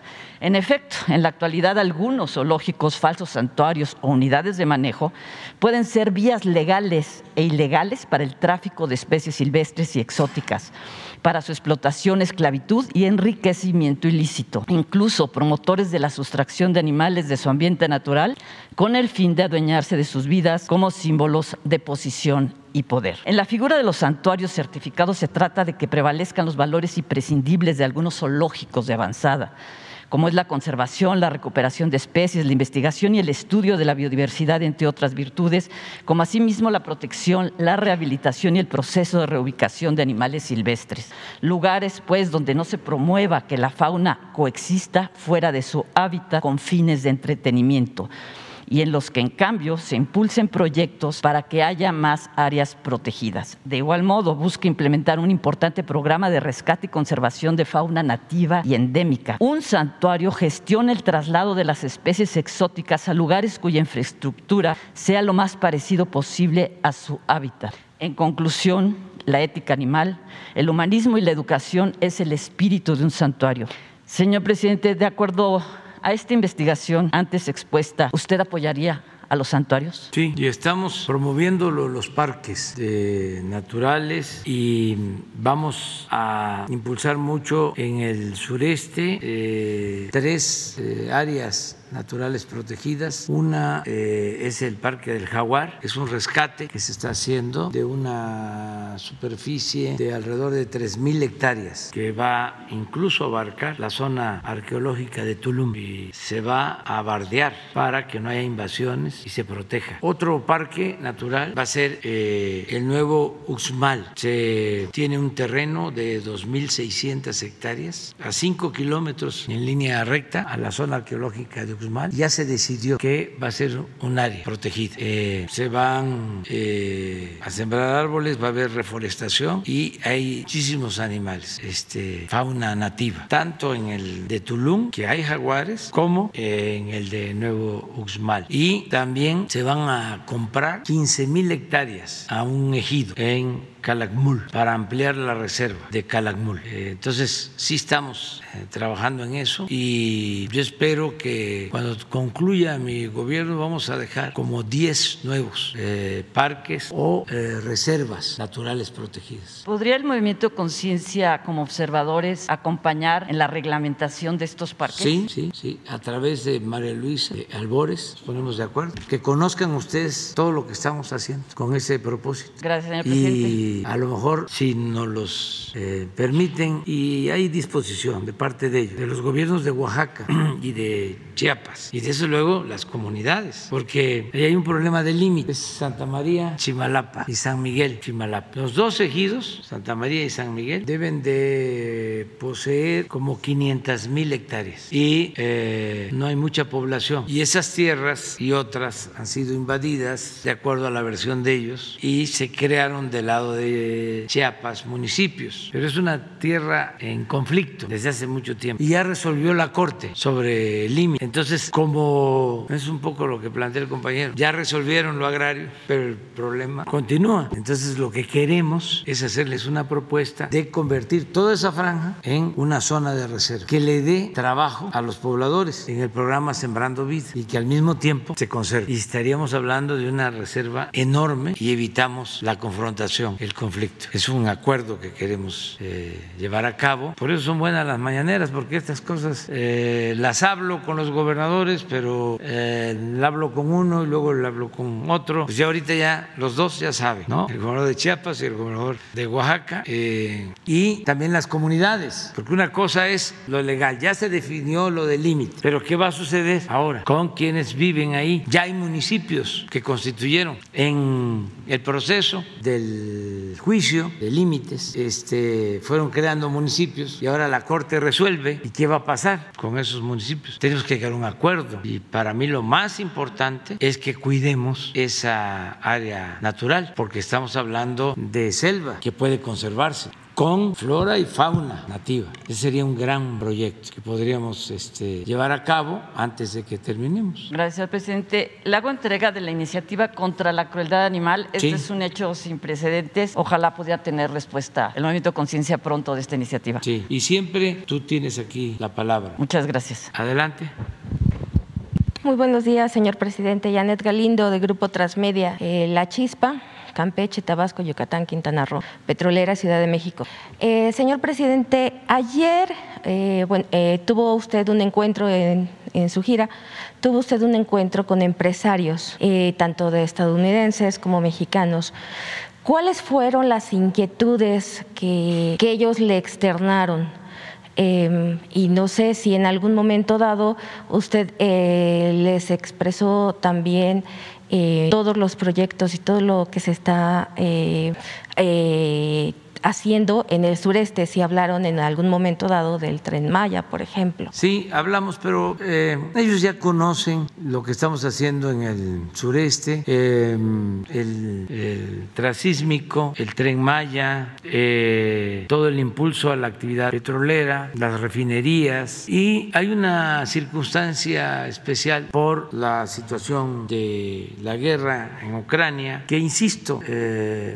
En 0.43 0.57
efecto, 0.57 0.97
en 1.07 1.21
la 1.21 1.29
actualidad 1.29 1.79
algunos 1.79 2.33
zoológicos, 2.33 2.97
falsos 2.97 3.29
santuarios 3.29 3.95
o 4.01 4.09
unidades 4.09 4.57
de 4.57 4.65
manejo 4.65 5.13
pueden 5.57 5.85
ser 5.85 6.11
vías 6.11 6.43
legales 6.43 7.23
e 7.37 7.43
ilegales 7.43 8.05
para 8.05 8.25
el 8.25 8.35
tráfico 8.35 8.85
de 8.85 8.95
especies 8.95 9.35
silvestres 9.35 9.95
y 9.95 10.01
exóticas 10.01 10.73
para 11.21 11.41
su 11.41 11.53
explotación, 11.53 12.21
esclavitud 12.21 12.85
y 12.93 13.05
enriquecimiento 13.05 14.09
ilícito, 14.09 14.65
incluso 14.67 15.31
promotores 15.31 15.91
de 15.91 15.99
la 15.99 16.09
sustracción 16.09 16.73
de 16.73 16.81
animales 16.81 17.29
de 17.29 17.37
su 17.37 17.49
ambiente 17.49 17.87
natural 17.87 18.35
con 18.75 18.97
el 18.97 19.07
fin 19.07 19.35
de 19.35 19.43
adueñarse 19.43 19.95
de 19.95 20.03
sus 20.03 20.27
vidas 20.27 20.65
como 20.67 20.91
símbolos 20.91 21.55
de 21.63 21.79
posición 21.79 22.53
y 22.73 22.83
poder. 22.83 23.17
En 23.23 23.37
la 23.37 23.45
figura 23.45 23.77
de 23.77 23.83
los 23.83 23.95
santuarios 23.95 24.51
certificados 24.51 25.19
se 25.19 25.29
trata 25.29 25.63
de 25.63 25.77
que 25.77 25.87
prevalezcan 25.87 26.45
los 26.45 26.57
valores 26.57 26.97
imprescindibles 26.97 27.77
de 27.77 27.85
algunos 27.85 28.15
zoológicos 28.15 28.87
de 28.87 28.95
avanzada 28.95 29.53
como 30.13 30.27
es 30.27 30.35
la 30.35 30.45
conservación, 30.45 31.19
la 31.19 31.31
recuperación 31.31 31.89
de 31.89 31.97
especies, 31.97 32.45
la 32.45 32.51
investigación 32.51 33.15
y 33.15 33.19
el 33.19 33.29
estudio 33.29 33.77
de 33.77 33.85
la 33.85 33.95
biodiversidad, 33.95 34.61
entre 34.61 34.85
otras 34.85 35.15
virtudes, 35.15 35.71
como 36.05 36.21
asimismo 36.21 36.69
la 36.69 36.83
protección, 36.83 37.51
la 37.57 37.77
rehabilitación 37.77 38.55
y 38.55 38.59
el 38.59 38.67
proceso 38.67 39.21
de 39.21 39.25
reubicación 39.25 39.95
de 39.95 40.03
animales 40.03 40.43
silvestres. 40.43 41.11
Lugares, 41.41 42.03
pues, 42.05 42.29
donde 42.29 42.53
no 42.53 42.63
se 42.63 42.77
promueva 42.77 43.47
que 43.47 43.57
la 43.57 43.71
fauna 43.71 44.29
coexista 44.33 45.09
fuera 45.15 45.51
de 45.51 45.63
su 45.63 45.83
hábitat 45.95 46.43
con 46.43 46.59
fines 46.59 47.01
de 47.01 47.09
entretenimiento 47.09 48.07
y 48.73 48.81
en 48.81 48.91
los 48.91 49.11
que 49.11 49.19
en 49.19 49.29
cambio 49.29 49.77
se 49.77 49.95
impulsen 49.95 50.47
proyectos 50.47 51.21
para 51.21 51.43
que 51.43 51.61
haya 51.61 51.91
más 51.91 52.31
áreas 52.35 52.73
protegidas. 52.73 53.59
De 53.65 53.77
igual 53.77 54.01
modo, 54.01 54.33
busca 54.33 54.67
implementar 54.67 55.19
un 55.19 55.29
importante 55.29 55.83
programa 55.83 56.31
de 56.31 56.39
rescate 56.39 56.87
y 56.87 56.89
conservación 56.89 57.55
de 57.55 57.65
fauna 57.65 58.01
nativa 58.01 58.63
y 58.65 58.73
endémica. 58.73 59.37
Un 59.39 59.61
santuario 59.61 60.31
gestiona 60.31 60.91
el 60.91 61.03
traslado 61.03 61.53
de 61.53 61.65
las 61.65 61.83
especies 61.83 62.35
exóticas 62.35 63.07
a 63.07 63.13
lugares 63.13 63.59
cuya 63.59 63.79
infraestructura 63.79 64.75
sea 64.93 65.21
lo 65.21 65.33
más 65.33 65.55
parecido 65.55 66.07
posible 66.07 66.79
a 66.81 66.93
su 66.93 67.19
hábitat. 67.27 67.75
En 67.99 68.15
conclusión, 68.15 68.97
la 69.27 69.41
ética 69.41 69.75
animal, 69.75 70.19
el 70.55 70.67
humanismo 70.67 71.19
y 71.19 71.21
la 71.21 71.29
educación 71.29 71.93
es 72.01 72.19
el 72.19 72.31
espíritu 72.31 72.95
de 72.95 73.03
un 73.03 73.11
santuario. 73.11 73.67
Señor 74.03 74.41
presidente, 74.41 74.95
de 74.95 75.05
acuerdo 75.05 75.61
a 76.03 76.13
esta 76.13 76.33
investigación 76.33 77.09
antes 77.11 77.47
expuesta, 77.47 78.09
¿usted 78.11 78.39
apoyaría 78.39 79.03
a 79.29 79.35
los 79.35 79.47
santuarios? 79.47 80.09
Sí, 80.11 80.33
y 80.37 80.45
estamos 80.45 81.05
promoviendo 81.07 81.71
los 81.71 82.09
parques 82.09 82.75
naturales 83.43 84.41
y 84.45 84.95
vamos 85.35 86.07
a 86.11 86.65
impulsar 86.69 87.17
mucho 87.17 87.73
en 87.75 88.01
el 88.01 88.35
sureste 88.35 89.19
eh, 89.21 90.09
tres 90.11 90.77
eh, 90.79 91.09
áreas 91.11 91.77
naturales 91.93 92.45
protegidas. 92.45 93.25
Una 93.29 93.83
eh, 93.85 94.39
es 94.41 94.61
el 94.61 94.75
Parque 94.75 95.13
del 95.13 95.27
Jaguar, 95.27 95.79
es 95.81 95.95
un 95.95 96.07
rescate 96.07 96.67
que 96.67 96.79
se 96.79 96.91
está 96.91 97.11
haciendo 97.11 97.69
de 97.69 97.85
una 97.85 98.97
superficie 98.97 99.95
de 99.97 100.13
alrededor 100.13 100.51
de 100.51 100.69
3.000 100.69 101.21
hectáreas 101.21 101.91
que 101.93 102.11
va 102.11 102.65
incluso 102.69 103.23
a 103.23 103.27
abarcar 103.27 103.79
la 103.79 103.89
zona 103.89 104.39
arqueológica 104.39 105.23
de 105.23 105.35
Tulum 105.35 105.75
y 105.75 106.09
se 106.13 106.41
va 106.41 106.81
a 106.81 107.01
bardear 107.01 107.53
para 107.73 108.07
que 108.07 108.19
no 108.19 108.29
haya 108.29 108.41
invasiones 108.41 109.25
y 109.25 109.29
se 109.29 109.45
proteja. 109.45 109.99
Otro 110.01 110.45
parque 110.45 110.97
natural 110.99 111.57
va 111.57 111.63
a 111.63 111.67
ser 111.67 111.99
eh, 112.03 112.65
el 112.69 112.87
nuevo 112.87 113.43
Uxmal. 113.47 114.11
Se 114.15 114.89
tiene 114.91 115.17
un 115.19 115.35
terreno 115.35 115.91
de 115.91 116.23
2.600 116.23 117.43
hectáreas 117.43 118.15
a 118.19 118.31
5 118.31 118.71
kilómetros 118.71 119.47
en 119.47 119.65
línea 119.65 120.03
recta 120.03 120.41
a 120.41 120.57
la 120.57 120.71
zona 120.71 120.97
arqueológica 120.97 121.65
de 121.65 121.73
Uxmal 121.73 121.82
ya 122.11 122.29
se 122.29 122.45
decidió 122.45 122.97
que 122.97 123.35
va 123.41 123.47
a 123.47 123.51
ser 123.51 123.79
un 124.01 124.19
área 124.19 124.43
protegida. 124.43 124.95
Eh, 124.97 125.47
se 125.49 125.67
van 125.69 126.43
eh, 126.49 127.39
a 127.41 127.49
sembrar 127.49 127.95
árboles, 127.95 128.41
va 128.41 128.47
a 128.47 128.49
haber 128.49 128.71
reforestación 128.71 129.63
y 129.65 129.99
hay 130.03 130.39
muchísimos 130.41 130.99
animales, 130.99 131.59
este, 131.63 132.27
fauna 132.29 132.75
nativa, 132.75 133.27
tanto 133.27 133.73
en 133.73 133.87
el 133.87 134.27
de 134.27 134.39
Tulum, 134.39 134.91
que 134.91 135.07
hay 135.07 135.23
jaguares, 135.23 135.89
como 135.91 136.31
en 136.33 136.89
el 136.89 137.09
de 137.09 137.33
Nuevo 137.33 137.93
Uxmal. 137.97 138.45
Y 138.49 138.81
también 138.89 139.45
se 139.49 139.63
van 139.63 139.89
a 139.89 140.23
comprar 140.25 140.83
15 140.83 141.27
mil 141.27 141.51
hectáreas 141.51 142.25
a 142.29 142.43
un 142.43 142.73
ejido 142.73 143.13
en 143.17 143.72
Calakmul 143.83 144.47
para 144.51 144.73
ampliar 144.73 145.15
la 145.15 145.35
reserva 145.35 145.87
de 145.91 146.03
Calakmul. 146.03 146.61
Eh, 146.65 146.89
entonces, 146.93 147.51
sí 147.57 147.75
estamos 147.75 148.41
eh, 148.55 148.65
trabajando 148.69 149.23
en 149.25 149.35
eso 149.35 149.67
y 149.69 150.47
yo 150.47 150.61
espero 150.61 151.17
que 151.17 151.67
cuando 151.69 151.95
concluya 152.09 152.79
mi 152.79 153.05
gobierno 153.07 153.59
vamos 153.59 153.89
a 153.89 153.97
dejar 153.97 154.33
como 154.33 154.63
10 154.63 155.25
nuevos 155.25 155.75
eh, 155.77 156.23
parques 156.33 156.89
o 156.91 157.25
reservas 157.27 158.39
naturales 158.39 158.89
protegidas. 158.89 159.63
¿Podría 159.65 159.97
el 159.97 160.03
movimiento 160.05 160.55
Conciencia 160.55 161.43
como 161.43 161.61
observadores 161.61 162.49
acompañar 162.49 163.27
en 163.29 163.37
la 163.37 163.47
reglamentación 163.47 164.37
de 164.37 164.45
estos 164.45 164.73
parques? 164.73 165.03
Sí, 165.03 165.27
sí, 165.29 165.51
sí, 165.53 165.79
a 165.89 165.99
través 165.99 166.45
de 166.45 166.61
María 166.61 166.93
Luisa 166.93 167.35
Albores, 167.53 168.11
nos 168.13 168.21
ponemos 168.21 168.57
de 168.57 168.63
acuerdo, 168.63 168.93
que 169.09 169.19
conozcan 169.19 169.71
ustedes 169.71 170.31
todo 170.35 170.53
lo 170.53 170.65
que 170.65 170.71
estamos 170.71 171.11
haciendo 171.11 171.43
con 171.53 171.75
ese 171.75 171.99
propósito. 171.99 172.53
Gracias, 172.61 172.89
señor 172.89 173.03
presidente 173.03 173.49
y 173.49 173.72
a 173.85 173.97
lo 173.97 174.09
mejor 174.09 174.45
si 174.49 174.75
nos 174.75 175.07
los 175.07 175.71
eh, 175.75 176.07
permiten 176.15 176.83
y 176.85 177.29
hay 177.29 177.47
disposición 177.49 178.25
de 178.25 178.33
parte 178.33 178.69
de 178.69 178.81
ellos, 178.81 178.99
de 178.99 179.07
los 179.07 179.21
gobiernos 179.21 179.63
de 179.63 179.71
Oaxaca 179.71 180.27
y 180.61 180.71
de 180.71 181.17
Chiapas 181.35 181.89
y 181.91 181.99
desde 181.99 182.27
luego 182.27 182.63
las 182.63 182.85
comunidades, 182.85 183.67
porque 183.69 184.29
ahí 184.33 184.43
hay 184.45 184.55
un 184.55 184.63
problema 184.63 185.03
de 185.03 185.13
límites, 185.13 185.57
Santa 185.57 186.05
María, 186.05 186.55
Chimalapa 186.57 187.25
y 187.27 187.35
San 187.35 187.61
Miguel, 187.61 187.99
Chimalapa. 187.99 188.59
Los 188.59 188.75
dos 188.75 188.99
ejidos, 188.99 189.61
Santa 189.63 189.95
María 189.95 190.23
y 190.23 190.29
San 190.29 190.53
Miguel, 190.53 190.85
deben 190.85 191.23
de 191.23 192.27
poseer 192.39 193.07
como 193.07 193.41
500 193.41 194.07
mil 194.09 194.31
hectáreas 194.31 194.91
y 194.91 195.33
eh, 195.37 196.09
no 196.13 196.27
hay 196.27 196.35
mucha 196.35 196.69
población 196.69 197.25
y 197.27 197.41
esas 197.41 197.73
tierras 197.73 198.39
y 198.39 198.51
otras 198.51 199.09
han 199.17 199.27
sido 199.27 199.53
invadidas 199.53 200.41
de 200.43 200.51
acuerdo 200.51 200.87
a 200.87 200.91
la 200.91 201.01
versión 201.01 201.43
de 201.43 201.53
ellos 201.53 201.97
y 202.01 202.27
se 202.27 202.51
crearon 202.51 203.11
del 203.11 203.27
lado 203.27 203.53
de 203.53 203.62
Chiapas 204.27 204.85
municipios, 204.85 205.69
pero 205.71 205.87
es 205.87 205.97
una 205.97 206.39
tierra 206.39 206.95
en 206.99 207.25
conflicto 207.25 207.87
desde 207.87 208.09
hace 208.09 208.27
mucho 208.27 208.55
tiempo 208.55 208.81
y 208.81 208.87
ya 208.87 209.03
resolvió 209.03 209.53
la 209.53 209.71
Corte 209.71 210.11
sobre 210.13 210.85
el 210.85 210.95
límite. 210.95 211.23
Entonces, 211.23 211.69
como 211.71 212.67
es 212.69 212.87
un 212.87 212.99
poco 212.99 213.27
lo 213.27 213.39
que 213.39 213.49
plantea 213.49 213.81
el 213.81 213.87
compañero, 213.87 214.33
ya 214.35 214.51
resolvieron 214.51 215.19
lo 215.19 215.25
agrario, 215.25 215.69
pero 215.87 216.07
el 216.07 216.15
problema 216.15 216.85
continúa. 216.85 217.49
Entonces, 217.55 217.97
lo 217.97 218.11
que 218.11 218.25
queremos 218.25 219.03
es 219.05 219.23
hacerles 219.23 219.65
una 219.65 219.87
propuesta 219.87 220.47
de 220.47 220.69
convertir 220.69 221.31
toda 221.31 221.53
esa 221.53 221.71
franja 221.71 222.17
en 222.23 222.53
una 222.55 222.81
zona 222.81 223.13
de 223.13 223.27
reserva, 223.27 223.65
que 223.65 223.79
le 223.79 224.01
dé 224.01 224.31
trabajo 224.33 224.89
a 224.93 225.01
los 225.01 225.17
pobladores 225.17 225.87
en 225.89 226.01
el 226.01 226.09
programa 226.09 226.53
Sembrando 226.53 227.05
Vida 227.05 227.27
y 227.33 227.43
que 227.43 227.57
al 227.57 227.65
mismo 227.65 227.95
tiempo 227.95 228.35
se 228.37 228.47
conserve. 228.47 228.91
Y 228.91 228.95
estaríamos 228.95 229.53
hablando 229.53 229.95
de 229.97 230.09
una 230.09 230.29
reserva 230.29 230.89
enorme 230.93 231.53
y 231.57 231.71
evitamos 231.71 232.41
la 232.41 232.59
confrontación, 232.59 233.37
el 233.39 233.52
conflicto. 233.53 234.07
Es 234.13 234.29
un 234.29 234.47
acuerdo 234.47 234.99
que 234.99 235.11
queremos 235.11 235.77
eh, 235.79 236.19
llevar 236.37 236.65
a 236.65 236.75
cabo. 236.75 237.13
Por 237.15 237.31
eso 237.31 237.43
son 237.43 237.59
buenas 237.59 237.85
las 237.85 237.99
mañaneras, 237.99 238.51
porque 238.51 238.75
estas 238.75 239.01
cosas 239.01 239.47
eh, 239.49 240.13
las 240.17 240.43
hablo 240.43 240.83
con 240.83 240.97
los 240.97 241.11
gobernadores, 241.11 241.85
pero 241.87 242.37
eh, 242.41 242.97
hablo 243.23 243.53
con 243.53 243.71
uno 243.71 244.03
y 244.03 244.07
luego 244.07 244.33
le 244.33 244.47
hablo 244.47 244.69
con 244.69 245.09
otro. 245.09 245.45
Pues 245.45 245.57
ya 245.57 245.65
ahorita 245.65 245.93
ya 245.93 246.33
los 246.37 246.55
dos 246.55 246.79
ya 246.79 246.93
saben, 246.93 247.25
¿no? 247.27 247.47
El 247.49 247.59
gobernador 247.59 247.87
de 247.87 247.95
Chiapas 247.95 248.41
y 248.41 248.45
el 248.45 248.55
gobernador 248.55 248.97
de 249.13 249.27
Oaxaca. 249.27 249.83
Eh, 249.85 250.53
y 250.65 251.03
también 251.03 251.31
las 251.33 251.47
comunidades, 251.47 252.31
porque 252.35 252.53
una 252.53 252.71
cosa 252.71 253.07
es 253.07 253.33
lo 253.47 253.61
legal, 253.61 253.99
ya 253.99 254.13
se 254.13 254.29
definió 254.29 254.89
lo 254.89 255.05
del 255.05 255.23
límite, 255.23 255.57
pero 255.61 255.83
¿qué 255.83 255.95
va 255.95 256.07
a 256.07 256.11
suceder 256.11 256.63
ahora 256.67 257.03
con 257.03 257.29
quienes 257.29 257.75
viven 257.75 258.15
ahí? 258.15 258.43
Ya 258.47 258.63
hay 258.63 258.73
municipios 258.73 259.65
que 259.69 259.81
constituyeron 259.81 260.57
en 260.73 261.49
el 261.67 261.81
proceso 261.81 262.43
del 262.61 263.42
juicio 263.59 264.11
de 264.19 264.31
límites, 264.31 264.95
este, 264.95 265.79
fueron 265.83 266.09
creando 266.09 266.49
municipios 266.49 267.21
y 267.21 267.27
ahora 267.27 267.47
la 267.47 267.65
Corte 267.65 267.99
resuelve. 267.99 268.61
¿Y 268.63 268.69
qué 268.69 268.87
va 268.87 268.97
a 268.97 269.05
pasar 269.05 269.51
con 269.57 269.77
esos 269.77 270.01
municipios? 270.01 270.59
Tenemos 270.59 270.83
que 270.83 270.95
llegar 270.95 271.11
a 271.11 271.15
un 271.15 271.25
acuerdo 271.25 271.79
y 271.83 271.99
para 271.99 272.33
mí 272.33 272.47
lo 272.47 272.61
más 272.61 272.99
importante 272.99 273.77
es 273.79 273.97
que 273.97 274.15
cuidemos 274.15 274.91
esa 274.93 275.71
área 275.81 276.37
natural, 276.41 276.93
porque 276.95 277.19
estamos 277.19 277.55
hablando 277.55 278.13
de 278.17 278.51
selva 278.51 278.99
que 278.99 279.11
puede 279.11 279.39
conservarse 279.39 280.09
con 280.33 280.75
flora 280.75 281.17
y 281.17 281.25
fauna 281.25 281.85
nativa. 281.87 282.27
Ese 282.47 282.61
sería 282.61 282.83
un 282.83 282.97
gran 282.97 283.37
proyecto 283.39 283.89
que 283.93 284.01
podríamos 284.01 284.71
este, 284.71 285.23
llevar 285.25 285.51
a 285.51 285.63
cabo 285.63 286.01
antes 286.15 286.53
de 286.53 286.63
que 286.63 286.77
terminemos. 286.77 287.49
Gracias, 287.51 287.75
señor 287.75 287.89
presidente. 287.89 288.59
Le 288.63 288.75
hago 288.75 288.89
entrega 288.89 289.31
de 289.31 289.41
la 289.41 289.51
iniciativa 289.51 290.09
contra 290.09 290.51
la 290.51 290.69
crueldad 290.69 291.05
animal. 291.05 291.47
Este 291.53 291.69
Sí. 291.69 291.75
es 291.75 291.89
un 291.89 292.01
hecho 292.01 292.33
sin 292.35 292.57
precedentes. 292.59 293.33
Ojalá 293.35 293.75
pudiera 293.75 294.01
tener 294.01 294.31
respuesta 294.31 294.91
el 294.95 295.03
Movimiento 295.03 295.33
Conciencia 295.33 295.77
pronto 295.77 296.15
de 296.15 296.21
esta 296.21 296.35
iniciativa. 296.35 296.79
Sí, 296.81 297.05
y 297.09 297.19
siempre 297.19 297.83
tú 297.85 298.01
tienes 298.01 298.39
aquí 298.39 298.75
la 298.79 298.89
palabra. 298.89 299.35
Muchas 299.37 299.67
gracias. 299.67 300.09
Adelante. 300.13 300.69
Muy 302.23 302.37
buenos 302.37 302.63
días, 302.63 302.89
señor 302.93 303.17
presidente. 303.17 303.73
Janet 303.73 304.01
Galindo, 304.01 304.49
de 304.49 304.59
Grupo 304.59 304.87
Transmedia. 304.87 305.57
Eh, 305.59 305.87
la 305.89 306.07
Chispa, 306.07 306.61
Campeche, 306.93 307.41
Tabasco, 307.41 307.83
Yucatán, 307.83 308.25
Quintana 308.25 308.63
Roo, 308.63 308.79
Petrolera, 309.05 309.57
Ciudad 309.57 309.81
de 309.81 309.87
México. 309.87 310.25
Eh, 310.61 310.93
señor 310.93 311.19
presidente, 311.19 311.91
ayer 312.07 312.69
eh, 313.03 313.43
bueno, 313.49 313.65
eh, 313.73 313.99
tuvo 314.05 314.35
usted 314.35 314.69
un 314.69 314.79
encuentro 314.79 315.27
en, 315.27 315.67
su 316.07 316.21
gira, 316.21 316.49
tuvo 317.01 317.19
usted 317.19 317.41
un 317.41 317.55
encuentro 317.55 318.05
con 318.05 318.21
empresarios, 318.21 319.17
eh, 319.19 319.53
tanto 319.57 319.91
de 319.91 320.03
estadounidenses 320.03 320.99
como 320.99 321.19
mexicanos. 321.19 321.93
¿Cuáles 322.63 323.01
fueron 323.01 323.49
las 323.49 323.73
inquietudes 323.73 324.85
que 324.95 325.57
ellos 325.59 325.99
le 325.99 326.15
externaron? 326.15 327.22
Eh, 327.75 328.37
y 328.51 328.67
no 328.67 328.87
sé 328.87 329.15
si 329.15 329.33
en 329.33 329.45
algún 329.47 329.73
momento 329.73 330.19
dado 330.19 330.57
usted 330.89 331.31
eh, 331.39 332.11
les 332.13 332.51
expresó 332.51 333.33
también 333.39 334.03
eh, 334.55 334.89
todos 334.91 335.17
los 335.17 335.35
proyectos 335.35 335.95
y 335.95 335.97
todo 335.97 336.21
lo 336.21 336.47
que 336.51 336.59
se 336.59 336.69
está 336.69 337.29
eh, 337.37 337.93
eh, 338.35 339.33
haciendo 339.63 340.25
en 340.29 340.45
el 340.45 340.57
sureste, 340.57 341.05
si 341.05 341.21
hablaron 341.21 341.65
en 341.65 341.79
algún 341.79 342.09
momento 342.09 342.47
dado 342.47 342.77
del 342.77 343.01
tren 343.01 343.31
Maya, 343.31 343.63
por 343.63 343.81
ejemplo. 343.81 344.29
Sí, 344.33 344.69
hablamos, 344.71 345.17
pero 345.21 345.57
eh, 345.61 345.97
ellos 346.15 346.41
ya 346.41 346.59
conocen 346.59 347.27
lo 347.43 347.63
que 347.63 347.71
estamos 347.71 348.03
haciendo 348.05 348.51
en 348.51 348.63
el 348.63 349.01
sureste, 349.13 349.83
eh, 349.87 350.37
el, 350.89 351.47
el 351.49 352.07
trasísmico, 352.13 353.13
el 353.17 353.33
tren 353.33 353.61
Maya, 353.61 354.35
eh, 354.43 355.45
todo 355.47 355.69
el 355.69 355.79
impulso 355.79 356.31
a 356.31 356.35
la 356.35 356.47
actividad 356.47 356.91
petrolera, 356.91 357.71
las 357.75 357.99
refinerías 358.01 359.07
y 359.07 359.49
hay 359.53 359.69
una 359.69 360.25
circunstancia 360.25 361.47
especial 361.47 362.07
por 362.11 362.53
la 362.53 362.85
situación 362.87 363.67
de 363.67 364.33
la 364.41 364.57
guerra 364.57 365.19
en 365.23 365.35
Ucrania 365.35 366.03
que, 366.05 366.17
insisto, 366.17 366.81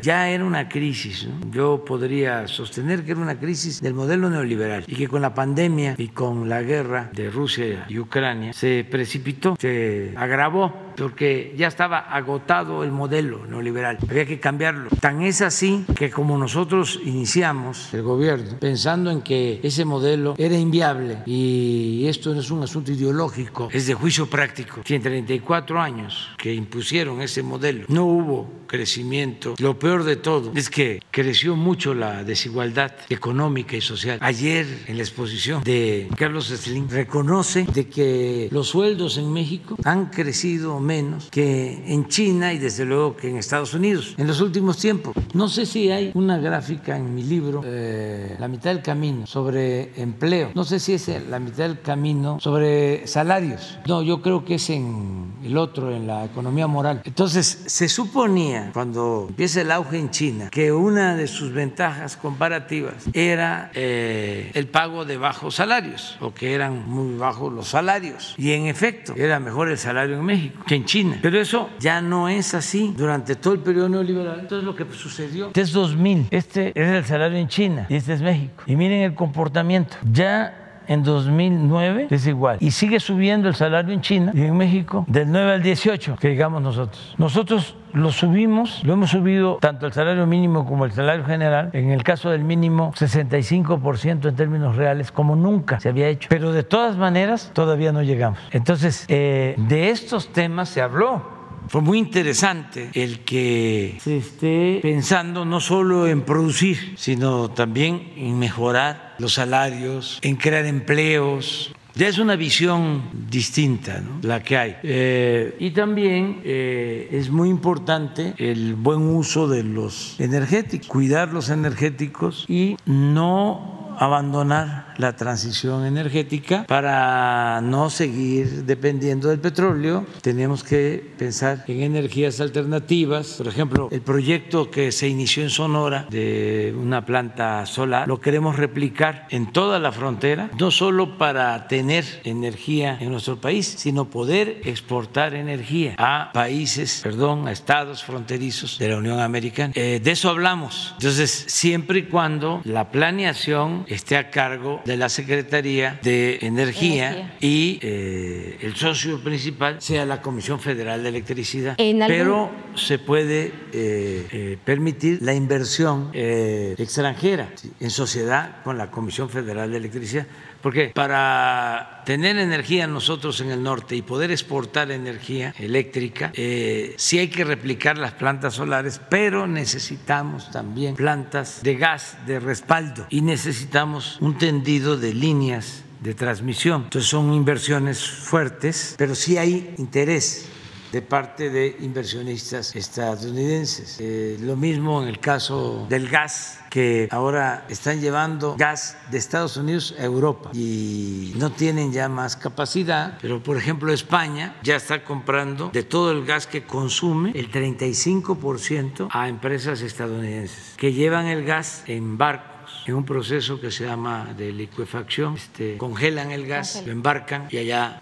ya 0.02 0.28
era 0.30 0.44
una 0.44 0.68
crisis. 0.68 1.28
Yo 1.50 1.84
podría 1.84 1.97
sostener 2.46 3.04
que 3.04 3.12
era 3.12 3.20
una 3.20 3.38
crisis 3.38 3.80
del 3.80 3.94
modelo 3.94 4.30
neoliberal 4.30 4.84
y 4.86 4.94
que 4.94 5.08
con 5.08 5.22
la 5.22 5.34
pandemia 5.34 5.94
y 5.98 6.08
con 6.08 6.48
la 6.48 6.62
guerra 6.62 7.10
de 7.12 7.30
Rusia 7.30 7.86
y 7.88 7.98
Ucrania 7.98 8.52
se 8.52 8.86
precipitó, 8.88 9.56
se 9.58 10.12
agravó 10.16 10.87
porque 10.98 11.54
ya 11.56 11.68
estaba 11.68 11.98
agotado 11.98 12.84
el 12.84 12.92
modelo 12.92 13.46
neoliberal, 13.46 13.98
había 14.08 14.26
que 14.26 14.40
cambiarlo. 14.40 14.90
Tan 15.00 15.22
es 15.22 15.40
así 15.42 15.84
que 15.96 16.10
como 16.10 16.36
nosotros 16.38 17.00
iniciamos 17.04 17.92
el 17.94 18.02
gobierno 18.02 18.58
pensando 18.58 19.10
en 19.10 19.22
que 19.22 19.60
ese 19.62 19.84
modelo 19.84 20.34
era 20.38 20.56
inviable 20.56 21.18
y 21.26 22.06
esto 22.06 22.34
no 22.34 22.40
es 22.40 22.50
un 22.50 22.62
asunto 22.62 22.92
ideológico, 22.92 23.68
es 23.72 23.86
de 23.86 23.94
juicio 23.94 24.28
práctico, 24.28 24.82
que 24.82 24.94
en 24.94 25.02
34 25.02 25.80
años 25.80 26.30
que 26.36 26.54
impusieron 26.54 27.20
ese 27.20 27.42
modelo 27.42 27.84
no 27.88 28.04
hubo 28.04 28.58
crecimiento. 28.66 29.54
Lo 29.58 29.78
peor 29.78 30.04
de 30.04 30.16
todo 30.16 30.52
es 30.54 30.70
que 30.70 31.02
creció 31.10 31.56
mucho 31.56 31.94
la 31.94 32.22
desigualdad 32.22 32.92
económica 33.08 33.76
y 33.76 33.80
social. 33.80 34.18
Ayer 34.20 34.66
en 34.86 34.96
la 34.96 35.02
exposición 35.02 35.64
de 35.64 36.08
Carlos 36.16 36.48
Slim 36.48 36.88
reconoce 36.88 37.66
de 37.72 37.88
que 37.88 38.48
los 38.50 38.68
sueldos 38.68 39.18
en 39.18 39.32
México 39.32 39.76
han 39.84 40.06
crecido 40.06 40.78
menos 40.88 41.28
que 41.30 41.84
en 41.86 42.08
China 42.08 42.54
y 42.54 42.58
desde 42.58 42.86
luego 42.86 43.14
que 43.14 43.28
en 43.28 43.36
Estados 43.36 43.74
Unidos 43.74 44.14
en 44.16 44.26
los 44.26 44.40
últimos 44.40 44.78
tiempos. 44.78 45.14
No 45.34 45.48
sé 45.48 45.66
si 45.66 45.90
hay 45.90 46.12
una 46.14 46.38
gráfica 46.38 46.96
en 46.96 47.14
mi 47.14 47.22
libro, 47.22 47.60
eh, 47.64 48.36
La 48.40 48.48
mitad 48.48 48.70
del 48.70 48.82
camino, 48.82 49.26
sobre 49.26 49.92
empleo. 50.00 50.50
No 50.54 50.64
sé 50.64 50.80
si 50.80 50.94
es 50.94 51.08
la 51.28 51.38
mitad 51.38 51.64
del 51.68 51.80
camino 51.82 52.38
sobre 52.40 53.06
salarios. 53.06 53.78
No, 53.86 54.02
yo 54.02 54.22
creo 54.22 54.44
que 54.46 54.54
es 54.54 54.70
en 54.70 55.34
el 55.48 55.56
otro, 55.56 55.90
en 55.90 56.06
la 56.06 56.24
economía 56.24 56.66
moral. 56.66 57.02
Entonces, 57.04 57.64
se 57.66 57.88
suponía 57.88 58.70
cuando 58.72 59.26
empieza 59.28 59.62
el 59.62 59.70
auge 59.70 59.98
en 59.98 60.10
China 60.10 60.48
que 60.50 60.72
una 60.72 61.16
de 61.16 61.26
sus 61.26 61.52
ventajas 61.52 62.16
comparativas 62.16 63.08
era 63.12 63.70
eh, 63.74 64.50
el 64.54 64.68
pago 64.68 65.04
de 65.04 65.16
bajos 65.16 65.54
salarios 65.56 66.16
o 66.20 66.34
que 66.34 66.54
eran 66.54 66.88
muy 66.88 67.16
bajos 67.16 67.52
los 67.52 67.68
salarios. 67.68 68.34
Y 68.36 68.52
en 68.52 68.66
efecto, 68.66 69.14
era 69.16 69.40
mejor 69.40 69.68
el 69.68 69.78
salario 69.78 70.16
en 70.16 70.24
México 70.24 70.62
que 70.66 70.76
en 70.76 70.84
China. 70.84 71.18
Pero 71.22 71.40
eso 71.40 71.70
ya 71.80 72.00
no 72.00 72.28
es 72.28 72.54
así 72.54 72.94
durante 72.96 73.36
todo 73.36 73.54
el 73.54 73.60
periodo 73.60 73.88
neoliberal. 73.88 74.40
Entonces, 74.40 74.64
lo 74.64 74.76
que 74.76 74.84
sucedió. 74.92 75.48
Este 75.48 75.62
es 75.62 75.72
2000. 75.72 76.26
Este 76.30 76.72
es 76.74 76.88
el 76.88 77.04
salario 77.04 77.38
en 77.38 77.48
China 77.48 77.86
y 77.88 77.96
este 77.96 78.12
es 78.12 78.20
México. 78.20 78.62
Y 78.66 78.76
miren 78.76 79.02
el 79.02 79.14
comportamiento. 79.14 79.96
Ya 80.12 80.67
en 80.88 81.02
2009 81.02 82.08
es 82.10 82.26
igual. 82.26 82.56
Y 82.60 82.72
sigue 82.72 82.98
subiendo 82.98 83.48
el 83.48 83.54
salario 83.54 83.94
en 83.94 84.00
China 84.00 84.32
y 84.34 84.42
en 84.42 84.56
México 84.56 85.04
del 85.06 85.30
9 85.30 85.52
al 85.52 85.62
18, 85.62 86.16
que 86.16 86.28
digamos 86.28 86.62
nosotros. 86.62 87.14
Nosotros 87.18 87.76
lo 87.92 88.10
subimos, 88.10 88.82
lo 88.84 88.94
hemos 88.94 89.10
subido 89.10 89.58
tanto 89.60 89.86
el 89.86 89.92
salario 89.92 90.26
mínimo 90.26 90.66
como 90.66 90.84
el 90.84 90.92
salario 90.92 91.24
general, 91.24 91.70
en 91.72 91.90
el 91.90 92.02
caso 92.02 92.30
del 92.30 92.44
mínimo 92.44 92.92
65% 92.94 94.28
en 94.28 94.36
términos 94.36 94.76
reales, 94.76 95.12
como 95.12 95.36
nunca 95.36 95.80
se 95.80 95.88
había 95.88 96.08
hecho. 96.08 96.28
Pero 96.30 96.52
de 96.52 96.62
todas 96.62 96.96
maneras 96.96 97.50
todavía 97.54 97.92
no 97.92 98.02
llegamos. 98.02 98.38
Entonces, 98.50 99.04
eh, 99.08 99.54
de 99.56 99.90
estos 99.90 100.32
temas 100.32 100.68
se 100.68 100.82
habló 100.82 101.37
fue 101.68 101.80
muy 101.80 101.98
interesante 101.98 102.90
el 102.94 103.20
que 103.20 103.98
se 104.00 104.18
esté 104.18 104.78
pensando 104.82 105.44
no 105.44 105.60
solo 105.60 106.06
en 106.06 106.22
producir, 106.22 106.94
sino 106.96 107.50
también 107.50 108.12
en 108.16 108.38
mejorar 108.38 109.14
los 109.18 109.34
salarios, 109.34 110.18
en 110.22 110.36
crear 110.36 110.64
empleos, 110.64 111.72
ya 111.98 112.06
es 112.06 112.18
una 112.18 112.36
visión 112.36 113.02
distinta 113.28 114.02
la 114.22 114.40
que 114.40 114.56
hay. 114.56 114.76
Eh, 114.84 115.56
y 115.58 115.70
también 115.70 116.42
eh, 116.44 117.08
es 117.10 117.28
muy 117.28 117.48
importante 117.48 118.34
el 118.38 118.76
buen 118.76 119.00
uso 119.00 119.48
de 119.48 119.64
los 119.64 120.18
energéticos, 120.20 120.86
cuidar 120.86 121.32
los 121.32 121.50
energéticos 121.50 122.44
y 122.48 122.76
no 122.86 123.96
abandonar 123.98 124.87
la 124.98 125.16
transición 125.16 125.86
energética 125.86 126.64
para 126.66 127.60
no 127.62 127.88
seguir 127.88 128.64
dependiendo 128.64 129.28
del 129.28 129.40
petróleo. 129.40 130.04
Tenemos 130.20 130.62
que 130.62 131.14
pensar 131.16 131.64
en 131.68 131.82
energías 131.82 132.40
alternativas. 132.40 133.34
Por 133.38 133.48
ejemplo, 133.48 133.88
el 133.90 134.02
proyecto 134.02 134.70
que 134.70 134.92
se 134.92 135.08
inició 135.08 135.42
en 135.42 135.50
Sonora 135.50 136.06
de 136.10 136.74
una 136.76 137.04
planta 137.04 137.64
solar 137.66 138.08
lo 138.08 138.20
queremos 138.20 138.56
replicar 138.56 139.26
en 139.30 139.52
toda 139.52 139.78
la 139.78 139.92
frontera, 139.92 140.50
no 140.58 140.70
solo 140.70 141.16
para 141.16 141.68
tener 141.68 142.04
energía 142.24 142.98
en 143.00 143.10
nuestro 143.10 143.40
país, 143.40 143.66
sino 143.78 144.10
poder 144.10 144.60
exportar 144.64 145.34
energía 145.34 145.94
a 145.98 146.30
países, 146.32 147.00
perdón, 147.02 147.46
a 147.48 147.52
estados 147.52 148.02
fronterizos 148.02 148.78
de 148.78 148.88
la 148.88 148.96
Unión 148.96 149.20
Americana. 149.20 149.72
Eh, 149.76 150.00
de 150.02 150.10
eso 150.10 150.28
hablamos. 150.28 150.94
Entonces, 150.98 151.44
siempre 151.48 152.00
y 152.00 152.02
cuando 152.04 152.60
la 152.64 152.90
planeación 152.90 153.84
esté 153.88 154.16
a 154.16 154.30
cargo 154.30 154.80
de 154.88 154.96
la 154.96 155.10
Secretaría 155.10 156.00
de 156.02 156.38
Energía, 156.40 157.36
y 157.40 157.78
eh, 157.82 158.58
el 158.62 158.74
socio 158.74 159.22
principal 159.22 159.82
sea 159.82 160.06
la 160.06 160.22
Comisión 160.22 160.58
Federal 160.58 161.02
de 161.02 161.10
Electricidad. 161.10 161.76
Pero 161.76 162.50
se 162.74 162.98
puede 162.98 163.52
eh, 163.72 164.26
eh, 164.32 164.58
permitir 164.64 165.18
la 165.20 165.34
inversión 165.34 166.10
extranjera 166.14 167.50
en 167.78 167.90
sociedad 167.90 168.62
con 168.64 168.78
la 168.78 168.90
Comisión 168.90 169.28
Federal 169.28 169.70
de 169.70 169.76
Electricidad. 169.76 170.26
Porque 170.62 170.90
para 170.94 172.02
tener 172.04 172.38
energía 172.38 172.86
nosotros 172.86 173.40
en 173.40 173.50
el 173.50 173.62
norte 173.62 173.94
y 173.96 174.02
poder 174.02 174.30
exportar 174.30 174.90
energía 174.90 175.54
eléctrica, 175.58 176.32
eh, 176.34 176.94
sí 176.96 177.18
hay 177.18 177.28
que 177.28 177.44
replicar 177.44 177.98
las 177.98 178.12
plantas 178.12 178.54
solares, 178.54 179.00
pero 179.08 179.46
necesitamos 179.46 180.50
también 180.50 180.96
plantas 180.96 181.62
de 181.62 181.76
gas 181.76 182.16
de 182.26 182.40
respaldo 182.40 183.06
y 183.10 183.20
necesitamos 183.20 184.18
un 184.20 184.36
tendido 184.36 184.96
de 184.96 185.14
líneas 185.14 185.84
de 186.00 186.14
transmisión. 186.14 186.84
Entonces 186.84 187.10
son 187.10 187.32
inversiones 187.32 188.04
fuertes, 188.06 188.94
pero 188.98 189.14
sí 189.14 189.36
hay 189.36 189.74
interés 189.78 190.48
de 190.92 191.02
parte 191.02 191.50
de 191.50 191.76
inversionistas 191.80 192.74
estadounidenses. 192.74 193.96
Eh, 194.00 194.38
lo 194.40 194.56
mismo 194.56 195.02
en 195.02 195.08
el 195.08 195.20
caso 195.20 195.86
del 195.88 196.08
gas, 196.08 196.60
que 196.70 197.08
ahora 197.10 197.64
están 197.68 198.00
llevando 198.00 198.56
gas 198.56 198.96
de 199.10 199.18
Estados 199.18 199.56
Unidos 199.56 199.94
a 199.98 200.04
Europa 200.04 200.50
y 200.52 201.32
no 201.36 201.50
tienen 201.50 201.92
ya 201.92 202.08
más 202.08 202.36
capacidad, 202.36 203.18
pero 203.20 203.42
por 203.42 203.56
ejemplo 203.56 203.92
España 203.92 204.56
ya 204.62 204.76
está 204.76 205.04
comprando 205.04 205.70
de 205.72 205.82
todo 205.82 206.12
el 206.12 206.24
gas 206.24 206.46
que 206.46 206.64
consume 206.64 207.32
el 207.34 207.50
35% 207.50 209.08
a 209.10 209.28
empresas 209.28 209.80
estadounidenses 209.80 210.74
que 210.76 210.92
llevan 210.92 211.26
el 211.26 211.44
gas 211.44 211.84
en 211.86 212.18
barcos 212.18 212.58
en 212.86 212.94
un 212.94 213.04
proceso 213.04 213.60
que 213.60 213.70
se 213.70 213.84
llama 213.84 214.34
de 214.36 214.52
liquefacción, 214.52 215.34
este, 215.36 215.76
congelan 215.76 216.30
el 216.30 216.46
gas, 216.46 216.82
lo 216.86 216.92
embarcan 216.92 217.48
y 217.50 217.58
allá 217.58 217.98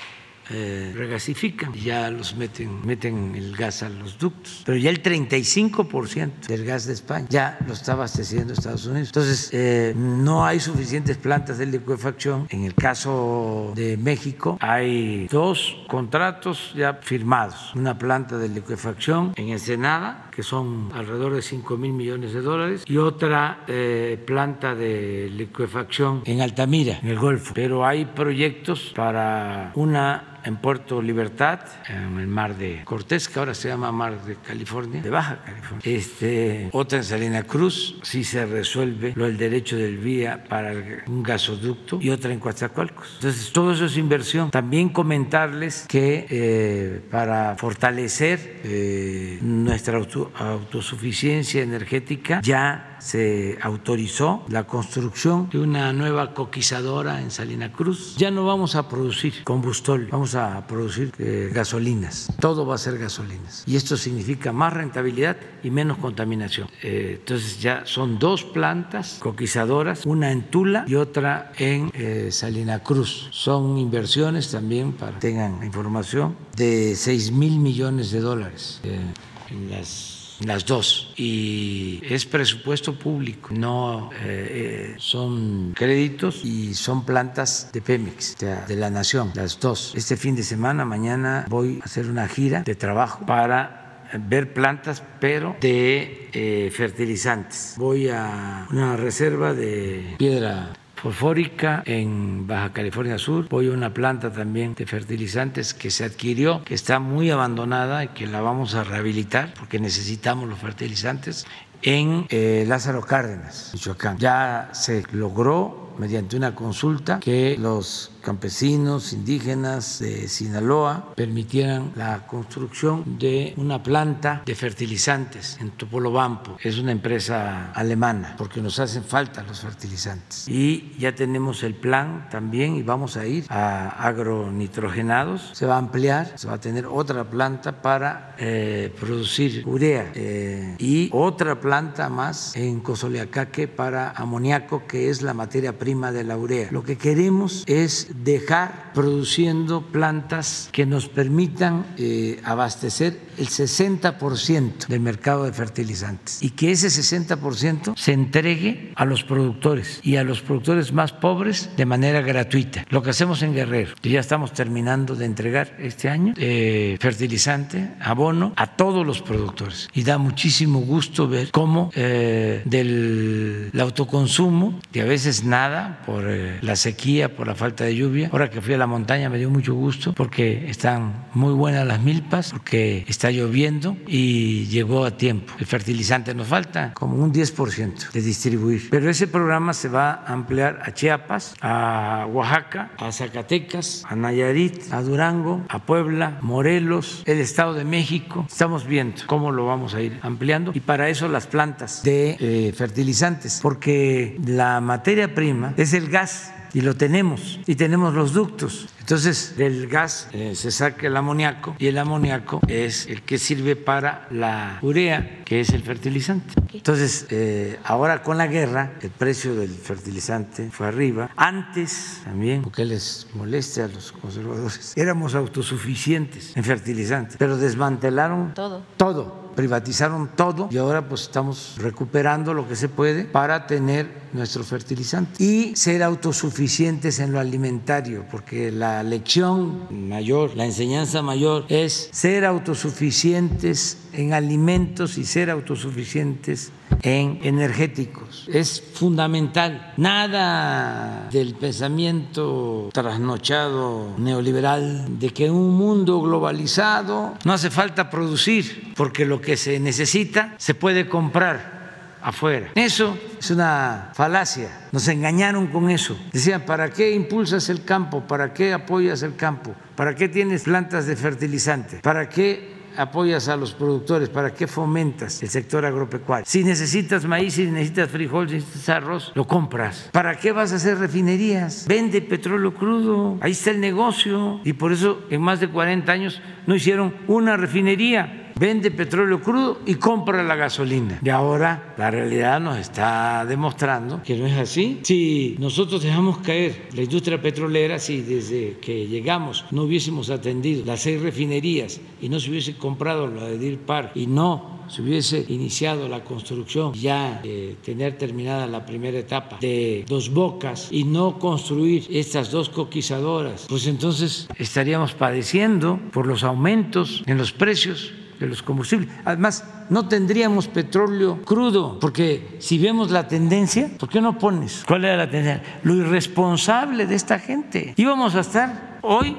eh, 0.51 0.93
regasifican 0.94 1.74
y 1.74 1.81
ya 1.81 2.10
los 2.10 2.36
meten, 2.36 2.86
meten 2.86 3.35
el 3.35 3.56
gas 3.56 3.82
a 3.82 3.89
los 3.89 4.18
ductos. 4.18 4.62
Pero 4.64 4.78
ya 4.78 4.90
el 4.90 5.02
35% 5.02 6.47
del 6.47 6.64
gas 6.64 6.86
de 6.86 6.93
España 6.93 7.27
ya 7.28 7.59
lo 7.66 7.73
está 7.73 7.93
abasteciendo 7.93 8.52
Estados 8.52 8.86
Unidos. 8.86 9.09
Entonces, 9.09 9.51
eh, 9.52 9.94
no 9.97 10.44
hay 10.44 10.60
suficientes 10.60 11.16
plantas 11.16 11.59
de 11.59 11.66
liquefacción. 11.66 12.47
En 12.51 12.64
el 12.64 12.74
caso 12.74 13.73
de 13.74 13.97
México, 13.97 14.59
hay 14.60 15.27
dos 15.28 15.77
contratos 15.89 16.73
ya 16.74 16.94
firmados. 17.02 17.74
Una 17.74 17.98
planta 17.98 18.39
de 18.39 18.48
liquefacción 18.48 19.32
en 19.36 19.48
Ensenada, 19.48 20.31
que 20.31 20.43
son 20.43 20.90
alrededor 20.94 21.35
de 21.35 21.43
5 21.43 21.77
mil 21.77 21.93
millones 21.93 22.32
de 22.32 22.40
dólares, 22.40 22.85
y 22.86 22.97
otra 22.98 23.64
eh, 23.66 24.23
planta 24.27 24.74
de 24.74 25.31
liquefacción 25.31 26.23
en 26.24 26.40
Altamira, 26.40 26.98
en 27.02 27.09
el 27.09 27.18
Golfo. 27.18 27.55
Pero 27.55 27.86
hay 27.86 28.05
proyectos 28.05 28.93
para 28.94 29.73
una 29.74 30.35
en 30.47 30.56
Puerto 30.56 31.02
Libertad, 31.02 31.60
en 31.89 32.18
el 32.18 32.28
mar 32.28 32.56
de 32.56 32.82
Cortés, 32.85 33.28
que 33.28 33.39
ahora 33.39 33.52
se 33.52 33.68
llama 33.68 33.90
Mar 33.90 34.24
de 34.24 34.36
California, 34.36 35.02
de 35.02 35.10
Baja 35.10 35.43
California. 35.44 35.82
Este, 35.85 36.68
otra 36.73 36.98
en 36.98 37.05
Salina 37.05 37.43
Cruz, 37.43 37.98
si 38.02 38.23
se 38.23 38.47
resuelve 38.47 39.12
lo 39.16 39.27
del 39.27 39.36
derecho 39.36 39.77
del 39.77 39.98
vía 39.98 40.44
para 40.48 40.73
un 41.06 41.23
gasoducto, 41.23 41.98
y 42.01 42.10
otra 42.10 42.32
en 42.32 42.39
Coatzacoalcos. 42.39 43.14
Entonces, 43.16 43.52
todo 43.52 43.73
eso 43.73 43.86
es 43.86 43.97
inversión. 43.97 44.51
También 44.52 44.89
comentarles 44.89 45.86
que 45.89 46.27
eh, 46.31 47.01
para 47.10 47.56
fortalecer 47.56 48.60
eh, 48.62 49.39
nuestra 49.43 49.98
autosuficiencia 49.98 51.62
energética, 51.62 52.40
ya 52.40 52.95
se 52.98 53.59
autorizó 53.62 54.44
la 54.48 54.64
construcción 54.64 55.48
de 55.51 55.59
una 55.59 55.93
nueva 55.93 56.35
coquizadora 56.35 57.20
en 57.20 57.31
Salina 57.31 57.73
Cruz. 57.73 58.16
Ya 58.16 58.31
no 58.31 58.47
vamos 58.47 58.74
a 58.74 58.89
producir 58.89 59.44
combustible, 59.44 60.09
vamos 60.10 60.35
a 60.35 60.66
producir 60.66 61.12
eh, 61.18 61.51
gasolinas. 61.52 62.28
Todo 62.40 62.66
va 62.66 62.74
a 62.74 62.78
ser 62.78 62.98
gasolinas. 62.98 63.64
Y 63.66 63.77
esto 63.77 63.97
significa 63.97 64.52
más 64.52 64.73
rentabilidad 64.73 65.36
y 65.62 65.70
menos 65.70 65.98
contaminación. 65.98 66.68
Eh, 66.82 67.16
entonces 67.18 67.60
ya 67.60 67.82
son 67.85 68.18
dos 68.18 68.44
plantas 68.44 69.18
coquizadoras, 69.20 70.05
una 70.06 70.32
en 70.32 70.51
Tula 70.51 70.85
y 70.86 70.94
otra 70.94 71.52
en 71.59 71.90
eh, 71.94 72.28
Salina 72.31 72.82
Cruz. 72.82 73.28
Son 73.32 73.78
inversiones 73.78 74.51
también, 74.51 74.93
para 74.93 75.12
que 75.12 75.20
tengan 75.20 75.62
información, 75.62 76.36
de 76.56 76.94
6 76.97 77.32
mil 77.32 77.59
millones 77.59 78.10
de 78.10 78.20
dólares 78.20 78.81
en 78.85 79.70
las 79.70 80.15
las 80.44 80.66
dos. 80.66 81.12
Y 81.16 82.00
es 82.02 82.26
presupuesto 82.26 82.98
público, 82.98 83.50
no 83.52 84.10
eh, 84.22 84.94
eh, 84.94 84.94
son 84.98 85.72
créditos 85.74 86.44
y 86.44 86.74
son 86.74 87.04
plantas 87.04 87.70
de 87.72 87.80
Pemex, 87.80 88.36
de 88.38 88.76
la 88.76 88.90
nación, 88.90 89.32
las 89.34 89.58
dos. 89.60 89.92
Este 89.94 90.16
fin 90.16 90.36
de 90.36 90.42
semana, 90.42 90.84
mañana, 90.84 91.46
voy 91.48 91.80
a 91.80 91.84
hacer 91.84 92.08
una 92.08 92.28
gira 92.28 92.62
de 92.62 92.74
trabajo 92.74 93.24
para 93.26 94.08
ver 94.12 94.52
plantas, 94.52 95.02
pero 95.20 95.56
de 95.60 96.30
eh, 96.32 96.70
fertilizantes. 96.72 97.74
Voy 97.76 98.08
a 98.08 98.66
una 98.70 98.96
reserva 98.96 99.52
de 99.52 100.14
piedra 100.18 100.72
fosfórica 100.97 101.82
en 101.86 102.47
Baja 102.47 102.73
California 102.73 103.18
Sur. 103.18 103.48
Voy 103.48 103.68
a 103.68 103.73
una 103.73 103.94
planta 103.94 104.32
también 104.32 104.74
de 104.74 104.86
fertilizantes 104.86 105.74
que 105.74 105.90
se 105.90 106.05
adquirió, 106.05 106.64
que 106.64 106.74
está 106.74 106.98
muy 106.98 107.31
abandonada 107.31 108.05
y 108.05 108.09
que 108.09 108.27
la 108.27 108.40
vamos 108.40 108.74
a 108.74 108.82
rehabilitar 108.82 109.55
porque 109.55 109.78
necesitamos 109.78 110.48
los 110.48 110.59
fertilizantes 110.59 111.47
en 111.82 112.26
eh, 112.28 112.64
Lázaro 112.66 113.02
Cárdenas, 113.02 113.70
Michoacán. 113.72 114.18
Ya 114.18 114.70
se 114.72 115.04
logró 115.12 115.86
mediante 115.98 116.36
una 116.36 116.54
consulta 116.54 117.20
que 117.20 117.56
los 117.58 118.10
campesinos 118.22 119.12
indígenas 119.12 120.00
de 120.00 120.28
Sinaloa 120.28 121.14
permitieran 121.14 121.92
la 121.94 122.26
construcción 122.26 123.18
de 123.18 123.54
una 123.56 123.82
planta 123.82 124.42
de 124.44 124.54
fertilizantes 124.54 125.56
en 125.60 125.70
Topolobampo. 125.70 126.56
Es 126.62 126.78
una 126.78 126.92
empresa 126.92 127.72
alemana 127.72 128.34
porque 128.36 128.60
nos 128.60 128.78
hacen 128.78 129.04
falta 129.04 129.42
los 129.44 129.60
fertilizantes. 129.60 130.48
Y 130.48 130.92
ya 130.98 131.14
tenemos 131.14 131.62
el 131.62 131.74
plan 131.74 132.28
también 132.30 132.74
y 132.74 132.82
vamos 132.82 133.16
a 133.16 133.26
ir 133.26 133.46
a 133.48 133.90
agronitrogenados. 134.06 135.52
Se 135.54 135.64
va 135.64 135.76
a 135.76 135.78
ampliar, 135.78 136.32
se 136.36 136.48
va 136.48 136.54
a 136.54 136.60
tener 136.60 136.86
otra 136.86 137.24
planta 137.24 137.80
para 137.80 138.34
eh, 138.38 138.92
producir 138.98 139.62
urea 139.66 140.10
eh, 140.14 140.74
y 140.78 141.08
otra 141.12 141.60
planta 141.60 141.65
más 141.66 142.55
en 142.55 142.80
Cosoleacaque 142.80 143.66
para 143.66 144.10
amoníaco 144.10 144.86
que 144.86 145.10
es 145.10 145.20
la 145.22 145.34
materia 145.34 145.78
prima 145.78 146.12
de 146.12 146.22
la 146.22 146.36
urea. 146.36 146.68
Lo 146.70 146.84
que 146.84 146.97
queremos 146.97 147.64
es 147.66 148.09
dejar 148.22 148.93
produciendo 148.94 149.82
plantas 149.82 150.68
que 150.70 150.86
nos 150.86 151.09
permitan 151.09 151.84
eh, 151.98 152.40
abastecer 152.44 153.18
el 153.38 153.48
60% 153.48 154.86
del 154.86 155.00
mercado 155.00 155.44
de 155.44 155.52
fertilizantes 155.52 156.42
y 156.42 156.50
que 156.50 156.70
ese 156.70 156.88
60% 156.88 157.96
se 157.96 158.12
entregue 158.12 158.92
a 158.94 159.04
los 159.04 159.24
productores 159.24 160.00
y 160.02 160.16
a 160.16 160.24
los 160.24 160.40
productores 160.40 160.92
más 160.92 161.12
pobres 161.12 161.70
de 161.76 161.86
manera 161.86 162.20
gratuita. 162.20 162.84
Lo 162.90 163.02
que 163.02 163.10
hacemos 163.10 163.42
en 163.42 163.54
Guerrero, 163.54 163.94
que 164.00 164.10
ya 164.10 164.20
estamos 164.20 164.52
terminando 164.52 165.14
de 165.14 165.24
entregar 165.24 165.76
este 165.78 166.08
año, 166.08 166.34
eh, 166.36 166.96
fertilizante, 167.00 167.90
abono 168.00 168.52
a 168.56 168.76
todos 168.76 169.06
los 169.06 169.22
productores. 169.22 169.88
Y 169.94 170.02
da 170.02 170.18
muchísimo 170.18 170.80
gusto 170.80 171.28
ver 171.28 171.50
cómo 171.50 171.90
eh, 171.94 172.62
del 172.64 173.70
autoconsumo, 173.78 174.80
que 174.92 175.02
a 175.02 175.04
veces 175.04 175.44
nada 175.44 176.02
por 176.06 176.24
la 176.60 176.76
sequía, 176.76 177.34
por 177.34 177.46
la 177.46 177.54
falta 177.54 177.84
de 177.84 177.94
lluvia, 177.96 178.16
Ahora 178.32 178.50
que 178.50 178.60
fui 178.60 178.74
a 178.74 178.78
la 178.78 178.86
montaña 178.86 179.28
me 179.28 179.38
dio 179.38 179.50
mucho 179.50 179.74
gusto 179.74 180.12
porque 180.12 180.68
están 180.68 181.26
muy 181.34 181.52
buenas 181.52 181.86
las 181.86 182.00
milpas, 182.00 182.50
porque 182.50 183.04
está 183.08 183.25
está 183.26 183.36
lloviendo 183.36 183.96
y 184.06 184.66
llegó 184.66 185.04
a 185.04 185.16
tiempo. 185.16 185.52
El 185.58 185.66
fertilizante 185.66 186.32
nos 186.32 186.46
falta 186.46 186.92
como 186.94 187.16
un 187.16 187.32
10% 187.32 188.12
de 188.12 188.22
distribuir, 188.22 188.88
pero 188.88 189.10
ese 189.10 189.26
programa 189.26 189.74
se 189.74 189.88
va 189.88 190.22
a 190.24 190.32
ampliar 190.32 190.80
a 190.84 190.92
Chiapas, 190.92 191.56
a 191.60 192.28
Oaxaca, 192.30 192.92
a 192.98 193.10
Zacatecas, 193.10 194.04
a 194.08 194.14
Nayarit, 194.14 194.92
a 194.92 195.02
Durango, 195.02 195.64
a 195.68 195.80
Puebla, 195.80 196.38
Morelos, 196.40 197.24
el 197.26 197.40
Estado 197.40 197.74
de 197.74 197.84
México. 197.84 198.46
Estamos 198.48 198.86
viendo 198.86 199.22
cómo 199.26 199.50
lo 199.50 199.66
vamos 199.66 199.94
a 199.94 200.02
ir 200.02 200.20
ampliando 200.22 200.70
y 200.72 200.78
para 200.78 201.08
eso 201.08 201.26
las 201.26 201.48
plantas 201.48 202.04
de 202.04 202.36
eh, 202.38 202.72
fertilizantes, 202.76 203.58
porque 203.60 204.38
la 204.46 204.80
materia 204.80 205.34
prima 205.34 205.74
es 205.76 205.94
el 205.94 206.08
gas 206.08 206.52
y 206.76 206.82
lo 206.82 206.94
tenemos 206.94 207.58
y 207.66 207.74
tenemos 207.74 208.12
los 208.12 208.34
ductos. 208.34 208.86
Entonces, 209.00 209.56
del 209.56 209.86
gas 209.86 210.28
eh, 210.32 210.54
se 210.54 210.70
saca 210.70 211.06
el 211.06 211.16
amoníaco 211.16 211.74
y 211.78 211.86
el 211.86 211.96
amoníaco 211.96 212.60
es 212.68 213.06
el 213.06 213.22
que 213.22 213.38
sirve 213.38 213.76
para 213.76 214.28
la 214.30 214.78
urea, 214.82 215.42
que 215.46 215.60
es 215.60 215.70
el 215.70 215.80
fertilizante. 215.82 216.52
Entonces, 216.74 217.28
eh, 217.30 217.78
ahora 217.82 218.22
con 218.22 218.36
la 218.36 218.46
guerra, 218.46 218.92
el 219.00 219.08
precio 219.08 219.54
del 219.54 219.70
fertilizante 219.70 220.68
fue 220.70 220.88
arriba. 220.88 221.30
Antes 221.36 222.20
también, 222.24 222.60
porque 222.60 222.84
les 222.84 223.26
moleste 223.32 223.80
a 223.80 223.88
los 223.88 224.12
conservadores, 224.12 224.92
éramos 224.96 225.34
autosuficientes 225.34 226.54
en 226.54 226.64
fertilizantes, 226.64 227.36
pero 227.38 227.56
desmantelaron 227.56 228.52
Todo. 228.52 228.82
todo 228.98 229.45
privatizaron 229.56 230.28
todo 230.36 230.68
y 230.70 230.76
ahora 230.76 231.08
pues 231.08 231.22
estamos 231.22 231.74
recuperando 231.78 232.54
lo 232.54 232.68
que 232.68 232.76
se 232.76 232.88
puede 232.88 233.24
para 233.24 233.66
tener 233.66 234.26
nuestro 234.32 234.62
fertilizante 234.62 235.42
y 235.42 235.74
ser 235.74 236.02
autosuficientes 236.02 237.18
en 237.18 237.32
lo 237.32 237.40
alimentario, 237.40 238.24
porque 238.30 238.70
la 238.70 239.02
lección 239.02 239.88
mayor, 240.08 240.54
la 240.54 240.66
enseñanza 240.66 241.22
mayor 241.22 241.64
es 241.68 242.10
ser 242.12 242.44
autosuficientes 242.44 243.98
en 244.12 244.34
alimentos 244.34 245.18
y 245.18 245.24
ser 245.24 245.50
autosuficientes 245.50 246.70
en 247.02 247.40
energéticos. 247.42 248.48
Es 248.52 248.82
fundamental. 248.94 249.92
Nada 249.96 251.28
del 251.30 251.54
pensamiento 251.54 252.90
trasnochado 252.92 254.14
neoliberal 254.18 255.18
de 255.18 255.30
que 255.30 255.50
un 255.50 255.74
mundo 255.76 256.20
globalizado 256.20 257.34
no 257.44 257.52
hace 257.52 257.70
falta 257.70 258.10
producir, 258.10 258.92
porque 258.96 259.24
lo 259.24 259.40
que 259.40 259.56
se 259.56 259.78
necesita 259.80 260.54
se 260.58 260.74
puede 260.74 261.08
comprar 261.08 261.76
afuera. 262.22 262.70
Eso 262.74 263.16
es 263.38 263.50
una 263.52 264.10
falacia. 264.14 264.88
Nos 264.90 265.06
engañaron 265.06 265.68
con 265.68 265.90
eso. 265.90 266.18
Decían, 266.32 266.62
¿para 266.62 266.90
qué 266.90 267.12
impulsas 267.12 267.68
el 267.68 267.84
campo? 267.84 268.22
¿Para 268.22 268.52
qué 268.52 268.72
apoyas 268.72 269.22
el 269.22 269.36
campo? 269.36 269.74
¿Para 269.94 270.14
qué 270.14 270.28
tienes 270.28 270.64
plantas 270.64 271.06
de 271.06 271.14
fertilizante? 271.14 271.98
¿Para 272.02 272.28
qué 272.28 272.75
apoyas 272.97 273.48
a 273.48 273.56
los 273.56 273.73
productores? 273.73 274.28
¿Para 274.28 274.55
qué 274.55 274.66
fomentas 274.66 275.43
el 275.43 275.48
sector 275.48 275.85
agropecuario? 275.85 276.44
Si 276.47 276.64
necesitas 276.64 277.24
maíz, 277.24 277.55
si 277.55 277.66
necesitas 277.66 278.10
frijol, 278.10 278.48
si 278.48 278.56
necesitas 278.56 278.89
arroz, 278.89 279.32
lo 279.35 279.47
compras. 279.47 280.09
¿Para 280.12 280.36
qué 280.39 280.52
vas 280.52 280.73
a 280.73 280.77
hacer 280.77 280.98
refinerías? 280.98 281.86
Vende 281.89 282.20
petróleo 282.23 282.74
crudo, 282.74 283.39
ahí 283.40 283.52
está 283.52 283.70
el 283.70 283.81
negocio. 283.81 284.60
Y 284.64 284.73
por 284.74 284.93
eso 284.93 285.23
en 285.31 285.43
más 285.43 285.60
de 285.60 285.68
40 285.68 286.10
años 286.10 286.40
no 286.66 286.74
hicieron 286.74 287.14
una 287.27 287.56
refinería 287.56 288.45
vende 288.58 288.90
petróleo 288.90 289.40
crudo 289.40 289.80
y 289.86 289.96
compra 289.96 290.42
la 290.42 290.56
gasolina. 290.56 291.20
Y 291.22 291.28
ahora 291.28 291.94
la 291.98 292.10
realidad 292.10 292.60
nos 292.60 292.78
está 292.78 293.44
demostrando 293.44 294.22
que 294.22 294.36
no 294.36 294.46
es 294.46 294.56
así. 294.56 295.00
Si 295.02 295.56
nosotros 295.58 296.02
dejamos 296.02 296.38
caer 296.38 296.88
la 296.94 297.02
industria 297.02 297.40
petrolera, 297.40 297.98
si 297.98 298.22
desde 298.22 298.78
que 298.80 299.06
llegamos 299.06 299.64
no 299.70 299.82
hubiésemos 299.82 300.30
atendido 300.30 300.84
las 300.84 301.00
seis 301.00 301.20
refinerías 301.20 302.00
y 302.20 302.28
no 302.28 302.40
se 302.40 302.50
hubiese 302.50 302.76
comprado 302.76 303.26
la 303.26 303.44
de 303.44 303.58
Deer 303.58 303.78
Park 303.78 304.12
y 304.14 304.26
no 304.26 304.76
se 304.88 305.02
hubiese 305.02 305.44
iniciado 305.48 306.08
la 306.08 306.22
construcción, 306.22 306.92
ya 306.94 307.40
eh, 307.44 307.76
tener 307.84 308.16
terminada 308.16 308.66
la 308.66 308.86
primera 308.86 309.18
etapa 309.18 309.58
de 309.60 310.04
dos 310.08 310.30
bocas 310.32 310.88
y 310.92 311.04
no 311.04 311.38
construir 311.38 312.06
estas 312.10 312.50
dos 312.50 312.68
coquizadoras, 312.68 313.66
pues 313.68 313.86
entonces 313.86 314.48
estaríamos 314.56 315.12
padeciendo 315.12 315.98
por 316.12 316.26
los 316.26 316.44
aumentos 316.44 317.24
en 317.26 317.36
los 317.36 317.52
precios 317.52 318.12
de 318.38 318.46
los 318.46 318.62
combustibles. 318.62 319.08
Además, 319.24 319.64
no 319.90 320.08
tendríamos 320.08 320.68
petróleo 320.68 321.42
crudo, 321.44 321.98
porque 322.00 322.56
si 322.58 322.78
vemos 322.78 323.10
la 323.10 323.28
tendencia, 323.28 323.90
¿por 323.98 324.08
qué 324.08 324.20
no 324.20 324.38
pones? 324.38 324.84
¿Cuál 324.86 325.04
era 325.04 325.16
la 325.16 325.30
tendencia? 325.30 325.80
Lo 325.82 325.94
irresponsable 325.94 327.06
de 327.06 327.14
esta 327.14 327.38
gente. 327.38 327.94
Íbamos 327.96 328.34
a 328.34 328.40
estar 328.40 328.98
hoy 329.02 329.36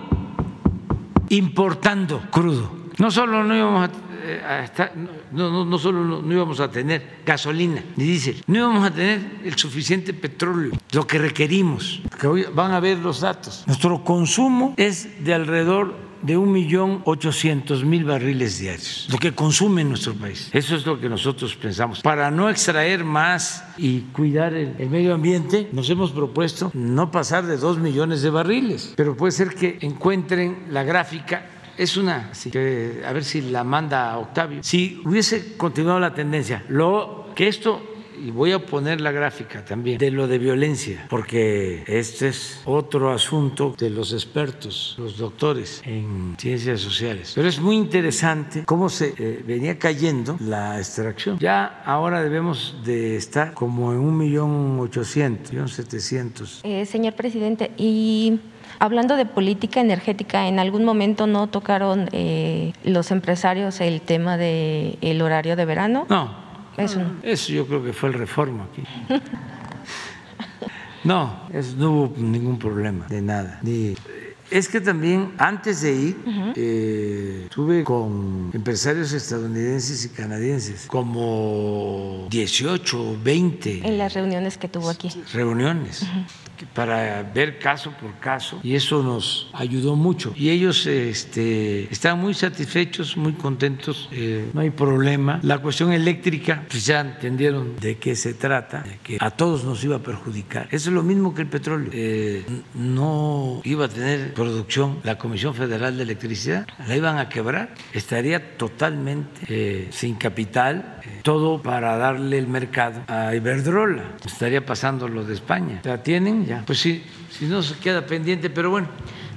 importando 1.30 2.22
crudo. 2.32 2.72
No 2.98 3.12
solo 3.12 3.44
no 3.44 3.56
íbamos 3.56 3.90
a, 4.48 4.64
estar, 4.64 4.92
no, 4.96 5.52
no, 5.52 5.66
no 5.66 5.78
solo 5.78 6.04
no, 6.04 6.34
íbamos 6.34 6.60
a 6.60 6.72
tener 6.72 7.20
gasolina 7.24 7.84
ni 7.96 8.06
diésel, 8.06 8.44
no 8.48 8.58
íbamos 8.58 8.86
a 8.86 8.92
tener 8.92 9.40
el 9.44 9.56
suficiente 9.56 10.14
petróleo, 10.14 10.72
lo 10.92 11.06
que 11.06 11.20
requerimos, 11.20 12.02
que 12.20 12.26
hoy 12.26 12.46
van 12.54 12.72
a 12.72 12.80
ver 12.80 12.98
los 12.98 13.22
datos. 13.22 13.64
Nuestro 13.68 14.04
consumo 14.04 14.74
es 14.78 15.24
de 15.24 15.34
alrededor 15.36 16.07
de 16.22 16.38
un 16.38 16.52
millón 16.52 17.02
ochocientos 17.06 17.84
mil 17.84 18.06
barriles 18.06 18.60
diarios, 18.60 19.08
lo 19.12 19.18
que 19.18 19.34
consume 19.34 19.84
nuestro 19.84 20.14
país. 20.14 20.50
Eso 20.54 20.76
es 20.76 20.86
lo 20.86 21.00
que 21.00 21.10
nosotros 21.10 21.56
pensamos. 21.56 22.02
Para 22.02 22.32
no 22.32 22.50
extraer 22.50 23.04
más 23.04 23.64
y 23.78 24.02
cuidar 24.12 24.54
el, 24.54 24.90
medio 24.90 25.14
ambiente, 25.14 25.70
nos 25.72 25.90
hemos 25.90 26.12
propuesto 26.12 26.72
no 26.74 27.12
pasar 27.12 27.46
de 27.46 27.58
dos 27.58 27.78
millones 27.78 28.22
de 28.22 28.30
barriles, 28.30 28.94
pero 28.96 29.16
puede 29.16 29.32
ser 29.32 29.56
que 29.56 29.78
encuentren 29.82 30.68
la 30.70 30.84
gráfica 30.84 31.52
es 31.78 31.96
una, 31.96 32.34
sí, 32.34 32.50
que, 32.50 33.04
a 33.06 33.14
ver 33.14 33.24
si 33.24 33.42
la 33.42 33.64
manda 33.64 34.18
Octavio. 34.18 34.64
Si 34.64 35.00
hubiese 35.06 35.56
continuado 35.58 36.00
la 36.00 36.14
tendencia, 36.14 36.64
lo 36.70 37.28
que 37.36 37.48
esto 37.48 37.97
y 38.20 38.32
voy 38.32 38.52
a 38.52 38.60
poner 38.60 39.02
la 39.02 39.12
gráfica 39.12 39.64
también 39.64 39.98
de 39.98 40.12
lo 40.12 40.28
de 40.28 40.38
violencia, 40.38 41.06
porque 41.10 41.84
este 41.88 42.30
es 42.30 42.62
otro 42.66 43.12
asunto 43.12 43.76
de 43.78 43.90
los 43.90 44.14
expertos, 44.14 44.96
los 44.98 45.18
doctores 45.18 45.82
en 45.86 46.36
ciencias 46.38 46.82
sociales. 46.82 47.34
Pero 47.36 47.48
es 47.48 47.60
muy 47.60 47.76
interesante 47.76 48.64
cómo 48.66 48.90
se 48.90 49.14
eh, 49.18 49.44
venía 49.46 49.78
cayendo 49.78 50.38
la 50.40 50.78
extracción. 50.78 51.38
Ya 51.40 51.82
ahora 51.86 52.22
debemos 52.22 52.78
de 52.84 53.16
estar 53.16 53.54
como 53.54 53.92
en 53.92 54.00
un 54.00 54.18
millón 54.18 54.80
ochocientos, 54.80 55.52
millón 55.52 55.70
setecientos. 55.70 56.62
Eh, 56.64 56.86
señor 56.86 57.14
presidente, 57.14 57.72
y 57.78 58.40
Hablando 58.80 59.16
de 59.16 59.26
política 59.26 59.82
energética, 59.82 60.48
¿en 60.48 60.60
algún 60.60 60.86
momento 60.86 61.26
no 61.26 61.48
tocaron 61.48 62.10
eh, 62.12 62.74
los 62.84 63.10
empresarios 63.10 63.82
el 63.82 64.02
tema 64.02 64.38
del 64.38 65.00
el 65.02 65.22
horario 65.22 65.56
de 65.56 65.66
verano? 65.66 66.06
No. 66.10 66.47
Eso, 66.78 67.00
no. 67.00 67.12
eso 67.24 67.52
yo 67.52 67.66
creo 67.66 67.84
que 67.84 67.94
fue 67.94 68.10
el 68.10 68.16
reforma 68.16 68.68
aquí. 68.72 68.84
No, 71.04 71.48
eso 71.54 71.74
no 71.78 71.92
hubo 71.92 72.14
ningún 72.18 72.60
problema 72.60 73.06
de 73.08 73.22
nada. 73.22 73.60
Ni, 73.64 73.96
es 74.52 74.68
que 74.68 74.82
también 74.82 75.32
antes 75.38 75.82
de 75.82 75.94
ir 75.94 76.18
uh 76.26 76.30
-huh. 76.30 76.54
eh, 76.56 77.42
estuve 77.46 77.86
con 77.86 78.50
empresarios 78.54 79.14
estadounidenses 79.14 80.04
y 80.04 80.10
canadienses, 80.10 80.86
como 80.88 82.28
18 82.30 83.12
o 83.12 83.18
20. 83.24 83.88
En 83.88 83.98
las 83.98 84.16
reuniones 84.16 84.58
que 84.58 84.68
tuvo 84.68 84.90
aquí. 84.90 85.10
Reuniones. 85.32 86.02
Uh 86.02 86.06
-huh 86.06 86.47
para 86.66 87.24
ver 87.24 87.60
caso 87.60 87.92
por 87.92 88.14
caso 88.20 88.60
y 88.64 88.76
eso 88.76 89.04
nos 89.04 89.50
ayudó 89.54 89.96
mucho 89.96 90.34
y 90.36 90.50
ellos 90.50 90.86
este, 90.86 91.92
están 91.92 92.20
muy 92.20 92.34
satisfechos, 92.34 93.18
muy 93.18 93.34
contentos, 93.34 94.10
eh, 94.12 94.50
no 94.54 94.62
hay 94.62 94.70
problema. 94.70 95.40
La 95.44 95.60
cuestión 95.60 95.92
eléctrica, 95.92 96.64
pues 96.70 96.86
ya 96.86 97.02
entendieron 97.02 97.76
de 97.80 97.98
qué 97.98 98.16
se 98.16 98.34
trata, 98.34 98.82
de 98.82 98.98
que 99.04 99.18
a 99.20 99.32
todos 99.32 99.64
nos 99.64 99.84
iba 99.84 99.98
a 99.98 100.00
perjudicar. 100.00 100.68
Eso 100.72 100.90
es 100.90 100.94
lo 100.94 101.04
mismo 101.04 101.34
que 101.34 101.44
el 101.44 101.48
petróleo. 101.48 101.90
Eh, 101.94 102.46
no 102.74 103.62
iba 103.64 103.86
a 103.86 103.90
tener 103.90 104.34
producción 104.34 105.00
la 105.04 105.18
Comisión 105.18 105.54
Federal 105.54 105.98
de 105.98 106.04
Electricidad, 106.04 106.68
la 106.88 106.96
iban 106.96 107.18
a 107.18 107.30
quebrar, 107.30 107.74
estaría 107.94 108.58
totalmente 108.58 109.42
eh, 109.48 109.88
sin 109.92 110.16
capital, 110.16 111.02
todo 111.24 111.62
para 111.62 111.98
darle 111.98 112.38
el 112.38 112.48
mercado 112.48 113.02
a 113.08 113.36
Iberdrola, 113.36 114.16
estaría 114.26 114.66
pasando 114.66 115.08
lo 115.08 115.24
de 115.24 115.34
España. 115.34 115.82
La 115.84 116.04
tienen 116.04 116.46
ya. 116.48 116.64
Pues 116.66 116.80
sí, 116.80 117.04
si 117.32 117.46
no 117.46 117.62
se 117.62 117.76
queda 117.78 118.06
pendiente, 118.06 118.50
pero 118.50 118.70
bueno. 118.70 118.88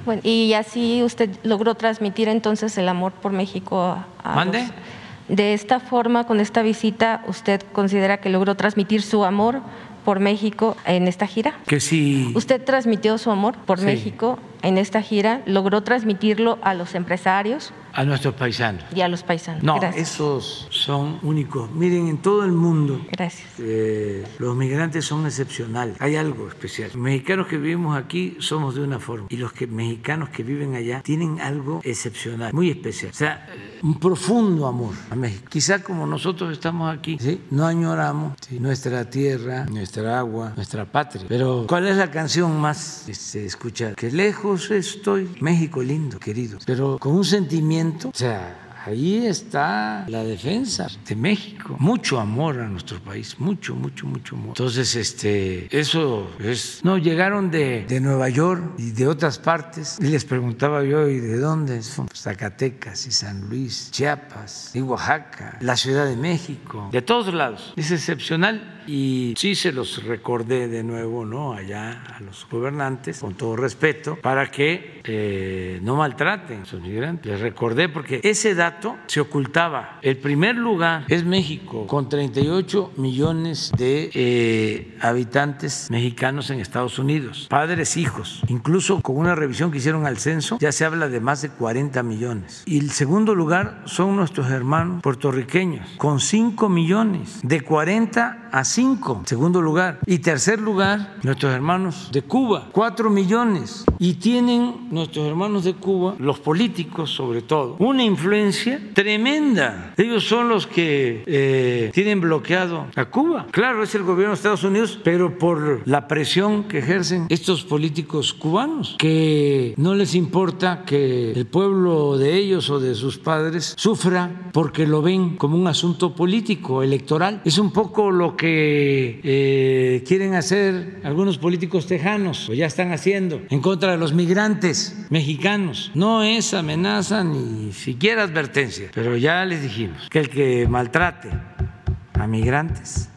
Bueno, 0.06 0.22
y 0.24 0.54
así 0.54 1.02
usted 1.02 1.28
logró 1.42 1.74
transmitir 1.74 2.28
entonces 2.28 2.76
el 2.78 2.88
amor 2.88 3.12
por 3.12 3.32
México 3.32 3.98
a, 4.24 4.34
¿Mande? 4.34 4.60
Los, 4.60 5.36
de 5.36 5.52
esta 5.54 5.78
forma, 5.78 6.26
con 6.26 6.40
esta 6.40 6.62
visita, 6.62 7.22
¿usted 7.28 7.60
considera 7.72 8.16
que 8.16 8.30
logró 8.30 8.54
transmitir 8.56 9.02
su 9.02 9.24
amor 9.24 9.60
por 10.04 10.18
México 10.18 10.76
en 10.86 11.06
esta 11.06 11.26
gira? 11.26 11.54
Que 11.66 11.78
sí. 11.80 12.32
¿Usted 12.34 12.64
transmitió 12.64 13.18
su 13.18 13.30
amor 13.30 13.54
por 13.66 13.78
Sí. 13.78 13.84
México 13.84 14.38
en 14.62 14.78
esta 14.78 15.02
gira? 15.02 15.42
¿Logró 15.46 15.82
transmitirlo 15.82 16.58
a 16.62 16.74
los 16.74 16.94
empresarios 16.94 17.72
A 17.92 18.04
nuestros 18.04 18.34
paisanos. 18.34 18.84
y 18.94 19.00
a 19.00 19.08
los 19.08 19.22
paisanos? 19.22 19.62
No, 19.62 19.78
Gracias. 19.80 20.12
esos 20.12 20.68
son 20.70 21.18
únicos. 21.22 21.70
Miren, 21.72 22.08
en 22.08 22.18
todo 22.18 22.44
el 22.44 22.52
mundo 22.52 23.00
Gracias. 23.12 23.48
eh, 23.58 24.24
los 24.38 24.54
migrantes 24.56 25.04
son 25.04 25.26
excepcionales. 25.26 25.96
Hay 26.00 26.16
algo 26.16 26.48
especial. 26.48 26.88
Los 26.88 26.96
mexicanos 27.02 27.46
que 27.46 27.56
vivimos 27.58 27.96
aquí 27.96 28.36
somos 28.40 28.74
de 28.74 28.82
una 28.82 28.98
forma 29.00 29.26
y 29.28 29.36
los 29.36 29.52
que, 29.52 29.66
mexicanos 29.66 30.28
que 30.30 30.42
viven 30.42 30.74
allá 30.74 31.02
tienen 31.02 31.40
algo 31.40 31.80
excepcional, 31.84 32.52
muy 32.52 32.70
especial. 32.70 33.10
O 33.12 33.14
sea, 33.14 33.46
un 33.82 33.98
profundo 33.98 34.66
amor 34.66 34.94
a 35.10 35.14
México. 35.14 35.46
Quizá 35.48 35.82
como 35.82 36.06
nosotros 36.06 36.52
estamos 36.52 36.92
aquí, 36.92 37.18
no 37.50 37.66
añoramos 37.66 38.34
nuestra 38.58 39.08
tierra, 39.08 39.66
nuestra 39.66 40.18
agua, 40.18 40.52
nuestra 40.56 40.84
patria. 40.84 41.24
Pero 41.28 41.66
¿cuál 41.68 41.86
es 41.86 41.96
la 41.96 42.10
canción 42.10 42.58
más 42.60 43.08
este, 43.08 43.46
escuchada? 43.46 43.94
Que 43.94 44.10
lejos 44.10 44.70
estoy, 44.70 45.30
México 45.40 45.82
lindo, 45.82 46.18
querido, 46.18 46.58
pero 46.66 46.98
con 46.98 47.14
un 47.14 47.24
sentimiento, 47.24 48.08
o 48.08 48.14
sea, 48.14 48.69
Ahí 48.84 49.26
está 49.26 50.06
la 50.08 50.24
defensa 50.24 50.86
de 51.06 51.14
México. 51.14 51.76
Mucho 51.78 52.18
amor 52.18 52.58
a 52.60 52.68
nuestro 52.68 52.98
país, 52.98 53.38
mucho, 53.38 53.74
mucho, 53.74 54.06
mucho 54.06 54.36
amor. 54.36 54.48
Entonces, 54.48 54.96
este, 54.96 55.68
eso 55.76 56.30
es. 56.38 56.80
No, 56.82 56.96
llegaron 56.96 57.50
de, 57.50 57.84
de 57.86 58.00
Nueva 58.00 58.30
York 58.30 58.74
y 58.78 58.92
de 58.92 59.06
otras 59.06 59.38
partes. 59.38 59.98
Y 60.00 60.06
les 60.06 60.24
preguntaba 60.24 60.82
yo, 60.82 61.08
¿y 61.08 61.20
de 61.20 61.38
dónde? 61.38 61.82
Son 61.82 62.08
Zacatecas 62.14 63.06
y 63.06 63.12
San 63.12 63.48
Luis, 63.50 63.90
Chiapas, 63.90 64.70
y 64.74 64.80
Oaxaca, 64.80 65.58
la 65.60 65.76
Ciudad 65.76 66.06
de 66.06 66.16
México, 66.16 66.88
de 66.90 67.02
todos 67.02 67.34
lados. 67.34 67.74
Es 67.76 67.90
excepcional 67.90 68.79
y 68.86 69.34
sí 69.36 69.54
se 69.54 69.72
los 69.72 70.04
recordé 70.04 70.68
de 70.68 70.82
nuevo, 70.82 71.24
¿no? 71.24 71.52
Allá 71.52 72.02
a 72.16 72.20
los 72.20 72.46
gobernantes, 72.50 73.20
con 73.20 73.34
todo 73.34 73.56
respeto, 73.56 74.16
para 74.20 74.50
que 74.50 75.00
eh, 75.04 75.80
no 75.82 75.96
maltraten 75.96 76.62
a 76.62 76.64
sus 76.64 76.80
migrantes. 76.80 77.30
Les 77.30 77.40
recordé 77.40 77.88
porque 77.88 78.20
ese 78.22 78.54
dato 78.54 78.96
se 79.06 79.20
ocultaba. 79.20 79.98
El 80.02 80.18
primer 80.18 80.56
lugar 80.56 81.04
es 81.08 81.24
México, 81.24 81.86
con 81.86 82.08
38 82.08 82.92
millones 82.96 83.72
de 83.76 84.10
eh, 84.14 84.96
habitantes 85.00 85.88
mexicanos 85.90 86.50
en 86.50 86.60
Estados 86.60 86.98
Unidos, 86.98 87.46
padres, 87.48 87.96
hijos. 87.96 88.42
Incluso 88.48 89.00
con 89.00 89.16
una 89.16 89.34
revisión 89.34 89.70
que 89.70 89.78
hicieron 89.78 90.06
al 90.06 90.18
censo, 90.18 90.58
ya 90.60 90.72
se 90.72 90.84
habla 90.84 91.08
de 91.08 91.20
más 91.20 91.42
de 91.42 91.50
40 91.50 92.02
millones. 92.02 92.62
Y 92.66 92.78
el 92.78 92.90
segundo 92.90 93.34
lugar 93.34 93.82
son 93.84 94.16
nuestros 94.16 94.50
hermanos 94.50 95.02
puertorriqueños, 95.02 95.88
con 95.96 96.20
5 96.20 96.68
millones, 96.68 97.40
de 97.42 97.60
40 97.60 98.48
a 98.52 98.64
5 98.64 98.79
segundo 99.24 99.60
lugar. 99.60 100.00
Y 100.06 100.18
tercer 100.18 100.60
lugar, 100.60 101.16
nuestros 101.22 101.52
hermanos 101.52 102.10
de 102.12 102.22
Cuba, 102.22 102.68
cuatro 102.72 103.10
millones. 103.10 103.84
Y 103.98 104.14
tienen 104.14 104.88
nuestros 104.90 105.26
hermanos 105.26 105.64
de 105.64 105.74
Cuba, 105.74 106.14
los 106.18 106.38
políticos 106.38 107.10
sobre 107.10 107.42
todo, 107.42 107.76
una 107.78 108.02
influencia 108.02 108.80
tremenda. 108.94 109.92
Ellos 109.96 110.24
son 110.24 110.48
los 110.48 110.66
que 110.66 111.22
eh, 111.26 111.90
tienen 111.92 112.20
bloqueado 112.20 112.86
a 112.96 113.04
Cuba. 113.06 113.46
Claro, 113.50 113.82
es 113.82 113.94
el 113.94 114.02
gobierno 114.02 114.30
de 114.30 114.36
Estados 114.36 114.64
Unidos, 114.64 114.98
pero 115.04 115.38
por 115.38 115.86
la 115.86 116.08
presión 116.08 116.64
que 116.64 116.78
ejercen 116.78 117.26
estos 117.28 117.64
políticos 117.64 118.32
cubanos, 118.32 118.96
que 118.98 119.74
no 119.76 119.94
les 119.94 120.14
importa 120.14 120.84
que 120.86 121.32
el 121.32 121.46
pueblo 121.46 122.16
de 122.16 122.36
ellos 122.36 122.70
o 122.70 122.80
de 122.80 122.94
sus 122.94 123.18
padres 123.18 123.74
sufra 123.76 124.50
porque 124.52 124.86
lo 124.86 125.02
ven 125.02 125.36
como 125.36 125.56
un 125.56 125.66
asunto 125.66 126.14
político, 126.14 126.82
electoral. 126.82 127.42
Es 127.44 127.58
un 127.58 127.72
poco 127.72 128.10
lo 128.10 128.36
que 128.36 128.59
eh, 128.62 130.04
quieren 130.06 130.34
hacer 130.34 131.00
algunos 131.04 131.38
políticos 131.38 131.86
tejanos, 131.86 132.48
o 132.48 132.54
ya 132.54 132.66
están 132.66 132.92
haciendo, 132.92 133.40
en 133.50 133.60
contra 133.60 133.92
de 133.92 133.98
los 133.98 134.12
migrantes 134.12 134.96
mexicanos. 135.10 135.90
No 135.94 136.22
es 136.22 136.54
amenaza 136.54 137.24
ni 137.24 137.72
siquiera 137.72 138.22
advertencia, 138.22 138.90
pero 138.94 139.16
ya 139.16 139.44
les 139.44 139.62
dijimos 139.62 140.08
que 140.10 140.20
el 140.20 140.28
que 140.28 140.66
maltrate 140.68 141.28
a 142.14 142.26
migrantes 142.26 143.08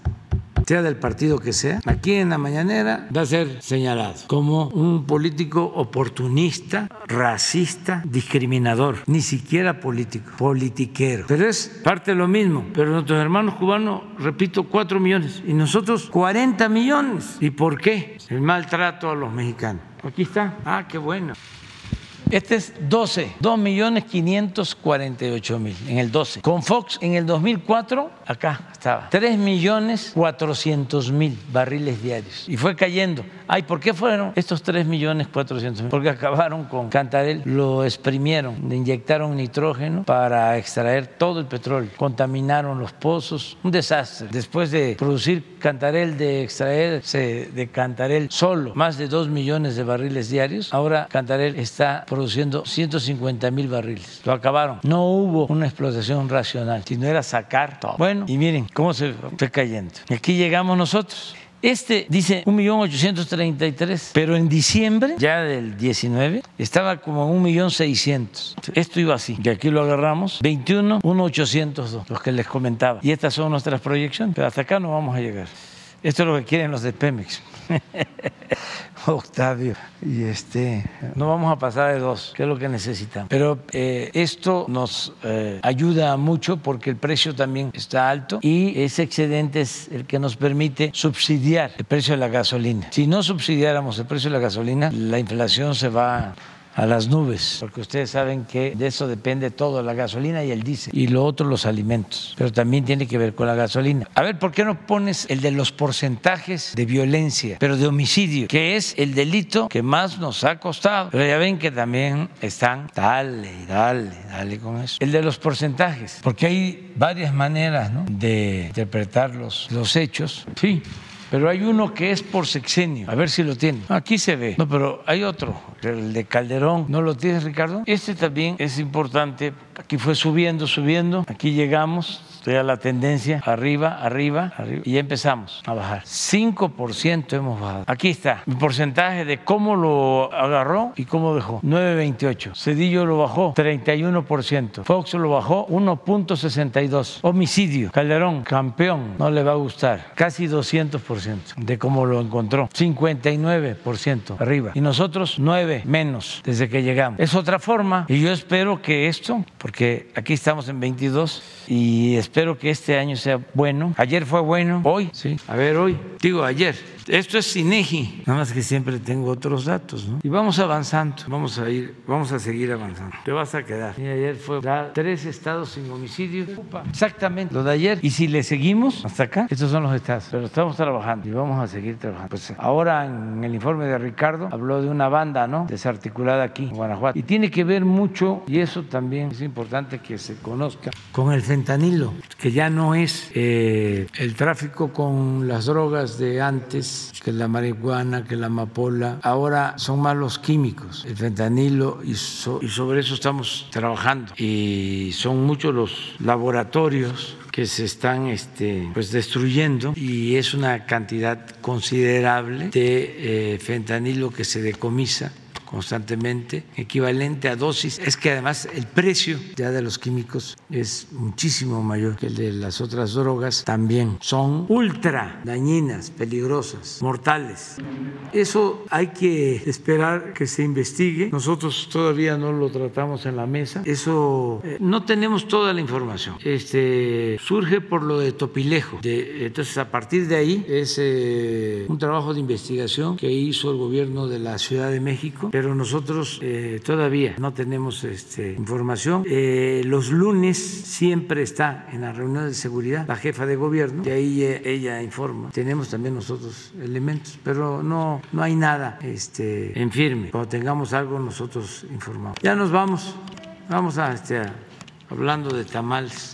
sea 0.65 0.81
del 0.81 0.97
partido 0.97 1.39
que 1.39 1.53
sea, 1.53 1.81
aquí 1.85 2.13
en 2.13 2.29
la 2.29 2.37
mañanera 2.37 3.07
va 3.15 3.21
a 3.21 3.25
ser 3.25 3.61
señalado 3.61 4.15
como 4.27 4.67
un 4.69 5.05
político 5.05 5.63
oportunista, 5.63 6.89
racista, 7.07 8.01
discriminador, 8.05 8.97
ni 9.07 9.21
siquiera 9.21 9.79
político, 9.79 10.31
politiquero. 10.37 11.25
Pero 11.27 11.47
es 11.47 11.81
parte 11.83 12.11
de 12.11 12.17
lo 12.17 12.27
mismo. 12.27 12.65
Pero 12.73 12.91
nuestros 12.91 13.19
hermanos 13.19 13.55
cubanos, 13.55 14.01
repito, 14.19 14.63
4 14.63 14.99
millones 14.99 15.43
y 15.45 15.53
nosotros 15.53 16.09
40 16.09 16.69
millones. 16.69 17.37
¿Y 17.39 17.49
por 17.51 17.79
qué? 17.79 18.17
El 18.29 18.41
maltrato 18.41 19.09
a 19.09 19.15
los 19.15 19.31
mexicanos. 19.31 19.81
Aquí 20.03 20.23
está. 20.23 20.57
Ah, 20.65 20.85
qué 20.87 20.97
bueno. 20.97 21.33
Este 22.33 22.55
es 22.55 22.73
12, 22.89 23.35
2 23.39 23.59
millones 23.59 24.05
548 24.05 25.59
mil 25.59 25.75
en 25.87 25.99
el 25.99 26.11
12. 26.11 26.41
Con 26.41 26.63
Fox 26.63 26.97
en 27.01 27.13
el 27.13 27.27
2004, 27.27 28.09
acá 28.25 28.69
estaba, 28.83 29.07
3 29.09 29.37
millones 29.37 30.11
400 30.13 31.11
mil 31.11 31.37
barriles 31.51 32.01
diarios. 32.01 32.49
Y 32.49 32.57
fue 32.57 32.75
cayendo. 32.75 33.23
Ay, 33.47 33.63
¿por 33.63 33.79
qué 33.79 33.93
fueron 33.93 34.33
estos 34.35 34.63
3 34.63 34.85
millones 34.85 35.27
400 35.27 35.83
mil? 35.83 35.89
Porque 35.89 36.09
acabaron 36.09 36.65
con 36.65 36.89
Cantarel, 36.89 37.41
lo 37.45 37.83
exprimieron, 37.85 38.67
le 38.67 38.75
inyectaron 38.75 39.35
nitrógeno 39.35 40.03
para 40.03 40.57
extraer 40.57 41.07
todo 41.07 41.39
el 41.39 41.45
petróleo, 41.45 41.91
contaminaron 41.97 42.79
los 42.79 42.93
pozos, 42.93 43.57
un 43.63 43.71
desastre. 43.71 44.27
Después 44.31 44.71
de 44.71 44.95
producir 44.97 45.57
Cantarel, 45.59 46.17
de 46.17 46.43
extraerse 46.43 47.49
de 47.53 47.67
Cantarel 47.69 48.27
solo 48.31 48.73
más 48.75 48.97
de 48.97 49.07
2 49.07 49.29
millones 49.29 49.75
de 49.75 49.83
barriles 49.83 50.29
diarios, 50.29 50.73
ahora 50.73 51.07
Cantarel 51.09 51.55
está 51.57 52.05
produciendo 52.07 52.23
produciendo 52.23 52.65
150 52.65 53.51
mil 53.51 53.67
barriles. 53.67 54.21
Lo 54.23 54.31
acabaron. 54.31 54.79
No 54.83 55.07
hubo 55.07 55.45
una 55.47 55.65
explotación 55.65 56.29
racional, 56.29 56.83
sino 56.85 57.05
era 57.05 57.21
sacar 57.21 57.81
todo. 57.81 57.95
Bueno, 57.97 58.23
y 58.29 58.37
miren 58.37 58.65
cómo 58.73 58.93
se 58.93 59.13
fue 59.37 59.49
cayendo. 59.49 59.93
Y 60.09 60.13
aquí 60.13 60.35
llegamos 60.35 60.77
nosotros. 60.77 61.35
Este 61.61 62.05
dice 62.09 62.43
1.833.000, 62.43 64.09
pero 64.11 64.35
en 64.35 64.49
diciembre, 64.49 65.15
ya 65.17 65.43
del 65.43 65.77
19, 65.77 66.43
estaba 66.57 66.97
como 66.97 67.33
1.600.000. 67.33 68.73
Esto 68.73 68.99
iba 68.99 69.15
así, 69.15 69.37
y 69.41 69.47
aquí 69.47 69.69
lo 69.69 69.81
agarramos, 69.81 70.41
21.1.802, 70.41 72.03
los 72.09 72.21
que 72.21 72.33
les 72.33 72.47
comentaba. 72.47 72.99
Y 73.01 73.11
estas 73.11 73.33
son 73.33 73.49
nuestras 73.49 73.79
proyecciones, 73.79 74.35
pero 74.35 74.47
hasta 74.47 74.59
acá 74.59 74.77
no 74.77 74.91
vamos 74.91 75.15
a 75.15 75.21
llegar. 75.21 75.47
Esto 76.03 76.23
es 76.23 76.27
lo 76.27 76.35
que 76.35 76.43
quieren 76.43 76.69
los 76.69 76.81
de 76.81 76.91
Pemex. 76.91 77.41
Octavio, 79.05 79.75
y 80.01 80.23
este, 80.23 80.85
no 81.15 81.27
vamos 81.27 81.51
a 81.51 81.59
pasar 81.59 81.93
de 81.93 81.99
dos, 81.99 82.33
que 82.35 82.43
es 82.43 82.49
lo 82.49 82.57
que 82.57 82.69
necesitan. 82.69 83.27
Pero 83.27 83.59
eh, 83.71 84.09
esto 84.13 84.65
nos 84.69 85.13
eh, 85.23 85.59
ayuda 85.61 86.15
mucho 86.15 86.57
porque 86.57 86.89
el 86.89 86.95
precio 86.95 87.35
también 87.35 87.71
está 87.73 88.09
alto 88.09 88.39
y 88.41 88.81
ese 88.81 89.03
excedente 89.03 89.61
es 89.61 89.89
el 89.89 90.05
que 90.05 90.19
nos 90.19 90.37
permite 90.37 90.91
subsidiar 90.93 91.71
el 91.77 91.85
precio 91.85 92.13
de 92.13 92.19
la 92.19 92.29
gasolina. 92.29 92.87
Si 92.91 93.05
no 93.05 93.21
subsidiáramos 93.23 93.99
el 93.99 94.05
precio 94.05 94.29
de 94.29 94.37
la 94.37 94.41
gasolina, 94.41 94.89
la 94.91 95.19
inflación 95.19 95.75
se 95.75 95.89
va 95.89 96.33
a 96.75 96.85
las 96.85 97.07
nubes, 97.07 97.57
porque 97.59 97.81
ustedes 97.81 98.09
saben 98.09 98.45
que 98.45 98.73
de 98.75 98.87
eso 98.87 99.07
depende 99.07 99.51
todo, 99.51 99.81
la 99.83 99.93
gasolina 99.93 100.43
y 100.43 100.51
el 100.51 100.63
diésel, 100.63 100.97
y 100.97 101.07
lo 101.07 101.23
otro 101.23 101.47
los 101.47 101.65
alimentos, 101.65 102.33
pero 102.37 102.51
también 102.51 102.85
tiene 102.85 103.07
que 103.07 103.17
ver 103.17 103.35
con 103.35 103.47
la 103.47 103.55
gasolina. 103.55 104.07
A 104.15 104.21
ver, 104.21 104.39
¿por 104.39 104.51
qué 104.51 104.65
no 104.65 104.85
pones 104.85 105.25
el 105.29 105.41
de 105.41 105.51
los 105.51 105.71
porcentajes 105.71 106.73
de 106.75 106.85
violencia, 106.85 107.57
pero 107.59 107.77
de 107.77 107.87
homicidio, 107.87 108.47
que 108.47 108.75
es 108.75 108.95
el 108.97 109.13
delito 109.13 109.67
que 109.69 109.83
más 109.83 110.19
nos 110.19 110.43
ha 110.43 110.59
costado? 110.59 111.09
Pero 111.11 111.25
ya 111.25 111.37
ven 111.37 111.59
que 111.59 111.71
también 111.71 112.29
están, 112.41 112.89
dale, 112.95 113.65
dale, 113.67 114.11
dale 114.29 114.59
con 114.59 114.81
eso. 114.81 114.97
El 114.99 115.11
de 115.11 115.21
los 115.21 115.37
porcentajes, 115.37 116.19
porque 116.23 116.47
hay 116.47 116.93
varias 116.95 117.33
maneras 117.33 117.91
de 118.09 118.65
interpretar 118.67 119.35
los, 119.35 119.71
los 119.71 119.95
hechos. 119.95 120.45
Sí, 120.59 120.81
pero 121.33 121.49
hay 121.49 121.63
uno 121.63 121.95
que 121.95 122.11
es 122.11 122.21
por 122.21 122.45
sexenio. 122.45 123.09
A 123.09 123.15
ver 123.15 123.27
si 123.27 123.41
lo 123.41 123.55
tiene. 123.55 123.79
Aquí 123.89 124.19
se 124.19 124.35
ve. 124.35 124.53
No, 124.55 124.69
pero 124.69 125.01
hay 125.07 125.23
otro, 125.23 125.59
el 125.81 126.13
de 126.13 126.25
Calderón. 126.25 126.85
¿No 126.89 127.01
lo 127.01 127.17
tienes, 127.17 127.43
Ricardo? 127.43 127.81
Este 127.87 128.13
también 128.13 128.55
es 128.59 128.77
importante. 128.77 129.51
Aquí 129.75 129.97
fue 129.97 130.13
subiendo, 130.13 130.67
subiendo. 130.67 131.25
Aquí 131.27 131.53
llegamos 131.53 132.21
A 132.45 132.61
la 132.61 132.75
tendencia 132.75 133.41
arriba, 133.45 133.99
arriba, 134.01 134.51
arriba. 134.57 134.81
Y 134.83 134.93
ya 134.93 134.99
empezamos 134.99 135.61
a 135.65 135.73
bajar. 135.73 136.03
5% 136.03 137.33
hemos 137.33 137.59
bajado. 137.59 137.85
Aquí 137.87 138.09
está 138.09 138.43
el 138.45 138.57
porcentaje 138.57 139.23
de 139.23 139.37
cómo 139.37 139.77
lo 139.77 140.29
agarró 140.33 140.91
y 140.97 141.05
cómo 141.05 141.35
dejó. 141.35 141.61
9.28. 141.61 142.53
Cedillo 142.53 143.05
lo 143.05 143.17
bajó 143.17 143.53
31%. 143.53 144.83
Fox 144.83 145.13
lo 145.13 145.29
bajó 145.29 145.67
1.62. 145.67 147.19
Homicidio. 147.21 147.91
Calderón, 147.91 148.43
campeón. 148.43 149.15
No 149.17 149.31
le 149.31 149.41
va 149.41 149.53
a 149.53 149.55
gustar. 149.55 150.11
Casi 150.13 150.47
200% 150.47 151.55
de 151.55 151.77
cómo 151.77 152.05
lo 152.05 152.19
encontró. 152.19 152.67
59% 152.67 154.41
arriba. 154.41 154.71
Y 154.73 154.81
nosotros 154.81 155.39
9 155.39 155.83
menos 155.85 156.41
desde 156.43 156.67
que 156.67 156.83
llegamos. 156.83 157.21
Es 157.21 157.35
otra 157.35 157.57
forma. 157.57 158.05
Y 158.09 158.21
yo 158.21 158.31
espero 158.33 158.81
que 158.81 159.07
esto, 159.07 159.45
porque 159.57 160.11
aquí 160.15 160.33
estamos 160.33 160.67
en 160.67 160.81
22 160.81 161.65
y 161.67 162.15
espero 162.17 162.32
que 162.59 162.69
este 162.69 162.97
año 162.97 163.15
sea 163.15 163.39
bueno. 163.53 163.93
Ayer 163.97 164.25
fue 164.25 164.41
bueno, 164.41 164.81
hoy, 164.83 165.09
sí. 165.13 165.37
A 165.47 165.55
ver, 165.55 165.77
hoy, 165.77 165.97
digo 166.21 166.43
ayer. 166.43 166.75
Esto 167.05 167.37
es 167.37 167.53
INEGI, 167.57 168.23
nada 168.25 168.39
más 168.39 168.53
que 168.53 168.61
siempre 168.61 168.97
tengo 168.97 169.29
otros 169.29 169.65
datos, 169.65 170.07
¿no? 170.07 170.19
Y 170.23 170.29
vamos 170.29 170.57
avanzando, 170.59 171.23
vamos 171.27 171.59
a 171.59 171.69
ir, 171.69 171.93
vamos 172.07 172.31
a 172.31 172.39
seguir 172.39 172.71
avanzando. 172.71 173.13
Te 173.25 173.31
vas 173.33 173.53
a 173.55 173.63
quedar. 173.65 173.93
Y 173.99 174.07
ayer 174.07 174.37
fue 174.37 174.61
tres 174.93 175.25
estados 175.25 175.71
sin 175.71 175.91
homicidio. 175.91 176.45
Exactamente, 176.89 177.53
lo 177.53 177.61
de 177.61 177.71
ayer. 177.71 177.99
Y 178.01 178.11
si 178.11 178.29
le 178.29 178.41
seguimos 178.41 179.03
hasta 179.03 179.23
acá, 179.23 179.47
estos 179.49 179.69
son 179.69 179.83
los 179.83 179.93
estados. 179.93 180.29
Pero 180.31 180.45
estamos 180.45 180.77
trabajando. 180.77 180.93
trabajando 180.93 181.27
y 181.27 181.31
vamos 181.31 181.59
a 181.59 181.67
seguir 181.67 181.97
trabajando. 181.97 182.29
Pues 182.29 182.53
ahora 182.57 183.05
en 183.05 183.43
el 183.43 183.53
informe 183.55 183.85
de 183.85 183.97
Ricardo 183.97 184.49
habló 184.51 184.81
de 184.81 184.89
una 184.89 185.09
banda, 185.09 185.47
¿no? 185.47 185.65
Desarticulada 185.67 186.43
aquí 186.43 186.63
en 186.63 186.75
Guanajuato. 186.75 187.17
Y 187.17 187.23
tiene 187.23 187.49
que 187.49 187.63
ver 187.63 187.83
mucho, 187.85 188.43
y 188.47 188.59
eso 188.59 188.83
también 188.83 189.31
es 189.31 189.41
importante 189.41 189.99
que 189.99 190.17
se 190.17 190.35
conozca, 190.35 190.91
con 191.11 191.33
el 191.33 191.41
fentanilo, 191.41 192.13
que 192.37 192.51
ya 192.51 192.69
no 192.69 192.93
es 192.95 193.31
eh, 193.33 194.07
el 194.17 194.35
tráfico 194.35 194.91
con 194.91 195.47
las 195.47 195.65
drogas 195.65 196.17
de 196.17 196.41
antes, 196.41 197.11
que 197.23 197.31
la 197.31 197.47
marihuana, 197.47 198.25
que 198.25 198.35
la 198.35 198.47
amapola. 198.47 199.19
Ahora 199.21 199.75
son 199.77 200.01
más 200.01 200.17
los 200.17 200.39
químicos, 200.39 201.05
el 201.05 201.15
fentanilo, 201.15 202.01
y, 202.03 202.11
y 202.11 202.15
sobre 202.15 202.99
eso 202.99 203.13
estamos 203.13 203.67
trabajando. 203.71 204.33
Y 204.37 205.11
son 205.13 205.45
muchos 205.45 205.73
los 205.73 206.15
laboratorios 206.19 207.37
que 207.53 207.67
se 207.67 207.85
están 207.85 208.27
este, 208.27 208.89
pues 208.95 209.11
destruyendo 209.11 209.93
y 209.95 210.37
es 210.37 210.55
una 210.55 210.87
cantidad 210.87 211.47
considerable 211.61 212.69
de 212.69 213.53
eh, 213.53 213.59
fentanilo 213.59 214.31
que 214.31 214.43
se 214.43 214.63
decomisa 214.63 215.31
constantemente, 215.73 216.65
equivalente 216.77 217.49
a 217.49 217.55
dosis. 217.55 217.97
Es 217.97 218.15
que 218.15 218.29
además 218.29 218.69
el 218.75 218.85
precio 218.85 219.39
ya 219.55 219.71
de 219.71 219.81
los 219.81 219.97
químicos 219.97 220.55
es 220.69 221.07
muchísimo 221.11 221.81
mayor 221.81 222.15
que 222.15 222.27
el 222.27 222.35
de 222.35 222.51
las 222.51 222.79
otras 222.79 223.15
drogas. 223.15 223.63
También 223.63 224.17
son 224.21 224.67
ultra 224.69 225.41
dañinas, 225.43 226.11
peligrosas, 226.11 226.99
mortales. 227.01 227.77
Eso 228.33 228.85
hay 228.91 229.07
que 229.07 229.63
esperar 229.65 230.33
que 230.33 230.45
se 230.45 230.61
investigue. 230.61 231.29
Nosotros 231.31 231.89
todavía 231.91 232.37
no 232.37 232.51
lo 232.51 232.69
tratamos 232.69 233.25
en 233.25 233.35
la 233.35 233.47
mesa. 233.47 233.81
Eso 233.83 234.61
eh, 234.63 234.77
no 234.79 235.05
tenemos 235.05 235.47
toda 235.47 235.73
la 235.73 235.81
información. 235.81 236.35
Este 236.43 237.39
surge 237.39 237.81
por 237.81 238.03
lo 238.03 238.19
de 238.19 238.31
Topilejo. 238.31 238.99
Entonces 239.03 239.75
a 239.79 239.89
partir 239.89 240.27
de 240.27 240.35
ahí 240.35 240.65
es 240.69 240.97
eh, 240.99 241.87
un 241.87 241.97
trabajo 241.97 242.35
de 242.35 242.41
investigación 242.41 243.17
que 243.17 243.31
hizo 243.31 243.71
el 243.71 243.77
gobierno 243.77 244.27
de 244.27 244.37
la 244.37 244.59
Ciudad 244.59 244.91
de 244.91 244.99
México 244.99 245.49
nosotros 245.69 246.39
eh, 246.41 246.81
todavía 246.83 247.35
no 247.37 247.53
tenemos 247.53 248.03
este, 248.03 248.53
información. 248.53 249.23
Eh, 249.27 249.81
los 249.85 250.11
lunes 250.11 250.57
siempre 250.57 251.41
está 251.43 251.87
en 251.91 252.01
la 252.01 252.11
reunión 252.11 252.47
de 252.47 252.53
seguridad 252.53 253.07
la 253.07 253.15
jefa 253.15 253.45
de 253.45 253.55
gobierno 253.55 254.03
y 254.05 254.09
ahí 254.09 254.43
eh, 254.43 254.61
ella 254.65 255.01
informa. 255.01 255.49
Tenemos 255.51 255.89
también 255.89 256.15
nosotros 256.15 256.73
elementos, 256.81 257.39
pero 257.43 257.81
no, 257.81 258.21
no 258.31 258.43
hay 258.43 258.55
nada 258.55 258.99
este, 259.01 259.79
en 259.79 259.91
firme. 259.91 260.29
Cuando 260.31 260.49
tengamos 260.49 260.93
algo 260.93 261.19
nosotros 261.19 261.85
informamos. 261.91 262.37
Ya 262.41 262.55
nos 262.55 262.71
vamos, 262.71 263.15
vamos 263.69 263.97
a, 263.97 264.13
este, 264.13 264.41
hablando 265.09 265.55
de 265.55 265.65
tamales, 265.65 266.33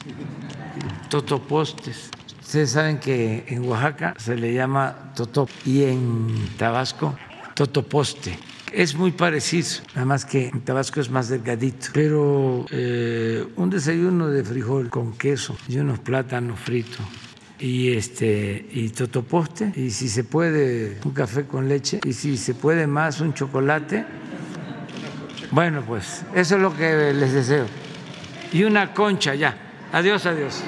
totopostes. 1.09 2.09
Ustedes 2.41 2.71
saben 2.71 2.99
que 2.99 3.45
en 3.47 3.67
Oaxaca 3.67 4.15
se 4.17 4.35
le 4.35 4.53
llama 4.53 5.13
totop 5.15 5.49
y 5.65 5.83
en 5.83 6.49
Tabasco 6.57 7.15
totoposte. 7.53 8.48
Es 8.71 8.95
muy 8.95 9.11
parecido, 9.11 9.67
nada 9.95 10.05
más 10.05 10.25
que 10.25 10.49
en 10.49 10.61
Tabasco 10.61 11.01
es 11.01 11.09
más 11.09 11.29
delgadito. 11.29 11.87
Pero 11.93 12.65
eh, 12.71 13.45
un 13.55 13.69
desayuno 13.69 14.27
de 14.27 14.43
frijol 14.43 14.89
con 14.89 15.17
queso 15.17 15.57
y 15.67 15.77
unos 15.77 15.99
plátanos 15.99 16.59
fritos 16.59 17.05
y 17.59 17.91
este 17.91 18.65
y 18.71 18.89
totoposte 18.89 19.73
y 19.75 19.89
si 19.91 20.07
se 20.07 20.23
puede 20.23 20.97
un 21.03 21.11
café 21.11 21.45
con 21.45 21.67
leche 21.67 21.99
y 22.05 22.13
si 22.13 22.37
se 22.37 22.53
puede 22.53 22.87
más 22.87 23.19
un 23.21 23.33
chocolate. 23.33 24.05
Bueno, 25.51 25.83
pues 25.85 26.23
eso 26.35 26.55
es 26.55 26.61
lo 26.61 26.75
que 26.75 27.13
les 27.13 27.33
deseo. 27.33 27.65
Y 28.53 28.63
una 28.63 28.93
concha 28.93 29.35
ya. 29.35 29.57
Adiós, 29.91 30.25
adiós. 30.25 30.63